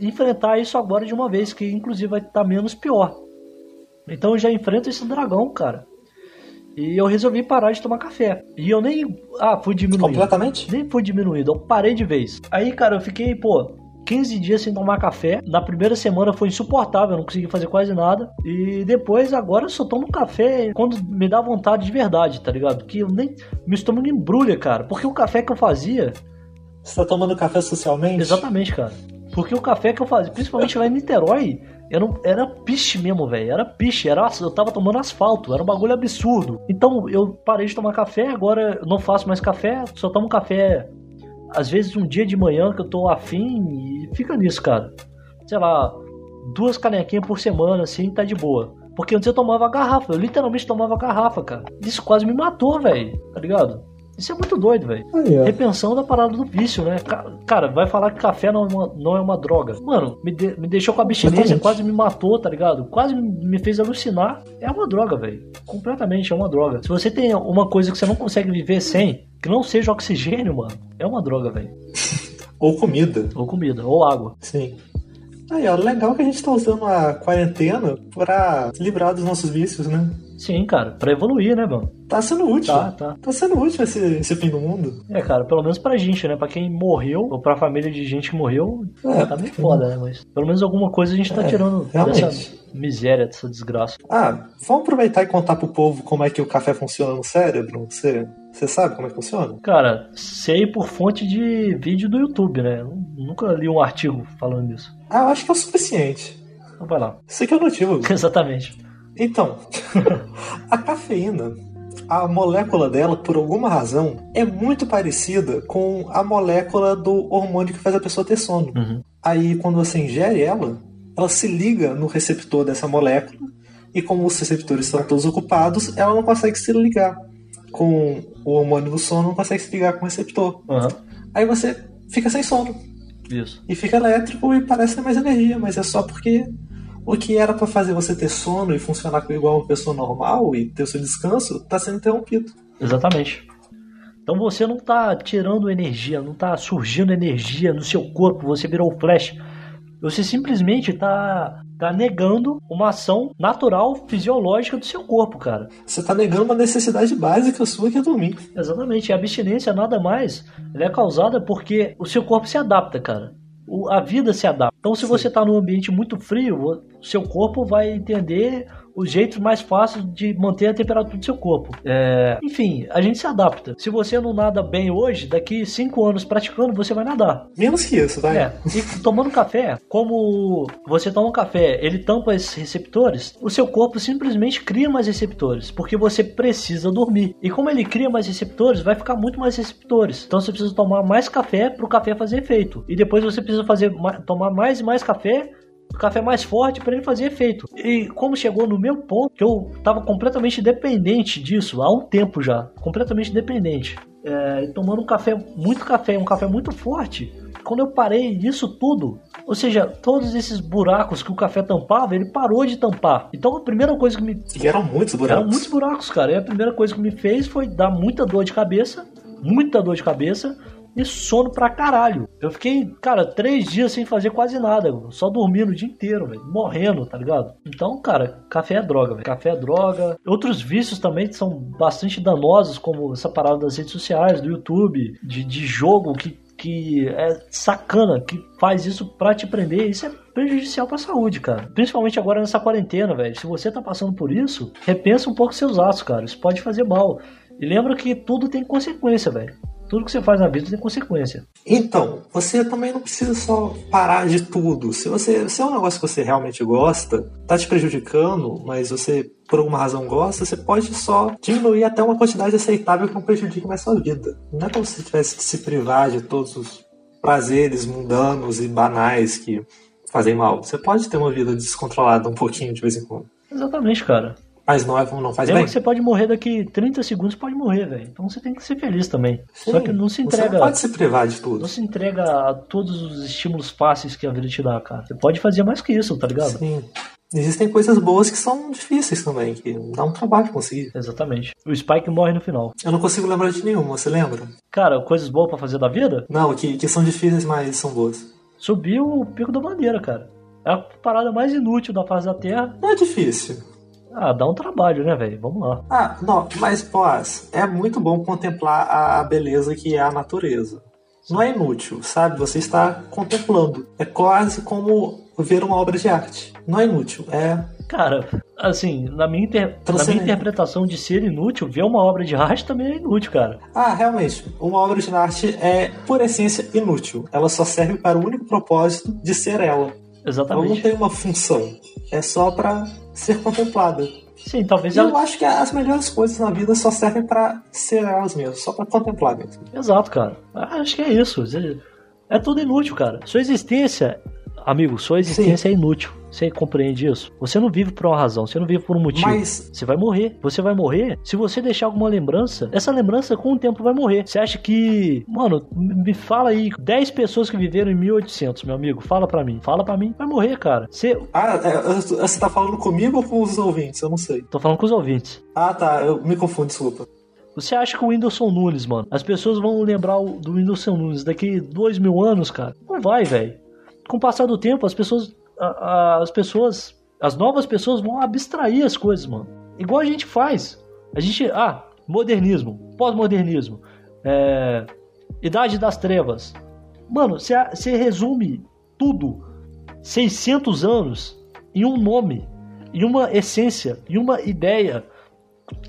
[0.00, 3.16] enfrentar isso agora de uma vez, que inclusive vai estar menos pior.
[4.10, 5.86] Então eu já enfrento esse dragão, cara.
[6.76, 8.44] E eu resolvi parar de tomar café.
[8.56, 9.04] E eu nem.
[9.38, 10.06] Ah, fui diminuindo.
[10.06, 10.70] Completamente?
[10.70, 12.40] Nem fui diminuído, eu parei de vez.
[12.50, 13.72] Aí, cara, eu fiquei, pô,
[14.06, 15.40] 15 dias sem tomar café.
[15.46, 18.30] Na primeira semana foi insuportável, eu não consegui fazer quase nada.
[18.44, 22.84] E depois, agora eu só tomo café quando me dá vontade de verdade, tá ligado?
[22.84, 23.34] Que eu nem.
[23.66, 24.84] Meu estômago embrulha, cara.
[24.84, 26.12] Porque o café que eu fazia.
[26.82, 28.22] Você tá tomando café socialmente?
[28.22, 28.92] Exatamente, cara.
[29.34, 31.60] Porque o café que eu fazia, principalmente lá em Niterói,
[32.24, 33.52] era, piche mesmo, velho.
[33.52, 36.60] Era piche, era, eu tava tomando asfalto, era um bagulho absurdo.
[36.68, 40.88] Então eu parei de tomar café, agora não faço mais café, só tomo café
[41.54, 44.92] às vezes um dia de manhã que eu tô afim e fica nisso, cara.
[45.46, 45.92] Sei lá,
[46.54, 48.74] duas canequinhas por semana, assim, tá de boa.
[48.94, 51.64] Porque antes eu tomava garrafa, eu literalmente tomava garrafa, cara.
[51.84, 53.82] Isso quase me matou, velho, tá ligado?
[54.18, 55.06] Isso é muito doido, velho.
[55.14, 55.44] Aí, ó.
[55.44, 56.98] Repensando a parada do vício, né?
[56.98, 59.80] Ca- Cara, vai falar que café não é uma, não é uma droga.
[59.80, 61.62] Mano, me, de- me deixou com abstinência, Exatamente.
[61.62, 62.84] quase me matou, tá ligado?
[62.86, 64.42] Quase me fez alucinar.
[64.60, 65.42] É uma droga, velho.
[65.64, 66.82] Completamente é uma droga.
[66.82, 70.54] Se você tem uma coisa que você não consegue viver sem, que não seja oxigênio,
[70.54, 71.70] mano, é uma droga, velho.
[72.60, 73.26] Ou comida.
[73.34, 74.34] Ou comida, ou água.
[74.40, 74.76] Sim.
[75.50, 79.48] Aí, ó, legal que a gente tá usando a quarentena pra se livrar dos nossos
[79.48, 80.10] vícios, né?
[80.40, 81.90] Sim, cara, pra evoluir, né, mano?
[82.08, 82.72] Tá sendo útil.
[82.72, 83.16] Tá, tá.
[83.20, 85.04] Tá sendo útil esse, esse fim do mundo.
[85.10, 86.34] É, cara, pelo menos pra gente, né?
[86.34, 89.98] Pra quem morreu, ou pra família de gente que morreu, É, tá meio foda, né?
[90.00, 92.22] Mas pelo menos alguma coisa a gente tá É, tirando realmente.
[92.24, 93.98] dessa miséria, dessa desgraça.
[94.08, 97.86] Ah, vamos aproveitar e contar pro povo como é que o café funciona no cérebro?
[97.90, 99.58] Você, você sabe como é que funciona?
[99.62, 102.80] Cara, sei por fonte de vídeo do YouTube, né?
[102.80, 104.90] Eu Nunca li um artigo falando disso.
[105.10, 106.42] Ah, eu acho que é o suficiente.
[106.74, 107.18] Então vai lá.
[107.28, 108.00] Isso aqui é o motivo.
[108.10, 108.78] Exatamente.
[109.22, 109.58] Então,
[110.70, 111.54] a cafeína,
[112.08, 117.78] a molécula dela, por alguma razão, é muito parecida com a molécula do hormônio que
[117.78, 118.72] faz a pessoa ter sono.
[118.74, 119.02] Uhum.
[119.22, 120.78] Aí, quando você ingere ela,
[121.14, 123.50] ela se liga no receptor dessa molécula,
[123.94, 127.14] e como os receptores estão todos ocupados, ela não consegue se ligar
[127.70, 130.62] com o hormônio do sono, não consegue se ligar com o receptor.
[130.68, 130.88] Aham.
[131.34, 131.76] Aí você
[132.08, 132.74] fica sem sono
[133.30, 133.62] Isso.
[133.68, 136.46] e fica elétrico e parece ter mais energia, mas é só porque
[137.04, 140.70] o que era pra fazer você ter sono e funcionar igual uma pessoa normal e
[140.70, 142.52] ter o seu descanso tá sendo interrompido.
[142.80, 143.46] Exatamente.
[144.22, 148.96] Então você não tá tirando energia, não tá surgindo energia no seu corpo, você virou
[148.98, 149.34] flash.
[150.00, 155.68] Você simplesmente tá, tá negando uma ação natural, fisiológica do seu corpo, cara.
[155.84, 158.34] Você tá negando uma necessidade básica sua que é dormir.
[158.56, 159.12] Exatamente.
[159.12, 160.44] A abstinência nada mais
[160.74, 163.34] é causada porque o seu corpo se adapta, cara.
[163.90, 164.76] A vida se adapta.
[164.78, 169.38] Então, se você está num ambiente muito frio, o seu corpo vai entender os jeitos
[169.38, 171.70] mais fáceis de manter a temperatura do seu corpo.
[171.84, 173.74] É, Enfim, a gente se adapta.
[173.78, 177.46] Se você não nada bem hoje, daqui cinco anos praticando, você vai nadar.
[177.56, 178.36] Menos que isso, vai.
[178.36, 183.66] É, e tomando café, como você toma um café, ele tampa esses receptores, o seu
[183.66, 187.34] corpo simplesmente cria mais receptores, porque você precisa dormir.
[187.42, 190.24] E como ele cria mais receptores, vai ficar muito mais receptores.
[190.26, 192.84] Então você precisa tomar mais café para o café fazer efeito.
[192.88, 195.50] E depois você precisa fazer ma- tomar mais e mais café
[195.98, 197.66] café mais forte para ele fazer efeito.
[197.76, 202.42] E como chegou no meu ponto, que eu estava completamente dependente disso há um tempo
[202.42, 203.96] já, completamente dependente.
[204.24, 207.32] É, tomando um café, muito café, um café muito forte.
[207.64, 212.30] Quando eu parei disso tudo, ou seja, todos esses buracos que o café tampava, ele
[212.30, 213.28] parou de tampar.
[213.32, 215.38] Então a primeira coisa que me E eram muitos buracos.
[215.40, 216.32] eram muitos buracos, cara.
[216.32, 219.06] E a primeira coisa que me fez foi dar muita dor de cabeça,
[219.42, 220.56] muita dor de cabeça,
[220.96, 222.28] e sono pra caralho.
[222.40, 226.44] Eu fiquei, cara, três dias sem fazer quase nada, só dormindo o dia inteiro, velho,
[226.44, 227.54] morrendo, tá ligado?
[227.66, 229.24] Então, cara, café é droga, velho.
[229.24, 230.16] Café é droga.
[230.26, 235.44] Outros vícios também são bastante danosos, como essa parada das redes sociais, do YouTube, de,
[235.44, 240.86] de jogo que que é sacana, que faz isso pra te prender, isso é prejudicial
[240.86, 241.70] pra saúde, cara.
[241.74, 243.34] Principalmente agora nessa quarentena, velho.
[243.34, 246.22] Se você tá passando por isso, repensa um pouco seus atos, cara.
[246.22, 247.18] Isso pode fazer mal.
[247.58, 249.54] E lembra que tudo tem consequência, velho.
[249.90, 251.44] Tudo que você faz na vida tem consequência.
[251.66, 254.92] Então, você também não precisa só parar de tudo.
[254.92, 259.28] Se você se é um negócio que você realmente gosta, tá te prejudicando, mas você
[259.48, 263.66] por alguma razão gosta, você pode só diminuir até uma quantidade aceitável que não prejudique
[263.66, 264.38] mais sua vida.
[264.52, 266.84] Não é como se você tivesse que se privar de todos os
[267.20, 269.60] prazeres mundanos e banais que
[270.08, 270.62] fazem mal.
[270.62, 273.26] Você pode ter uma vida descontrolada um pouquinho de vez em quando.
[273.50, 274.36] Exatamente, cara.
[274.70, 275.64] Mas não, é, não faz Lembra bem.
[275.64, 278.08] que você pode morrer daqui 30 segundos, pode morrer, velho.
[278.10, 279.40] Então você tem que ser feliz também.
[279.52, 280.52] Sim, Só que não se Você entrega.
[280.52, 281.60] não pode se privar de tudo.
[281.60, 285.04] Não se entrega a todos os estímulos fáceis que a vida te dá, cara.
[285.06, 286.58] Você pode fazer mais que isso, tá ligado?
[286.58, 286.84] Sim.
[287.32, 290.90] Existem coisas boas que são difíceis também, que dá um trabalho conseguir.
[290.94, 291.52] Exatamente.
[291.64, 292.72] O Spike morre no final.
[292.84, 294.42] Eu não consigo lembrar de nenhuma, você lembra?
[294.70, 296.26] Cara, coisas boas pra fazer da vida?
[296.28, 298.32] Não, que, que são difíceis, mas são boas.
[298.58, 300.28] Subir o pico da bandeira, cara.
[300.66, 302.76] É a parada mais inútil da face da Terra.
[302.82, 303.56] Não é difícil.
[304.14, 305.40] Ah, dá um trabalho, né, velho?
[305.40, 305.84] Vamos lá.
[305.88, 307.04] Ah, não, mas, pô,
[307.52, 310.82] é muito bom contemplar a beleza que é a natureza.
[311.28, 312.38] Não é inútil, sabe?
[312.38, 313.86] Você está contemplando.
[313.98, 316.52] É quase como ver uma obra de arte.
[316.66, 317.62] Não é inútil, é.
[317.88, 318.24] Cara,
[318.56, 319.78] assim, na minha, inter...
[319.88, 323.58] na minha interpretação de ser inútil, ver uma obra de arte também é inútil, cara.
[323.74, 327.28] Ah, realmente, uma obra de arte é, por essência, inútil.
[327.32, 329.92] Ela só serve para o único propósito de ser ela.
[330.24, 330.82] Ela não Exatamente.
[330.82, 331.74] tem uma função.
[332.12, 332.84] É só para
[333.14, 334.06] ser contemplada.
[334.36, 335.20] Sim, talvez E eu ela.
[335.20, 338.86] acho que as melhores coisas na vida só servem para ser elas mesmas, só para
[338.86, 339.62] contemplar mesmo.
[339.72, 340.36] Exato, cara.
[340.54, 341.44] Ah, Acho que é isso.
[342.28, 343.20] É tudo inútil, cara.
[343.26, 344.20] Sua existência,
[344.64, 346.10] amigo, sua existência é inútil.
[346.30, 347.32] Você compreende isso?
[347.40, 349.26] Você não vive por uma razão, você não vive por um motivo.
[349.28, 350.36] Mas Você vai morrer.
[350.42, 352.68] Você vai morrer se você deixar alguma lembrança.
[352.72, 354.26] Essa lembrança com o tempo vai morrer.
[354.26, 355.24] Você acha que.
[355.28, 356.70] Mano, me fala aí.
[356.78, 359.00] 10 pessoas que viveram em 1800, meu amigo.
[359.00, 359.58] Fala pra mim.
[359.62, 360.14] Fala pra mim.
[360.16, 360.86] Vai morrer, cara.
[360.90, 361.20] Você.
[361.32, 364.00] Ah, é, você tá falando comigo ou com os ouvintes?
[364.02, 364.42] Eu não sei.
[364.42, 365.42] Tô falando com os ouvintes.
[365.54, 366.02] Ah, tá.
[366.02, 367.06] Eu me confundo, desculpa.
[367.56, 371.24] Você acha que o Whindersson Nunes, mano, as pessoas vão lembrar o- do Whindersson Nunes
[371.24, 372.74] daqui dois mil anos, cara?
[372.88, 373.54] Não vai, velho.
[374.08, 375.34] Com o passar do tempo, as pessoas.
[375.60, 376.98] A- a- as pessoas.
[377.20, 379.46] As novas pessoas vão abstrair as coisas, mano.
[379.78, 380.82] Igual a gente faz.
[381.14, 381.50] A gente.
[381.52, 383.80] Ah, modernismo, pós-modernismo,
[384.24, 384.86] é,
[385.42, 386.52] idade das trevas.
[387.08, 388.64] Mano, você resume
[388.98, 389.44] tudo,
[390.02, 391.38] 600 anos,
[391.74, 392.48] em um nome,
[392.92, 395.04] em uma essência, em uma ideia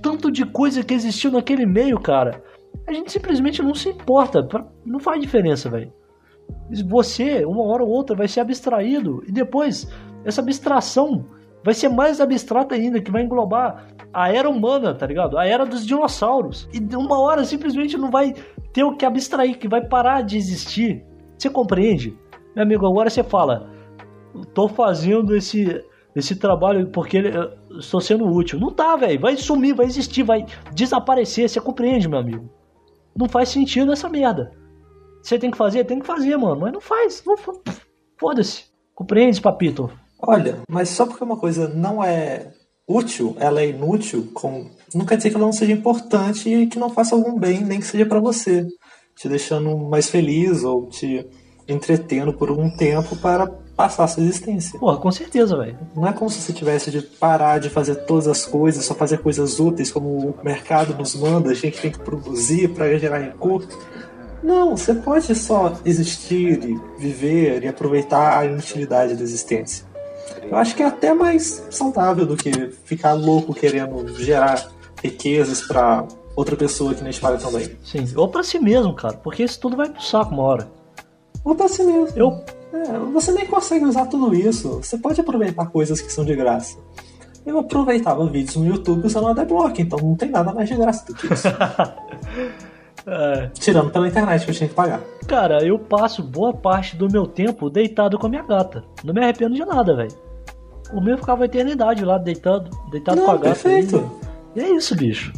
[0.02, 2.44] tanto de coisa que existiu naquele meio, cara.
[2.88, 4.48] A gente simplesmente não se importa.
[4.86, 5.92] Não faz diferença, velho.
[6.88, 9.24] Você, uma hora ou outra, vai ser abstraído.
[9.28, 9.88] E depois,
[10.24, 11.26] essa abstração
[11.64, 15.38] vai ser mais abstrata ainda, que vai englobar a era humana, tá ligado?
[15.38, 16.68] A era dos dinossauros.
[16.74, 18.34] E de uma hora simplesmente não vai
[18.74, 21.06] ter o que abstrair, que vai parar de existir.
[21.38, 22.18] Você compreende?
[22.56, 23.70] Meu amigo, agora você fala.
[24.54, 25.84] Tô fazendo esse,
[26.16, 28.60] esse trabalho porque ele- eu estou sendo útil.
[28.60, 29.20] Não tá, velho.
[29.20, 31.50] Vai sumir, vai existir, vai desaparecer.
[31.50, 32.50] Você compreende, meu amigo?
[33.16, 34.52] Não faz sentido essa merda.
[35.22, 35.86] Você tem que fazer?
[35.86, 36.62] Tem que fazer, mano.
[36.62, 37.24] Mas não faz.
[37.26, 37.36] Não,
[38.20, 38.66] Foda-se.
[38.94, 39.90] Compreende, papito?
[40.20, 42.52] Olha, mas só porque uma coisa não é
[42.88, 44.70] útil, ela é inútil, com...
[44.94, 47.80] não quer dizer que ela não seja importante e que não faça algum bem, nem
[47.80, 48.68] que seja pra você,
[49.16, 51.26] te deixando mais feliz ou te
[51.68, 54.80] entretendo por algum tempo para passar a sua existência.
[54.80, 55.78] Porra, com certeza, velho.
[55.96, 59.20] Não é como se você tivesse de parar de fazer todas as coisas, só fazer
[59.20, 63.70] coisas úteis como o mercado nos manda, a gente tem que produzir para gerar recurso.
[64.44, 69.86] Não, você pode só existir e viver e aproveitar a inutilidade da existência.
[70.44, 72.52] Eu acho que é até mais saudável do que
[72.84, 74.72] ficar louco querendo gerar
[75.04, 77.78] riquezas para outra pessoa que nem paga também.
[77.84, 78.06] Sim.
[78.16, 79.16] Ou pra si mesmo, cara.
[79.18, 80.72] Porque isso tudo vai pro saco uma hora.
[81.44, 82.10] Ou pra si mesmo.
[82.16, 82.44] Eu.
[82.74, 84.82] É, você nem consegue usar tudo isso.
[84.82, 86.78] Você pode aproveitar coisas que são de graça.
[87.46, 91.06] Eu aproveitava vídeos no YouTube usando o Adblock, então não tem nada mais de graça
[91.06, 91.48] do que isso.
[93.06, 95.02] É, Tirando pela internet que eu tinha que pagar.
[95.28, 98.84] cara, eu passo boa parte do meu tempo deitado com a minha gata.
[99.04, 100.12] Não me arrependo de nada, velho.
[100.94, 103.46] O meu ficava a eternidade lá, deitado, deitado Não, com a gata.
[103.50, 104.12] perfeito.
[104.56, 105.32] E é isso, bicho.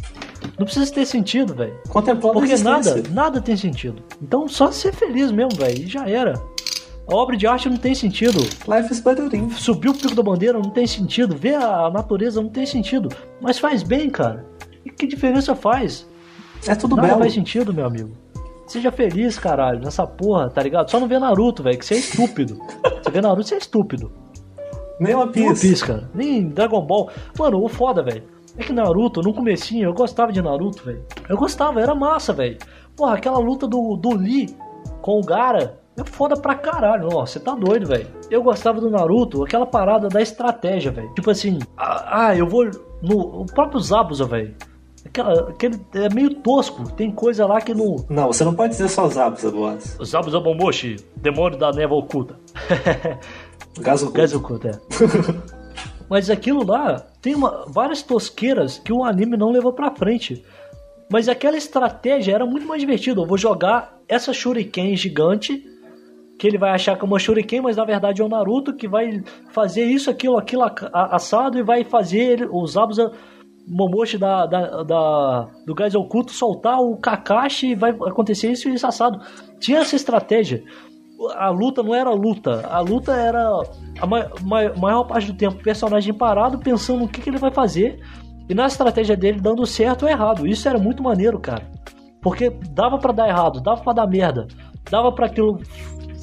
[0.58, 1.74] Não precisa ter sentido, velho.
[1.88, 4.02] Contemplando Porque nada, nada tem sentido.
[4.20, 5.82] Então só ser feliz mesmo, velho.
[5.82, 6.34] E já era.
[7.08, 8.38] A obra de arte não tem sentido.
[8.40, 9.50] Life is better than.
[9.50, 11.36] Subir o pico da bandeira não tem sentido.
[11.36, 13.08] Ver a natureza não tem sentido.
[13.40, 14.44] Mas faz bem, cara.
[14.84, 16.06] E que diferença faz?
[16.66, 17.20] É tudo Nada belo.
[17.20, 18.10] faz sentido, meu amigo.
[18.66, 20.90] Seja feliz, caralho, nessa porra, tá ligado?
[20.90, 22.58] Só não vê Naruto, velho, que você é estúpido.
[23.02, 24.10] Você vê Naruto, você é estúpido.
[24.98, 25.66] Nem uma Nem One pista.
[25.66, 26.10] Piece, cara.
[26.14, 27.10] Nem Dragon Ball.
[27.38, 28.22] Mano, o foda, velho.
[28.56, 31.04] É que Naruto, no comecinho, eu gostava de Naruto, velho.
[31.28, 32.56] Eu gostava, era massa, velho.
[32.96, 34.56] Porra, aquela luta do, do Lee
[35.02, 37.08] com o Gara é foda pra caralho.
[37.12, 38.06] Ó, você tá doido, velho.
[38.30, 41.12] Eu gostava do Naruto, aquela parada da estratégia, velho.
[41.14, 42.64] Tipo assim, ah, ah, eu vou
[43.02, 44.54] no o próprio Zabuza, velho.
[45.04, 46.90] Aquela, aquele é meio tosco.
[46.92, 47.96] Tem coisa lá que não.
[48.08, 49.98] Não, você não pode dizer só os hábitos, Boas.
[50.04, 52.36] Zabuza Bomboshi, demônio da névoa oculta.
[53.80, 54.72] Gaso Gás oculto, é.
[56.08, 60.44] Mas aquilo lá tem uma- várias tosqueiras que o anime não levou pra frente.
[61.10, 63.20] Mas aquela estratégia era muito mais divertida.
[63.20, 65.62] Eu vou jogar essa shuriken gigante,
[66.38, 68.88] que ele vai achar que é uma shuriken, mas na verdade é o Naruto que
[68.88, 70.62] vai fazer isso, aquilo, aquilo
[70.92, 73.12] assado e vai fazer os Abusa
[73.66, 78.74] Momoshi da, da, da- do gás oculto soltar o Kakashi e vai acontecer isso e
[78.74, 79.20] isso assado.
[79.58, 80.62] Tinha essa estratégia
[81.36, 83.48] a luta não era luta, a luta era
[84.00, 87.38] a ma- ma- maior parte do tempo o personagem parado pensando no que, que ele
[87.38, 88.00] vai fazer
[88.48, 90.46] e na estratégia dele dando certo ou errado.
[90.46, 91.70] Isso era muito maneiro, cara.
[92.20, 94.46] Porque dava pra dar errado, dava pra dar merda,
[94.90, 95.60] dava pra aquilo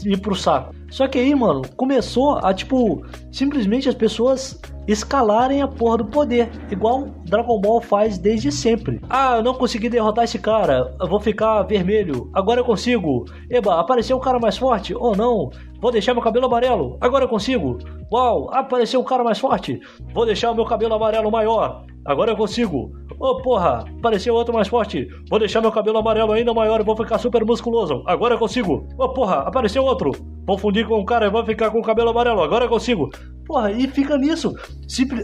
[0.06, 0.74] ir pro saco.
[0.90, 6.50] Só que aí, mano, começou a tipo simplesmente as pessoas escalarem a porra do poder,
[6.70, 9.00] igual Dragon Ball faz desde sempre.
[9.10, 12.30] Ah, eu não consegui derrotar esse cara, eu vou ficar vermelho.
[12.34, 13.26] Agora eu consigo.
[13.50, 14.94] Eba, apareceu um cara mais forte?
[14.94, 15.50] Oh não,
[15.82, 16.98] vou deixar meu cabelo amarelo.
[17.02, 17.78] Agora eu consigo.
[18.14, 19.80] Uau, apareceu um cara mais forte.
[20.14, 21.84] Vou deixar o meu cabelo amarelo maior.
[22.06, 22.92] Agora eu consigo.
[23.20, 25.08] Ô porra, apareceu outro mais forte.
[25.30, 28.02] Vou deixar meu cabelo amarelo ainda maior e vou ficar super musculoso.
[28.08, 28.88] Agora eu consigo.
[28.98, 30.12] Ô porra, apareceu outro.
[30.48, 32.42] Vou fundir com um cara e vou ficar com o cabelo amarelo.
[32.42, 33.10] Agora eu consigo.
[33.46, 34.56] Porra, e fica nisso.
[34.88, 35.24] Simple-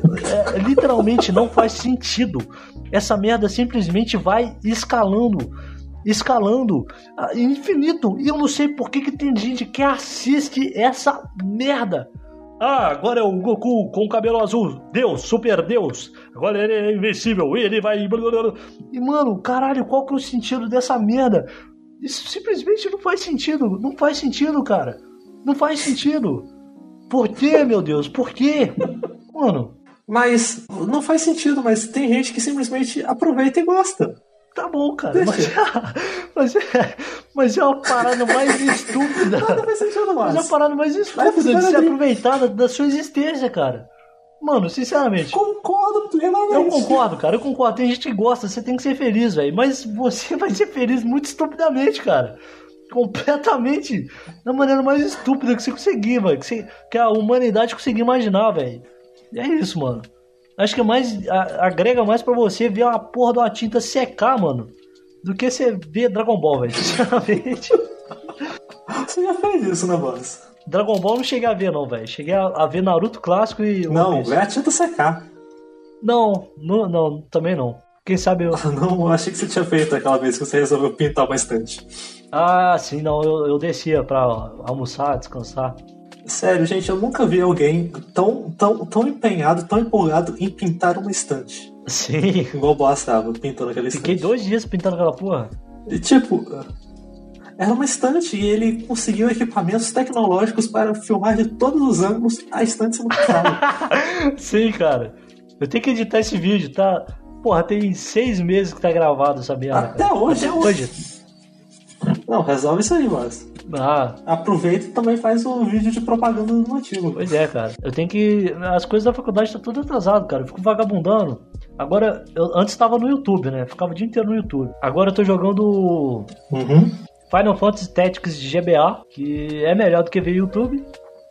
[0.55, 2.38] é, literalmente não faz sentido.
[2.91, 5.49] Essa merda simplesmente vai escalando.
[6.07, 6.85] Escalando
[7.17, 8.17] ah, infinito.
[8.17, 12.09] E eu não sei por que, que tem gente que assiste essa merda.
[12.59, 14.81] Ah, agora é o Goku com o cabelo azul.
[14.91, 16.11] Deus, super Deus.
[16.35, 17.55] Agora ele é invencível.
[17.55, 17.99] Ele vai.
[18.91, 21.45] E, mano, caralho, qual que é o sentido dessa merda?
[22.01, 23.77] Isso simplesmente não faz sentido.
[23.79, 24.97] Não faz sentido, cara.
[25.45, 26.45] Não faz sentido.
[27.09, 28.07] Por quê, meu Deus?
[28.07, 28.73] Por quê?
[29.34, 29.77] Mano,
[30.07, 34.15] Mas não faz sentido, mas tem gente que simplesmente aproveita e gosta.
[34.61, 35.23] Tá bom, cara.
[35.25, 35.49] Mas,
[36.35, 36.95] mas, é,
[37.35, 39.39] mas é uma parada mais estúpida.
[39.39, 40.49] Não faz sentido, Mas é a mas.
[40.49, 41.85] parada mais estúpida de Mas, se peraí.
[41.85, 43.88] aproveitar da, sua existência, cara.
[44.41, 45.31] Mano, sinceramente.
[45.31, 46.53] Concordo plenamente.
[46.53, 47.77] Eu concordo, cara, eu concordo.
[47.77, 49.55] Tem gente que gosta, você tem que ser feliz, velho.
[49.55, 52.38] Mas você vai ser feliz muito estupidamente, cara.
[52.91, 54.05] Completamente
[54.45, 56.39] da maneira mais estúpida que você conseguir, velho.
[56.39, 58.81] Que, você- que a humanidade conseguir imaginar, velho.
[59.35, 60.01] É isso, mano.
[60.57, 61.27] Acho que é mais.
[61.29, 64.67] a- agrega mais pra você ver uma porra de uma tinta secar, mano.
[65.23, 66.73] Do que você ver Dragon Ball, velho.
[66.73, 67.69] Sinceramente.
[69.07, 70.41] Você já fez isso, né, Boss?
[70.65, 72.07] Dragon Ball não cheguei a ver, não, velho.
[72.07, 73.85] Cheguei a, a ver Naruto clássico e.
[73.88, 75.25] Não, é a tinta secar.
[76.01, 77.77] Não, não, não, também não.
[78.05, 78.51] Quem sabe eu.
[78.71, 81.85] Não, achei que você tinha feito aquela vez que você resolveu pintar uma estante.
[82.31, 84.19] Ah, sim, não, eu, eu descia pra
[84.65, 85.75] almoçar, descansar.
[86.28, 91.10] Sério, gente, eu nunca vi alguém tão, tão, tão empenhado, tão empolgado em pintar uma
[91.10, 91.74] estante.
[91.88, 92.45] Sim.
[92.54, 94.02] Igual o Boss estava pintando aquela estante.
[94.02, 95.49] Fiquei dois dias pintando aquela porra.
[95.88, 96.45] E, tipo,
[97.58, 102.62] era uma estante e ele conseguiu equipamentos tecnológicos para filmar de todos os ângulos a
[102.62, 103.60] estante sendo pintada.
[104.38, 105.16] Sim, cara.
[105.60, 107.06] Eu tenho que editar esse vídeo, tá?
[107.41, 109.80] Porra, tem seis meses que tá gravado essa merda.
[109.80, 110.16] Até cara.
[110.16, 110.45] hoje.
[110.45, 111.16] Até hoje.
[112.27, 113.47] Não, resolve isso aí, Boss.
[113.77, 117.11] Ah, Aproveita e também faz o vídeo de propaganda do motivo.
[117.11, 117.73] pois é, cara.
[117.81, 118.53] Eu tenho que.
[118.73, 120.43] As coisas da faculdade tá tudo atrasado, cara.
[120.43, 121.41] Eu fico vagabundando.
[121.77, 123.65] Agora, eu antes tava no YouTube, né?
[123.65, 124.71] Ficava o dia inteiro no YouTube.
[124.81, 126.89] Agora eu tô jogando Uhum.
[127.29, 130.81] Final Fantasy Tactics de GBA, que é melhor do que ver YouTube,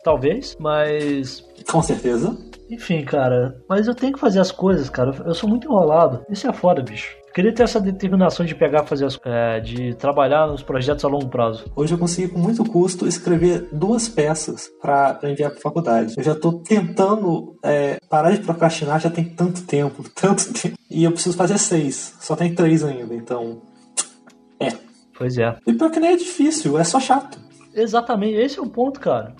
[0.03, 2.37] talvez, mas Com certeza.
[2.69, 5.11] enfim, cara, mas eu tenho que fazer as coisas, cara.
[5.25, 6.21] Eu sou muito enrolado.
[6.29, 7.17] Isso é foda, bicho.
[7.37, 11.29] Queria ter essa determinação de pegar, fazer as, é, de trabalhar nos projetos a longo
[11.29, 11.71] prazo.
[11.75, 16.15] Hoje eu consegui com muito custo escrever duas peças para enviar para faculdade.
[16.17, 20.75] Eu já tô tentando é, parar de procrastinar já tem tanto tempo, tanto tempo.
[20.89, 22.15] E eu preciso fazer seis.
[22.19, 23.61] Só tem três ainda, então.
[25.15, 25.55] Pois é.
[25.67, 27.37] E pior que nem é difícil, é só chato.
[27.71, 29.35] Exatamente, esse é o ponto, cara.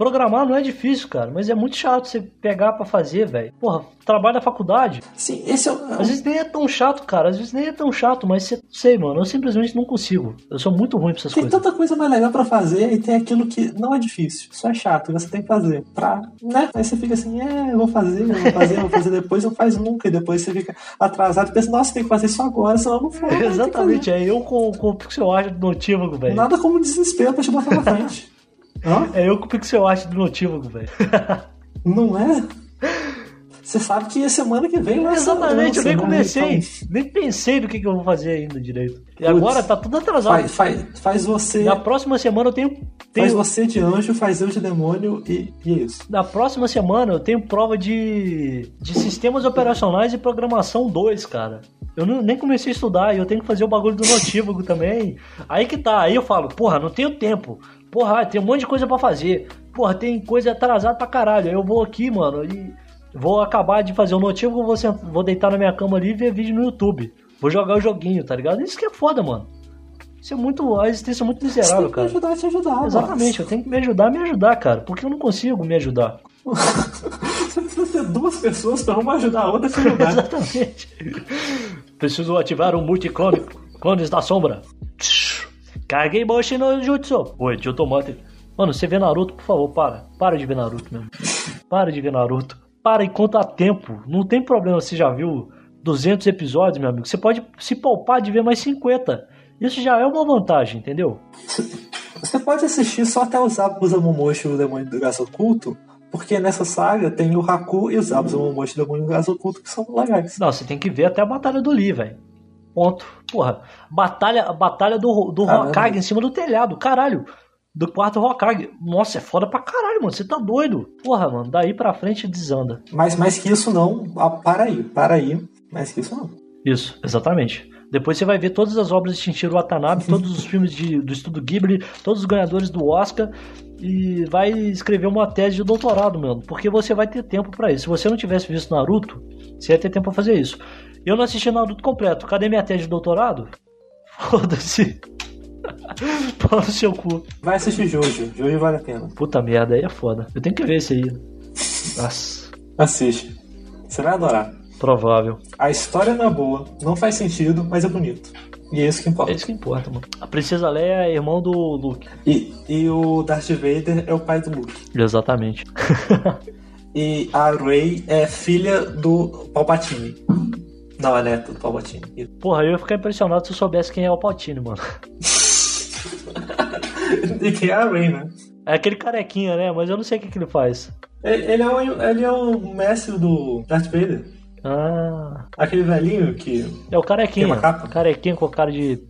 [0.00, 3.52] Programar não é difícil, cara, mas é muito chato você pegar pra fazer, velho.
[3.60, 5.02] Porra, trabalho da faculdade.
[5.14, 5.84] Sim, esse é o.
[6.00, 7.28] Às vezes nem é tão chato, cara.
[7.28, 9.20] Às vezes nem é tão chato, mas você sei, mano.
[9.20, 10.34] Eu simplesmente não consigo.
[10.50, 11.60] Eu sou muito ruim pra essas Tem coisas.
[11.60, 14.74] tanta coisa mais legal pra fazer e tem aquilo que não é difícil, só é
[14.74, 15.84] chato, você tem que fazer.
[15.94, 16.70] Pra, né?
[16.74, 19.44] Aí você fica assim, é, eu vou fazer, eu vou fazer, eu vou fazer depois,
[19.44, 22.40] eu faço nunca, e depois você fica atrasado e pensa, nossa, tem que fazer isso
[22.40, 23.30] agora, senão eu não for.
[23.44, 26.34] Exatamente, é eu com, com o pixel art do notívago, velho.
[26.34, 28.29] Nada como desespero pra te botar na frente.
[28.84, 29.08] Hã?
[29.14, 30.88] É eu com o pixel art do notívago, velho.
[31.84, 32.42] Não é?
[33.62, 36.42] Você sabe que semana que vem vai ser- Exatamente, eu nem comecei.
[36.56, 39.00] então, Nem pensei no que, que eu vou fazer ainda direito.
[39.18, 40.32] E agora tá tudo atrasado.
[40.40, 41.62] Faz, faz, faz você.
[41.62, 42.70] Na próxima semana eu tenho.
[42.70, 46.02] Faz tenho você de anjo, faz eu de demônio e, e é isso.
[46.10, 51.60] Na próxima semana eu tenho prova de, de sistemas operacionais e programação 2, cara.
[51.96, 54.62] Eu não- nem comecei a estudar e eu tenho que fazer o bagulho do notívago
[54.64, 55.16] também.
[55.48, 57.60] Aí que tá, aí eu falo, porra, não tenho tempo.
[57.90, 59.48] Porra, tem um monte de coisa pra fazer.
[59.74, 61.50] Porra, tem coisa atrasada pra caralho.
[61.50, 62.72] Eu vou aqui, mano, e
[63.14, 66.14] vou acabar de fazer o notívago, vou, sent- vou deitar na minha cama ali e
[66.14, 67.12] ver vídeo no YouTube.
[67.40, 68.62] Vou jogar o joguinho, tá ligado?
[68.62, 69.48] Isso que é foda, mano.
[70.20, 70.78] Isso é muito.
[70.78, 72.06] A existência é muito Você miserável, tem que cara.
[72.06, 72.84] ajudar te ajudar.
[72.86, 74.80] Exatamente, eu tenho que me ajudar a me ajudar, cara.
[74.82, 76.18] Porque eu não consigo me ajudar.
[76.44, 80.10] Você precisa ter duas pessoas pra uma ajudar a outra a te ajudar.
[80.12, 80.88] Exatamente.
[81.98, 83.40] Preciso ativar um multiclone.
[83.80, 84.60] Clones da sombra.
[85.90, 87.34] Caguei Boshi no Jutsu.
[87.36, 88.16] Oi, Jutomate.
[88.56, 90.06] Mano, você vê Naruto, por favor, para.
[90.20, 91.10] Para de ver Naruto mesmo.
[91.68, 92.56] Para de ver Naruto.
[92.80, 94.00] Para enquanto há tempo.
[94.06, 95.48] Não tem problema, você já viu
[95.82, 97.08] 200 episódios, meu amigo.
[97.08, 99.26] Você pode se poupar de ver mais 50.
[99.60, 101.18] Isso já é uma vantagem, entendeu?
[102.20, 105.76] Você pode assistir só até os Zabuza Momoshi e o Demônio do Gás Oculto,
[106.12, 109.26] porque nessa saga tem o Haku e os Zabuza Momoshi e o Demônio do Gás
[109.26, 110.38] Oculto que são legais.
[110.38, 112.29] Não, você tem que ver até a batalha do Lee, velho.
[112.74, 113.04] Ponto.
[113.30, 115.68] Porra, batalha, batalha do, do Caramba.
[115.68, 117.24] Hokage em cima do telhado, caralho.
[117.74, 118.70] Do quarto Hokage.
[118.80, 120.12] Nossa, é foda pra caralho, mano.
[120.12, 120.88] Você tá doido.
[121.02, 122.82] Porra, mano, daí pra frente desanda.
[122.92, 125.40] Mas mais que isso não, ah, para aí, para aí.
[125.72, 126.30] Mais que isso não.
[126.64, 127.68] Isso, exatamente.
[127.90, 131.12] Depois você vai ver todas as obras de Shinichiro Watanabe, todos os filmes de, do
[131.12, 133.30] estudo Ghibli, todos os ganhadores do Oscar
[133.80, 137.84] e vai escrever uma tese de doutorado, mano, porque você vai ter tempo pra isso.
[137.84, 139.22] Se você não tivesse visto Naruto,
[139.58, 140.58] você ia ter tempo pra fazer isso.
[141.04, 142.26] Eu não assisti Naruto completo.
[142.26, 143.48] Cadê minha tese de doutorado?
[144.18, 145.00] Foda-se.
[146.38, 147.24] Pau no seu cu.
[147.42, 149.08] Vai assistir Jojo, Jojo vale a pena.
[149.14, 150.26] Puta merda, aí é foda.
[150.34, 151.02] Eu tenho que ver esse aí.
[151.96, 153.36] Nossa, Assiste.
[153.86, 154.52] Você vai adorar.
[154.78, 155.38] provável.
[155.58, 158.32] A história não é boa, não faz sentido, mas é bonito.
[158.72, 159.32] E é isso que É importa.
[159.32, 160.06] isso que importa, mano.
[160.20, 162.06] A Princesa Leia é irmão do Luke.
[162.24, 164.72] E, e o Darth Vader é o pai do Luke.
[164.94, 165.64] Exatamente.
[166.94, 170.14] E a Rey é filha do Palpatine.
[171.00, 172.26] Não, é neta do Palpatine.
[172.40, 174.80] Porra, eu ia ficar impressionado se eu soubesse quem é o Palpatine, mano.
[177.40, 178.28] E quem é a Rey, né?
[178.66, 179.72] É aquele carequinha, né?
[179.72, 180.90] Mas eu não sei o que, que ele faz.
[181.22, 184.24] Ele é, o, ele é o mestre do Darth Vader.
[184.62, 185.46] Ah.
[185.56, 186.70] Aquele velhinho que.
[186.90, 187.46] É o carequinha.
[187.46, 187.88] Tem uma capa?
[187.88, 189.02] Carequinha com cara de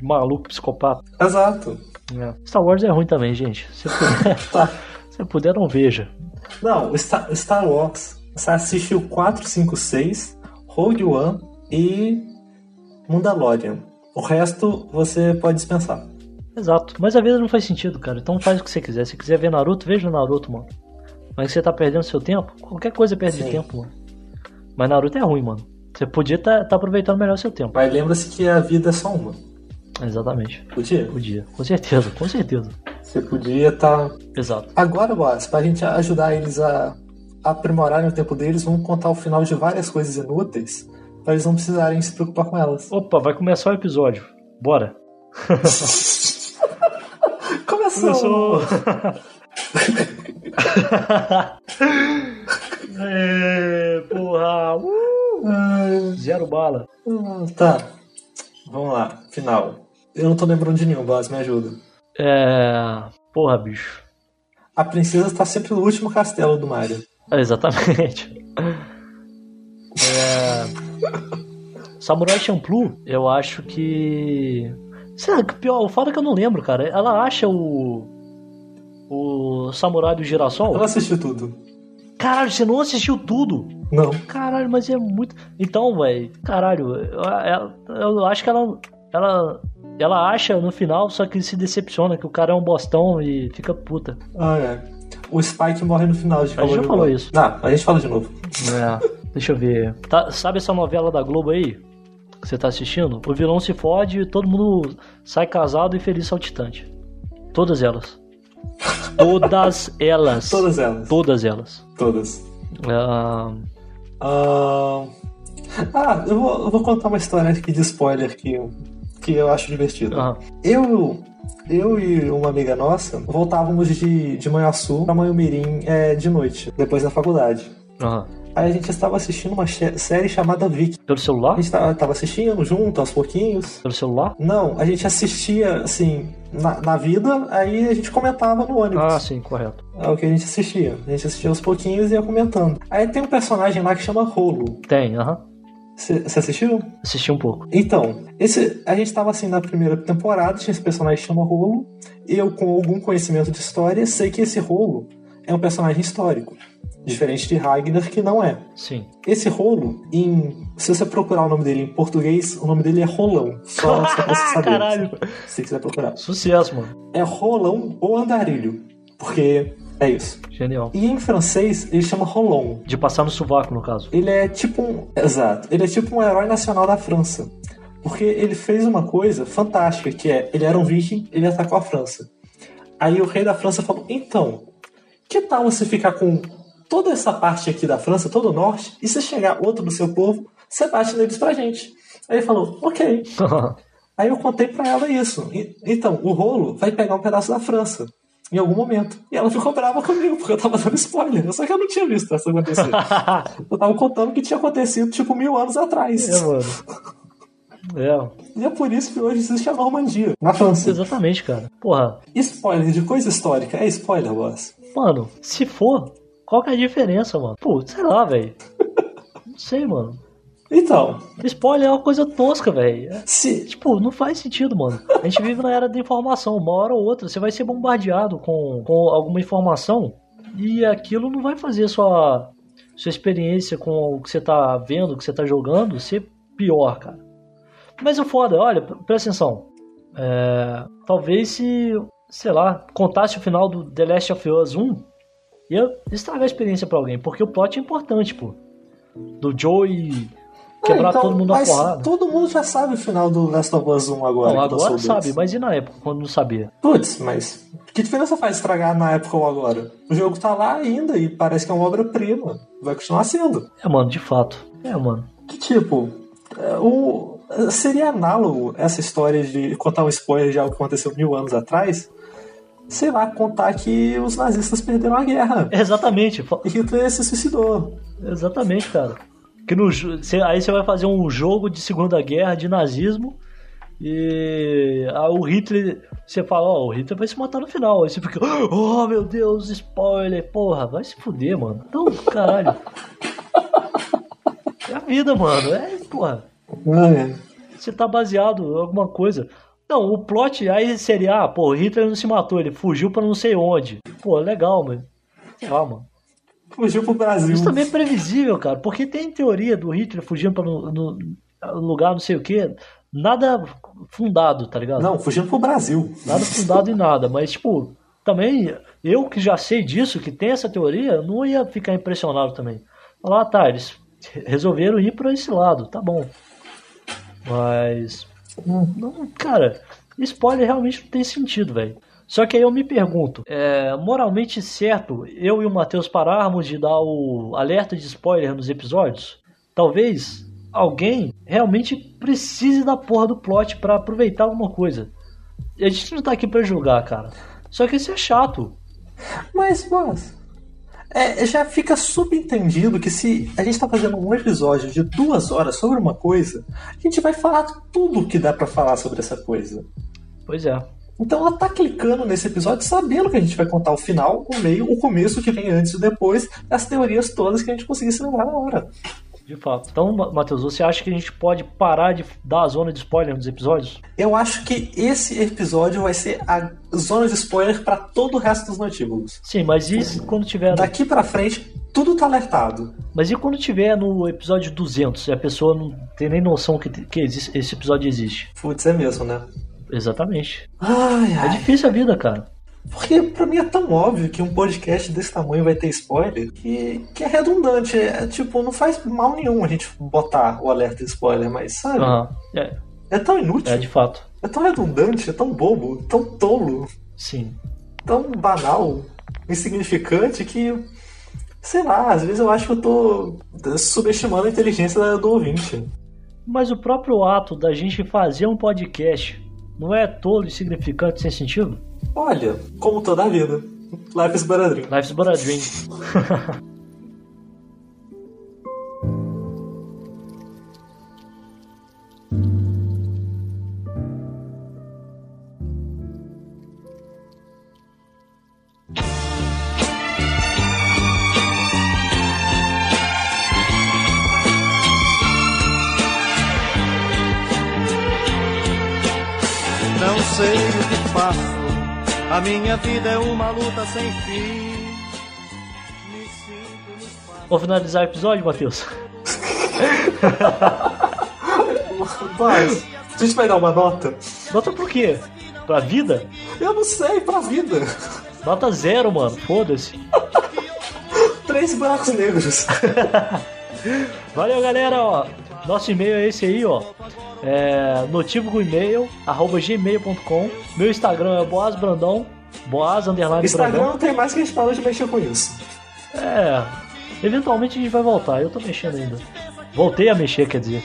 [0.00, 1.02] maluco, psicopata.
[1.20, 1.78] Exato.
[2.16, 2.34] É.
[2.46, 3.68] Star Wars é ruim também, gente.
[3.72, 4.68] Se puder, Tá.
[5.10, 6.08] se puder não veja.
[6.62, 8.20] Não, o Star, Star Wars.
[8.34, 10.38] Você assistiu 4, 5, 6,
[10.74, 11.38] Rogue One
[11.70, 12.26] e
[13.06, 13.78] Mandalorian.
[14.14, 16.06] O resto você pode dispensar.
[16.56, 16.94] Exato.
[16.98, 18.18] Mas a vida não faz sentido, cara.
[18.18, 19.06] Então faz o que você quiser.
[19.06, 20.66] Se quiser ver Naruto, veja Naruto, mano.
[21.36, 23.50] Mas você tá perdendo seu tempo, qualquer coisa perde Sim.
[23.50, 23.92] tempo, mano.
[24.74, 25.66] Mas Naruto é ruim, mano.
[25.94, 27.72] Você podia tá, tá aproveitando melhor seu tempo.
[27.74, 29.32] Mas lembra-se que a vida é só uma.
[30.02, 30.66] Exatamente.
[30.74, 31.04] Podia?
[31.04, 31.44] Podia.
[31.54, 32.70] Com certeza, com certeza.
[33.02, 34.10] Você podia estar.
[34.34, 34.70] Exato.
[34.74, 36.96] Agora, Boas, pra gente ajudar eles a
[37.44, 40.88] aprimorarem o tempo deles, vamos contar o final de várias coisas inúteis.
[41.24, 42.90] Pra eles não precisarem se preocupar com elas.
[42.90, 44.24] Opa, vai começar o episódio.
[44.60, 44.96] Bora.
[47.66, 48.60] Começou!
[52.98, 54.76] é, porra.
[54.76, 56.88] Uh, zero bala.
[57.08, 57.78] Ah, Tá.
[58.70, 59.86] Vamos lá, final.
[60.14, 61.70] Eu não tô lembrando de nenhum, Boas, me ajuda.
[62.18, 63.02] É.
[63.32, 64.02] Porra, bicho.
[64.74, 67.02] A princesa tá sempre no último castelo do Mario.
[67.40, 68.44] Exatamente.
[69.98, 70.64] É...
[72.00, 74.72] Samurai Champloo, eu acho que.
[75.16, 75.80] Será que pior?
[75.84, 76.88] O foda é que eu não lembro, cara.
[76.88, 78.08] Ela acha o.
[79.08, 80.74] O Samurai do Girassol?
[80.74, 81.54] não assisti tudo.
[82.18, 83.68] Caralho, você não assistiu tudo?
[83.92, 84.10] Não.
[84.26, 85.34] Caralho, mas é muito.
[85.58, 87.20] Então, velho, caralho, eu,
[87.94, 88.78] eu- eu acho que ela,
[89.12, 89.60] ela.
[89.98, 93.50] Ela acha no final, só que se decepciona que o cara é um bostão e
[93.54, 94.16] fica puta.
[94.38, 94.82] Ah, é.
[95.30, 97.10] O Spike morre no final de A gente já falou novo.
[97.16, 97.30] isso.
[97.34, 98.30] Não, a gente fala de novo.
[98.72, 99.94] É, deixa eu ver.
[100.08, 101.74] Tá- sabe essa novela da Globo aí?
[102.40, 103.20] Que você tá assistindo?
[103.26, 106.92] O vilão se fode e todo mundo sai casado e feliz saltitante.
[107.54, 108.20] Todas elas.
[109.16, 110.50] Todas elas.
[110.50, 111.08] Todas elas.
[111.08, 111.86] Todas elas.
[111.96, 112.44] Todas.
[112.88, 113.52] Ah,
[114.20, 115.04] Ah,
[115.94, 118.58] ah, eu, vou, eu vou contar uma história aqui de spoiler que,
[119.20, 120.18] que eu acho divertido.
[120.18, 120.36] aham.
[120.64, 121.22] Eu,
[121.68, 127.02] eu e uma amiga nossa voltávamos de, de Manhuaçu pra Manhumirim é, de noite, depois
[127.02, 127.70] da faculdade.
[128.00, 128.26] aham.
[128.54, 130.98] Aí a gente estava assistindo uma série chamada Vic.
[131.06, 131.54] Pelo celular?
[131.54, 133.78] A gente tava, tava assistindo junto, aos pouquinhos.
[133.78, 134.34] Pelo celular?
[134.38, 139.04] Não, a gente assistia, assim, na, na vida, aí a gente comentava no ônibus.
[139.04, 139.82] Ah, sim, correto.
[139.98, 140.98] É o que a gente assistia.
[141.06, 142.78] A gente assistia aos pouquinhos e ia comentando.
[142.90, 144.80] Aí tem um personagem lá que chama Rolo.
[144.86, 145.38] Tem, aham.
[145.96, 146.80] Você assistiu?
[147.02, 147.66] Assisti um pouco.
[147.70, 151.86] Então, esse, a gente tava assim na primeira temporada, tinha esse personagem que chama Rolo.
[152.26, 155.08] Eu, com algum conhecimento de história, sei que esse Rolo
[155.46, 156.56] é um personagem histórico.
[157.04, 158.58] Diferente de Ragnar, que não é.
[158.76, 159.04] Sim.
[159.26, 163.04] Esse Rolo, em, se você procurar o nome dele em português, o nome dele é
[163.04, 163.60] Rolão.
[163.64, 164.70] Só, só pra você saber.
[164.70, 165.10] Caralho.
[165.46, 166.16] Se você quiser procurar.
[166.16, 167.10] Sucesso, mano.
[167.12, 168.84] É Rolão ou Andarilho.
[169.18, 170.40] Porque é isso.
[170.50, 170.90] Genial.
[170.94, 172.78] E em francês, ele chama Rolon.
[172.84, 174.08] De passar no sovaco, no caso.
[174.12, 175.08] Ele é tipo um.
[175.16, 175.68] Exato.
[175.70, 177.50] Ele é tipo um herói nacional da França.
[178.02, 181.82] Porque ele fez uma coisa fantástica, que é, ele era um viking, ele atacou a
[181.82, 182.28] França.
[182.98, 184.64] Aí o rei da França falou, então,
[185.28, 186.42] que tal você ficar com
[186.88, 190.12] toda essa parte aqui da França, todo o norte, e se chegar outro do seu
[190.12, 191.92] povo, você bate neles pra gente.
[192.28, 193.22] Aí ele falou, ok.
[194.18, 195.48] Aí eu contei pra ela isso.
[195.52, 198.04] E- então, o rolo vai pegar um pedaço da França.
[198.52, 199.18] Em algum momento.
[199.32, 201.50] E ela ficou brava comigo, porque eu tava dando spoiler.
[201.52, 202.90] Só que eu não tinha visto isso acontecer.
[203.70, 206.28] Eu tava contando que tinha acontecido, tipo, mil anos atrás.
[206.28, 206.60] é, mano.
[207.96, 210.34] É, E é por isso que hoje existe a Normandia.
[210.40, 210.90] Na França.
[210.90, 211.70] exatamente, cara.
[211.80, 213.76] Porra, Spoiler de coisa histórica.
[213.78, 214.74] É spoiler, boss.
[214.94, 216.12] mano, se for,
[216.46, 217.56] qual que é a diferença, mano?
[217.60, 218.54] Pô, sei lá, velho.
[219.46, 220.18] Não sei, mano.
[220.72, 223.12] Então, Spoiler é uma coisa tosca, velho.
[223.12, 223.66] É, se.
[223.66, 224.98] Tipo, não faz sentido, mano.
[225.22, 226.56] A gente vive na era da informação.
[226.56, 230.14] Uma hora ou outra você vai ser bombardeado com, com alguma informação
[230.58, 232.50] e aquilo não vai fazer sua,
[232.96, 236.26] sua experiência com o que você tá vendo, o que você tá jogando, ser
[236.56, 237.18] pior, cara.
[238.02, 239.66] Mas o foda, olha, pre- presta atenção.
[240.16, 241.92] É, talvez se,
[242.28, 244.96] sei lá, contasse o final do The Last of Us 1,
[245.70, 248.54] ia estragar a experiência pra alguém, porque o plot é importante, pô.
[249.40, 250.28] Do Joey
[250.82, 252.02] quebrar Ah, então, todo mundo na mas porrada.
[252.02, 254.54] todo mundo já sabe o final do Last of Us 1 agora.
[254.54, 256.72] Não, agora sabe, mas e na época, quando não sabia?
[256.82, 257.64] Putz, mas
[257.94, 259.90] que diferença faz estragar na época ou agora?
[260.10, 262.58] O jogo tá lá ainda e parece que é uma obra-prima.
[262.82, 263.70] Vai continuar sendo.
[263.84, 264.56] É, mano, de fato.
[264.82, 265.24] É, mano.
[265.48, 266.08] Que tipo,
[266.58, 267.38] é, o,
[267.70, 272.08] seria análogo essa história de contar um spoiler de algo que aconteceu mil anos atrás?
[272.88, 275.68] Sei lá, contar que os nazistas perderam a guerra.
[275.70, 277.98] Exatamente, E Hitler se suicidou.
[278.22, 279.14] exatamente, cara.
[279.66, 279.90] Que no,
[280.22, 283.38] cê- aí você vai fazer um jogo de Segunda Guerra, de nazismo,
[284.00, 288.02] e aí o Hitler, você fala, ó, o Hitler vai se matar no final.
[288.02, 288.40] Aí você fica,
[288.70, 291.84] oh meu Deus, spoiler, porra, vai se fuder, mano.
[291.88, 292.74] Então, caralho.
[294.90, 295.72] É a vida, mano.
[295.72, 296.44] É, porra.
[296.68, 297.34] É.
[297.78, 299.48] você tá baseado em alguma coisa.
[299.88, 303.22] Não, o plot aí seria, ah, pô, o Hitler não se matou, ele fugiu pra
[303.22, 303.98] não sei onde.
[304.22, 305.02] Pô, legal, mas.
[305.58, 306.06] Sei lá, mano.
[306.74, 307.54] Fugiu pro Brasil.
[307.54, 311.18] Isso também é previsível, cara, porque tem teoria do Hitler fugindo no, no-
[311.80, 312.74] lugar não sei o que.
[313.12, 313.62] Nada
[314.10, 315.02] fundado, tá ligado?
[315.02, 316.14] Não, fugindo pro Brasil.
[316.26, 317.94] Nada fundado em nada, mas, tipo,
[318.24, 318.74] também,
[319.04, 322.80] eu que já sei disso, que tem essa teoria, não ia ficar impressionado também.
[323.20, 323.94] Falar, ah, tá, eles
[324.46, 326.24] resolveram ir pra esse lado, tá bom.
[327.46, 328.26] Mas,
[328.66, 329.80] não, cara,
[330.18, 331.96] spoiler realmente não tem sentido, velho.
[332.32, 336.78] Só que aí eu me pergunto, é moralmente certo eu e o Matheus pararmos de
[336.78, 339.38] dar o alerta de spoiler nos episódios?
[339.74, 340.42] Talvez
[340.72, 345.10] alguém realmente precise da porra do plot pra aproveitar alguma coisa.
[345.76, 347.28] E a gente não tá aqui pra julgar, cara.
[347.68, 348.72] Só que isso é chato.
[349.54, 350.34] Mas, mas.
[351.10, 355.76] É, já fica subentendido que se a gente tá fazendo um episódio de duas horas
[355.76, 359.84] sobre uma coisa, a gente vai falar tudo que dá pra falar sobre essa coisa.
[360.46, 360.82] Pois é.
[361.20, 364.58] Então ela tá clicando nesse episódio sabendo que a gente vai contar o final, o
[364.58, 367.86] meio, o começo, o que vem antes e depois, as teorias todas que a gente
[367.86, 368.88] conseguisse lembrar na hora.
[369.46, 369.88] De fato.
[369.90, 373.00] Então, Ma- Matheus, você acha que a gente pode parar de dar a zona de
[373.00, 374.00] spoiler nos episódios?
[374.16, 378.66] Eu acho que esse episódio vai ser a zona de spoiler pra todo o resto
[378.68, 379.40] dos notíbulos.
[379.42, 380.76] Sim, mas e quando tiver.
[380.76, 382.94] Daqui pra frente, tudo tá alertado.
[383.12, 386.88] Mas e quando tiver no episódio 200 e a pessoa não tem nem noção que,
[386.88, 388.48] que existe- esse episódio existe?
[388.62, 389.40] Putz, é mesmo, né?
[389.92, 390.68] Exatamente.
[390.80, 391.48] Ai, É ai.
[391.50, 392.50] difícil a vida, cara.
[392.90, 397.06] Porque pra mim é tão óbvio que um podcast desse tamanho vai ter spoiler que,
[397.14, 397.96] que é redundante.
[397.98, 402.00] É, tipo, não faz mal nenhum a gente botar o alerta spoiler, mas sabe?
[402.00, 402.28] Aham.
[402.56, 402.76] É,
[403.10, 404.26] É tão inútil, é, de fato.
[404.42, 406.88] é tão redundante, é tão bobo, tão tolo.
[407.16, 407.54] Sim.
[408.04, 409.02] tão banal,
[409.48, 410.74] insignificante que.
[411.60, 413.38] Sei lá, às vezes eu acho que eu tô
[413.78, 415.84] subestimando a inteligência do ouvinte.
[416.44, 419.40] Mas o próprio ato da gente fazer um podcast
[419.78, 421.78] não é tolo, insignificante, sem sentido?
[422.14, 423.60] Olha, como toda a vida.
[424.14, 424.86] Life is but a dream.
[424.90, 425.60] Life's but a dream.
[452.42, 454.96] Minha vida é uma luta sem fim.
[456.10, 457.46] Me sinto no espaço.
[457.48, 458.84] Vou finalizar o episódio, Matheus.
[462.38, 464.14] Mas, a gente vai dar uma nota?
[464.52, 465.18] Nota por quê?
[465.66, 466.26] Pra vida?
[466.60, 467.80] Eu não sei, pra vida.
[468.44, 469.36] Nota zero, mano.
[469.36, 469.98] Foda-se.
[471.46, 472.66] Três buracos negros.
[474.34, 475.26] Valeu, galera, ó.
[475.66, 476.82] Nosso e-mail é esse aí, ó.
[477.42, 480.50] É notívago e-mail, arroba gmail.com.
[480.76, 482.26] Meu Instagram é Boaz Brandão.
[482.66, 483.90] Boaz underline Instagram Brandão.
[483.92, 485.52] não tem mais que a gente parou de mexer com isso.
[486.14, 486.62] É.
[487.22, 488.42] Eventualmente a gente vai voltar.
[488.42, 489.18] Eu tô mexendo ainda.
[489.74, 490.82] Voltei a mexer, quer dizer.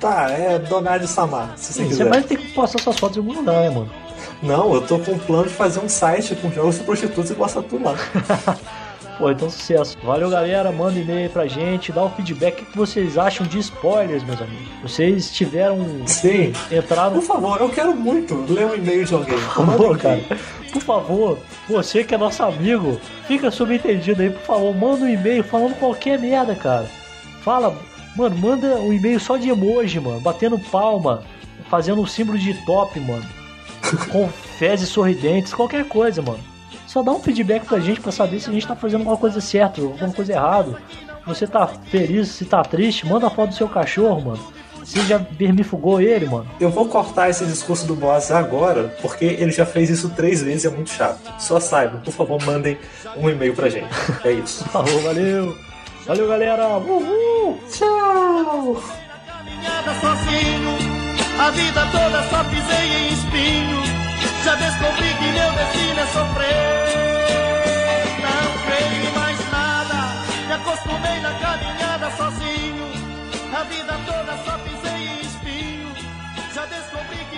[0.00, 2.08] Tá, é Donald Samar, se você Você quiser.
[2.08, 3.90] vai ter que postar suas fotos em algum lugar, né, mano?
[4.42, 7.34] Não, eu tô com um plano de fazer um site com jogos de prostitutas e
[7.34, 7.94] postar tudo lá.
[9.18, 9.96] Pô, então sucesso.
[10.02, 10.72] Valeu, galera.
[10.72, 11.92] Manda e-mail pra gente.
[11.92, 12.62] Dá o feedback.
[12.62, 14.68] O que vocês acham de spoilers, meus amigos?
[14.82, 16.06] Vocês tiveram.
[16.06, 16.52] Sim.
[16.70, 17.12] Entraram.
[17.12, 19.38] Por favor, eu quero muito ler um e-mail de alguém.
[19.38, 20.20] Por favor, cara.
[20.72, 21.38] Por favor,
[21.68, 26.18] você que é nosso amigo, fica subentendido aí, por favor, manda um e-mail falando qualquer
[26.18, 26.90] merda, cara.
[27.42, 27.78] Fala,
[28.16, 31.22] mano, manda um e-mail só de emoji, mano, batendo palma,
[31.70, 33.24] fazendo um símbolo de top, mano.
[34.10, 36.53] Com fezes sorridentes, qualquer coisa, mano.
[36.94, 39.40] Só dá um feedback pra gente pra saber se a gente tá fazendo alguma coisa
[39.40, 40.80] certa ou alguma coisa errada.
[41.26, 44.52] Você tá feliz, se tá triste, manda a foto do seu cachorro, mano.
[44.78, 46.46] Você já vermifugou ele, mano?
[46.60, 50.62] Eu vou cortar esse discurso do boss agora, porque ele já fez isso três vezes
[50.62, 51.18] e é muito chato.
[51.40, 52.78] Só saibam, por favor, mandem
[53.16, 53.88] um e-mail pra gente.
[54.22, 54.62] É isso.
[54.70, 55.52] Falou, valeu.
[56.06, 56.78] Valeu, galera.
[56.78, 57.58] Uhul.
[57.72, 58.80] Tchau!
[60.00, 60.78] sozinho,
[61.40, 63.93] a vida toda só pisei em espinho.
[64.44, 66.54] Já descobri que meu destino é sofrer.
[68.20, 69.96] Não creio mais nada,
[70.46, 72.92] me acostumei na caminhada sozinho.
[73.58, 75.94] A vida toda só pisei em espinho.
[76.54, 77.33] Já descobri que